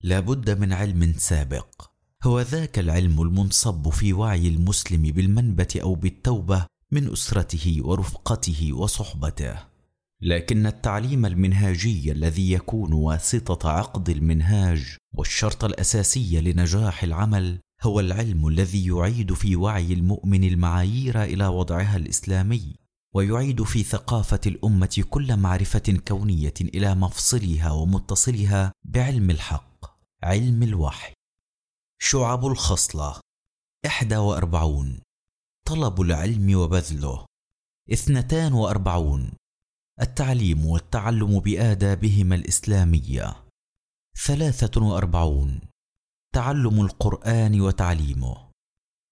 لا 0.03 0.19
بد 0.19 0.59
من 0.59 0.73
علم 0.73 1.13
سابق. 1.13 1.91
هو 2.23 2.41
ذاك 2.41 2.79
العلم 2.79 3.21
المنصب 3.21 3.89
في 3.89 4.13
وعي 4.13 4.47
المسلم 4.47 5.01
بالمنبه 5.01 5.79
أو 5.81 5.95
بالتوبة 5.95 6.67
من 6.91 7.11
أسرته 7.11 7.77
ورفقته 7.81 8.73
وصحبته. 8.73 9.67
لكن 10.21 10.65
التعليم 10.65 11.25
المنهاجي 11.25 12.11
الذي 12.11 12.51
يكون 12.51 12.93
واسطة 12.93 13.69
عقد 13.69 14.09
المنهاج 14.09 14.97
والشرط 15.13 15.63
الأساسي 15.63 16.41
لنجاح 16.41 17.03
العمل 17.03 17.59
هو 17.83 17.99
العلم 17.99 18.47
الذي 18.47 18.87
يعيد 18.87 19.33
في 19.33 19.55
وعي 19.55 19.93
المؤمن 19.93 20.43
المعايير 20.43 21.23
إلى 21.23 21.47
وضعها 21.47 21.97
الإسلامي 21.97 22.75
ويعيد 23.15 23.63
في 23.63 23.83
ثقافة 23.83 24.39
الأمة 24.45 25.03
كل 25.09 25.37
معرفة 25.37 25.99
كونية 26.07 26.53
إلى 26.61 26.95
مفصلها 26.95 27.71
ومتصلها 27.71 28.71
بعلم 28.83 29.29
الحق 29.29 29.85
علم 30.23 30.63
الوحي. 30.63 31.13
شعب 32.01 32.45
الخصلة 32.45 33.19
إحدى 33.85 34.17
وأربعون. 34.17 35.01
طلب 35.67 36.01
العلم 36.01 36.55
وبذله 36.55 37.25
اثنتان 37.93 38.53
وأربعون. 38.53 39.31
التعليم 40.01 40.65
والتعلم 40.65 41.39
الإسلامية 42.33 43.43
ثلاثة 44.25 44.81
وأربعون. 44.81 45.70
تعلم 46.35 46.81
القرآن 46.81 47.61
وتعليمه. 47.61 48.51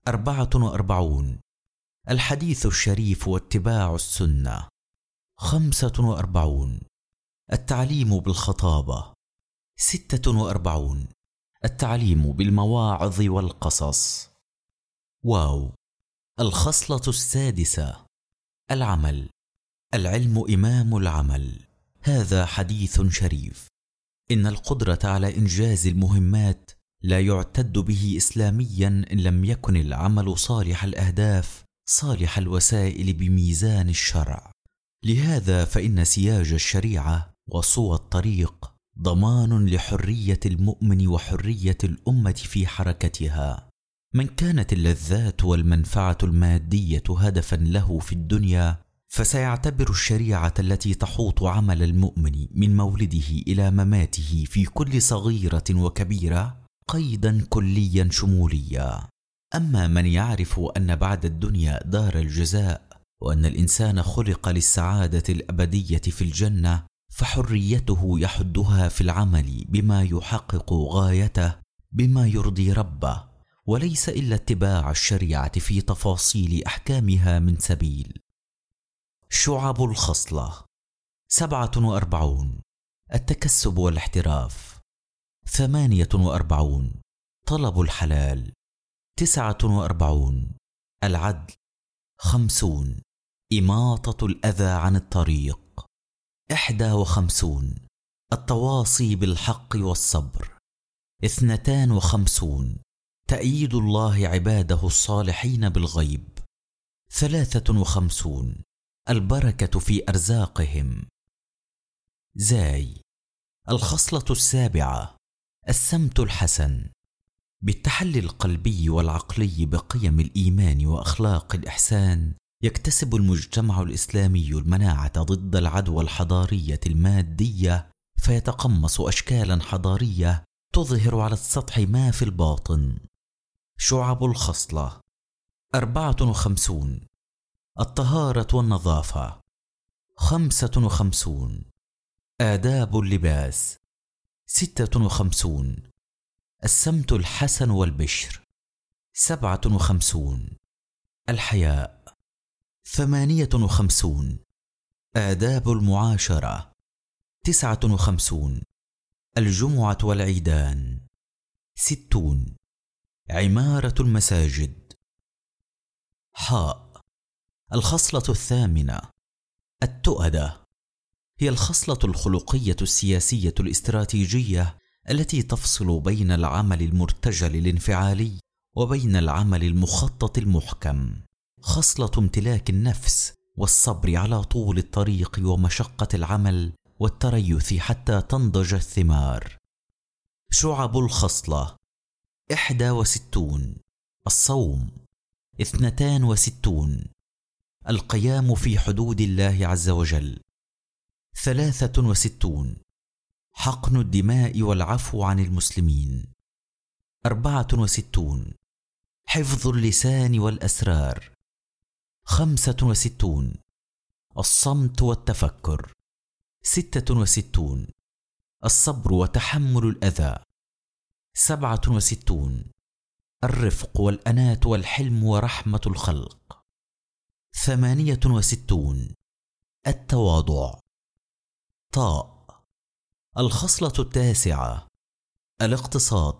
أربعة 0.08 0.50
وأربعون. 0.56 1.40
الحديث 2.10 2.66
الشريف 2.66 3.28
واتباع 3.28 3.96
السنة. 3.96 4.68
خمسة 5.38 5.94
وأربعون. 6.00 6.80
التعليم 7.54 8.20
بالخطابة. 8.20 9.14
ستة 9.80 10.32
وأربعون. 10.32 11.08
التعليم 11.66 12.32
بالمواعظ 12.32 13.22
والقصص. 13.22 14.30
واو. 15.24 15.72
الخصلة 16.40 17.04
السادسة. 17.08 18.06
العمل. 18.72 19.30
العلم 19.94 20.46
إمام 20.54 20.98
العمل. 20.98 21.60
هذا 22.02 22.46
حديث 22.46 23.02
شريف. 23.02 23.68
إن 24.32 24.48
القدرة 24.48 25.00
على 25.04 25.38
إنجاز 25.38 25.88
المهمات 25.88 26.79
لا 27.04 27.20
يعتد 27.20 27.78
به 27.78 28.14
اسلاميا 28.18 28.88
إن 29.12 29.18
لم 29.18 29.46
يكن 29.46 29.76
العمل 29.76 30.38
صالح 30.38 30.84
الأهداف 30.84 31.64
صالح 31.90 32.38
الوسائل 32.38 33.14
بميزان 33.14 33.90
الشرع. 33.90 34.52
لهذا 35.06 35.66
فإن 35.66 36.06
سياج 36.06 36.54
الشريعة 36.54 37.34
وصوى 37.48 37.96
الطريق 37.96 38.72
ضمان 39.02 39.66
لحرية 39.66 40.40
المؤمن 40.46 41.08
وحرية 41.08 41.78
الأمة 41.84 42.32
في 42.32 42.68
حركتها. 42.68 43.70
من 44.14 44.28
كانت 44.28 44.74
اللذات 44.74 45.44
والمنفعة 45.44 46.18
المادية 46.24 47.04
هدفا 47.10 47.56
له 47.56 48.00
في 48.00 48.14
الدنيا 48.14 48.78
فسيعتبر 49.08 49.90
الشريعة 49.90 50.54
التي 50.60 50.94
تحوط 50.94 51.44
عمل 51.44 51.84
المؤمن 51.84 52.48
من 52.52 52.78
مولده 52.78 53.30
إلى 53.48 53.72
مماته 53.72 54.46
في 54.48 54.66
كل 54.66 55.02
صغيرة 55.02 55.64
وكبيرة 55.72 56.59
قيدا 56.90 57.46
كليا 57.50 58.10
شموليا. 58.12 59.08
أما 59.56 59.88
من 59.88 60.06
يعرف 60.06 60.60
أن 60.78 60.96
بعد 60.96 61.26
الدنيا 61.26 61.84
دار 61.84 62.16
الجزاء 62.16 62.82
وأن 63.22 63.46
الإنسان 63.46 64.04
خلق 64.04 64.50
للسعادة 64.50 65.24
الأبدية 65.30 65.98
في 65.98 66.22
الجنة 66.22 66.86
فحريته 67.12 68.20
يحدها 68.20 68.90
في 68.90 69.02
العمل 69.02 69.66
بما 69.70 70.04
يحقق 70.04 70.74
غايته 70.74 71.56
بما 71.92 72.28
يرضي 72.28 72.74
ربه 72.74 73.24
وليس 73.66 74.10
إلا 74.10 74.36
اتباع 74.36 74.92
الشريعة 74.92 75.60
في 75.60 75.82
تفاصيل 75.82 76.64
أحكامها 76.66 77.40
من 77.40 77.58
سبيل. 77.58 78.22
شعب 79.30 79.84
الخصلة. 79.84 80.54
سبعة 81.28 81.72
وأربعون. 81.78 82.62
التكسب 83.14 83.78
والاحتراف. 83.78 84.69
ثمانية 85.50 86.10
وأربعون 86.14 87.02
طلب 87.48 87.80
الحلال 87.80 88.54
تسعة 89.20 89.58
وأربعون 89.64 90.58
العدل 91.04 91.54
خمسون 92.20 93.02
إماطة 93.54 94.26
الأذى 94.26 94.70
عن 94.70 94.96
الطريق 94.96 95.86
إحدى 96.52 96.92
وخمسون 96.92 97.76
التواصي 98.34 99.16
بالحق 99.16 99.76
والصبر 99.76 100.58
اثنتان 101.26 101.92
وخمسون 101.92 102.78
تأييد 103.28 103.74
الله 103.74 104.28
عباده 104.28 104.88
الصالحين 104.88 105.70
بالغيب 105.70 106.40
ثلاثة 107.12 107.80
وخمسون 107.80 108.64
البركة 109.10 109.80
في 109.80 110.10
أرزاقهم 110.10 111.08
زاي 112.36 113.02
الخصلة 113.70 114.26
السابعة 114.30 115.19
السمت 115.68 116.20
الحسن 116.20 116.90
بالتحلي 117.62 118.20
القلبي 118.20 118.90
والعقلي 118.90 119.66
بقيم 119.66 120.20
الإيمان 120.20 120.86
وأخلاق 120.86 121.56
الإحسان 121.56 122.34
يكتسب 122.64 123.16
المجتمع 123.16 123.82
الإسلامي 123.82 124.50
المناعة 124.50 125.24
ضد 125.24 125.56
العدوى 125.56 126.04
الحضارية 126.04 126.80
المادية 126.88 127.90
فيتقمص 128.18 129.02
أشكالا 129.02 129.64
حضارية 129.64 130.44
تظهر 130.74 131.20
على 131.20 131.34
السطح 131.34 131.80
ما 131.80 132.12
في 132.12 132.22
الباطن. 132.26 132.98
شعب 133.78 134.24
الخصلة 134.24 135.02
أربعة 135.76 136.16
وخمسون. 136.22 137.02
الطهارة 137.80 138.48
والنظافة 138.54 139.42
خمسة 140.18 140.72
وخمسون. 140.78 141.64
آداب 142.42 143.00
اللباس. 143.00 143.78
ستة 144.52 145.06
وخمسون. 145.06 145.92
السمت 146.64 147.12
الحسن 147.12 147.70
والبشر. 147.70 148.48
سبعة 149.14 149.62
وخمسون. 149.66 150.58
الحياء. 151.30 152.18
ثمانية 152.86 153.50
وخمسون. 153.54 154.40
آداب 155.16 155.70
المعاشرة. 155.70 156.76
تسعة 157.44 157.80
وخمسون. 157.84 158.62
الجمعة 159.38 159.98
والعيدان. 160.04 161.02
ستون. 161.76 162.56
عمارة 163.30 163.96
المساجد. 164.00 164.94
حاء. 166.34 167.02
الخصلة 167.74 168.24
الثامنة. 168.30 169.02
التؤدة. 169.84 170.69
هي 171.42 171.50
الخصلة 171.50 172.00
الخلقية 172.04 172.76
السياسية 172.82 173.54
الاستراتيجية 173.60 174.78
التي 175.10 175.42
تفصل 175.42 176.00
بين 176.00 176.32
العمل 176.32 176.82
المرتجل 176.82 177.56
الانفعالي 177.56 178.40
وبين 178.76 179.16
العمل 179.16 179.64
المخطط 179.64 180.38
المحكم. 180.38 181.12
خصلة 181.62 182.12
امتلاك 182.18 182.70
النفس 182.70 183.34
والصبر 183.58 184.16
على 184.16 184.44
طول 184.44 184.78
الطريق 184.78 185.40
ومشقة 185.44 186.08
العمل 186.14 186.74
والتريث 187.00 187.74
حتى 187.74 188.22
تنضج 188.22 188.74
الثمار. 188.74 189.58
شعب 190.52 190.98
إحدى 192.54 192.90
وستون. 192.90 193.76
الصوم 194.28 194.90
إثنتان 195.62 196.24
وستون. 196.24 197.04
القيام 197.90 198.56
في 198.56 198.80
حدود 198.80 199.22
الله 199.22 199.68
عز 199.68 199.90
وجل. 199.90 200.40
ثلاثة 201.36 202.02
وستون. 202.02 202.78
حقن 203.52 203.98
الدماء 203.98 204.62
والعفو 204.62 205.24
عن 205.24 205.40
المسلمين. 205.40 206.34
أربعة 207.26 207.68
وستون. 207.74 208.54
حفظ 209.26 209.68
اللسان 209.68 210.40
والأسرار. 210.40 211.32
خمسة 212.24 212.78
وستون. 212.84 213.54
الصمت 214.38 215.02
والتفكر. 215.02 215.96
ستة 216.62 217.16
وستون. 217.16 217.88
الصبر 218.66 219.14
وتحمل 219.14 219.86
الأذى. 219.88 220.38
سبعة 221.34 221.82
وستون. 221.88 222.72
الرفق 223.44 224.00
والأناة 224.00 224.60
والحلم 224.66 225.24
ورحمة 225.24 225.82
الخلق. 225.88 226.64
ثمانية 227.54 228.20
وستون. 228.26 229.16
التواضع. 229.88 230.80
طاء. 231.94 232.46
الخصلة 233.38 233.94
التاسعة. 234.00 234.88
الاقتصاد. 235.62 236.36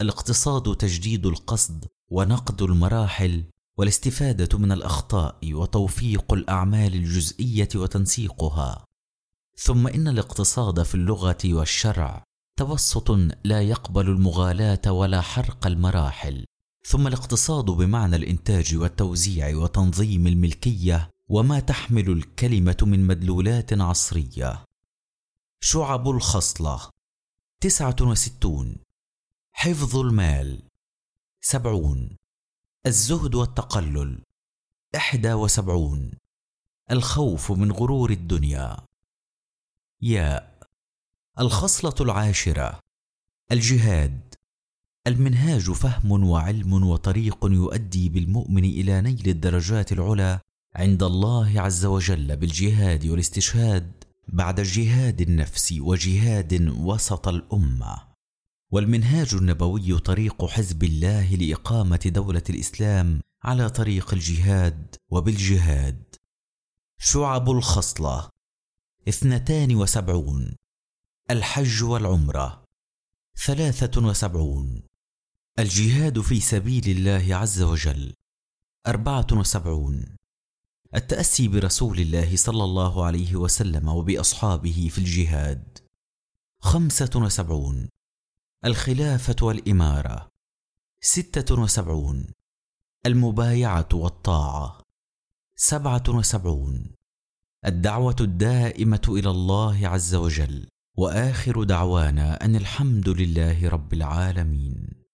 الاقتصاد 0.00 0.76
تجديد 0.76 1.26
القصد 1.26 1.84
ونقد 2.08 2.62
المراحل 2.62 3.44
والاستفادة 3.78 4.58
من 4.58 4.72
الأخطاء 4.72 5.54
وتوفيق 5.54 6.32
الأعمال 6.32 6.94
الجزئية 6.94 7.68
وتنسيقها. 7.74 8.84
ثم 9.58 9.86
إن 9.86 10.08
الاقتصاد 10.08 10.82
في 10.82 10.94
اللغة 10.94 11.38
والشرع 11.44 12.24
توسط 12.58 13.10
لا 13.44 13.62
يقبل 13.62 14.10
المغالاة 14.10 14.92
ولا 14.92 15.20
حرق 15.20 15.66
المراحل. 15.66 16.44
ثم 16.86 17.06
الاقتصاد 17.06 17.64
بمعنى 17.64 18.16
الإنتاج 18.16 18.76
والتوزيع 18.76 19.56
وتنظيم 19.56 20.26
الملكية 20.26 21.10
وما 21.28 21.60
تحمل 21.60 22.10
الكلمة 22.10 22.76
من 22.82 23.06
مدلولات 23.06 23.72
عصرية. 23.72 24.64
شعب 25.60 26.08
الخصلة 26.08 26.90
تسعة 27.60 27.96
وستون. 28.00 28.76
حفظ 29.52 29.96
المال 29.96 30.62
سبعون. 31.40 32.16
الزهد 32.86 33.34
والتقلل 33.34 34.22
إحدى 34.96 35.32
وسبعون. 35.32 36.12
الخوف 36.90 37.52
من 37.52 37.72
غرور 37.72 38.10
الدنيا. 38.10 38.76
ياء 40.02 40.68
الخصلة 41.38 41.94
العاشرة. 42.00 42.80
الجهاد 43.52 44.34
المنهاج 45.06 45.70
فهم 45.70 46.28
وعلم 46.28 46.72
وطريق 46.72 47.44
يؤدي 47.44 48.08
بالمؤمن 48.08 48.64
إلى 48.64 49.00
نيل 49.00 49.28
الدرجات 49.28 49.92
العلى 49.92 50.40
عند 50.76 51.02
الله 51.02 51.60
عز 51.60 51.84
وجل 51.84 52.36
بالجهاد 52.36 53.06
والاستشهاد 53.06 54.04
بعد 54.28 54.60
جهاد 54.60 55.20
النفس 55.20 55.74
وجهاد 55.80 56.74
وسط 56.78 57.28
الأمة. 57.28 58.06
والمنهاج 58.70 59.34
النبوي 59.34 59.98
طريق 59.98 60.44
حزب 60.44 60.84
الله 60.84 61.34
لإقامة 61.36 62.00
دولة 62.06 62.42
الإسلام 62.50 63.20
على 63.44 63.70
طريق 63.70 64.14
الجهاد 64.14 64.96
وبالجهاد. 65.10 66.14
شعب 66.98 67.50
الخصلة 67.50 68.30
اثنتان 69.08 69.74
وسبعون. 69.74 70.56
الحج 71.30 71.82
والعمرة 71.82 72.64
ثلاثة 73.46 74.06
وسبعون. 74.06 74.82
الجهاد 75.58 76.20
في 76.20 76.40
سبيل 76.40 76.88
الله 76.88 77.36
عز 77.36 77.62
وجل 77.62 78.14
أربعة 78.86 79.26
وسبعون. 79.32 80.16
التأسي 80.94 81.48
برسول 81.48 81.98
الله 82.00 82.36
صلى 82.36 82.64
الله 82.64 83.04
عليه 83.04 83.36
وسلم 83.36 83.88
وبأصحابه 83.88 84.88
في 84.92 84.98
الجهاد. 84.98 85.78
خمسة 86.60 87.10
وسبعون. 87.16 87.88
الخلافة 88.64 89.36
والإمارة. 89.42 90.30
ستة 91.00 91.62
وسبعون. 91.62 92.26
المبايعة 93.06 93.88
والطاعة. 93.94 94.80
سبعة 95.56 96.04
وسبعون. 96.08 96.90
الدعوة 97.66 98.16
الدائمة 98.20 99.02
إلى 99.08 99.30
الله 99.30 99.88
عز 99.88 100.14
وجل. 100.14 100.68
وآخر 100.96 101.64
دعوانا 101.64 102.44
أن 102.44 102.56
الحمد 102.56 103.08
لله 103.08 103.68
رب 103.68 103.92
العالمين. 103.92 105.05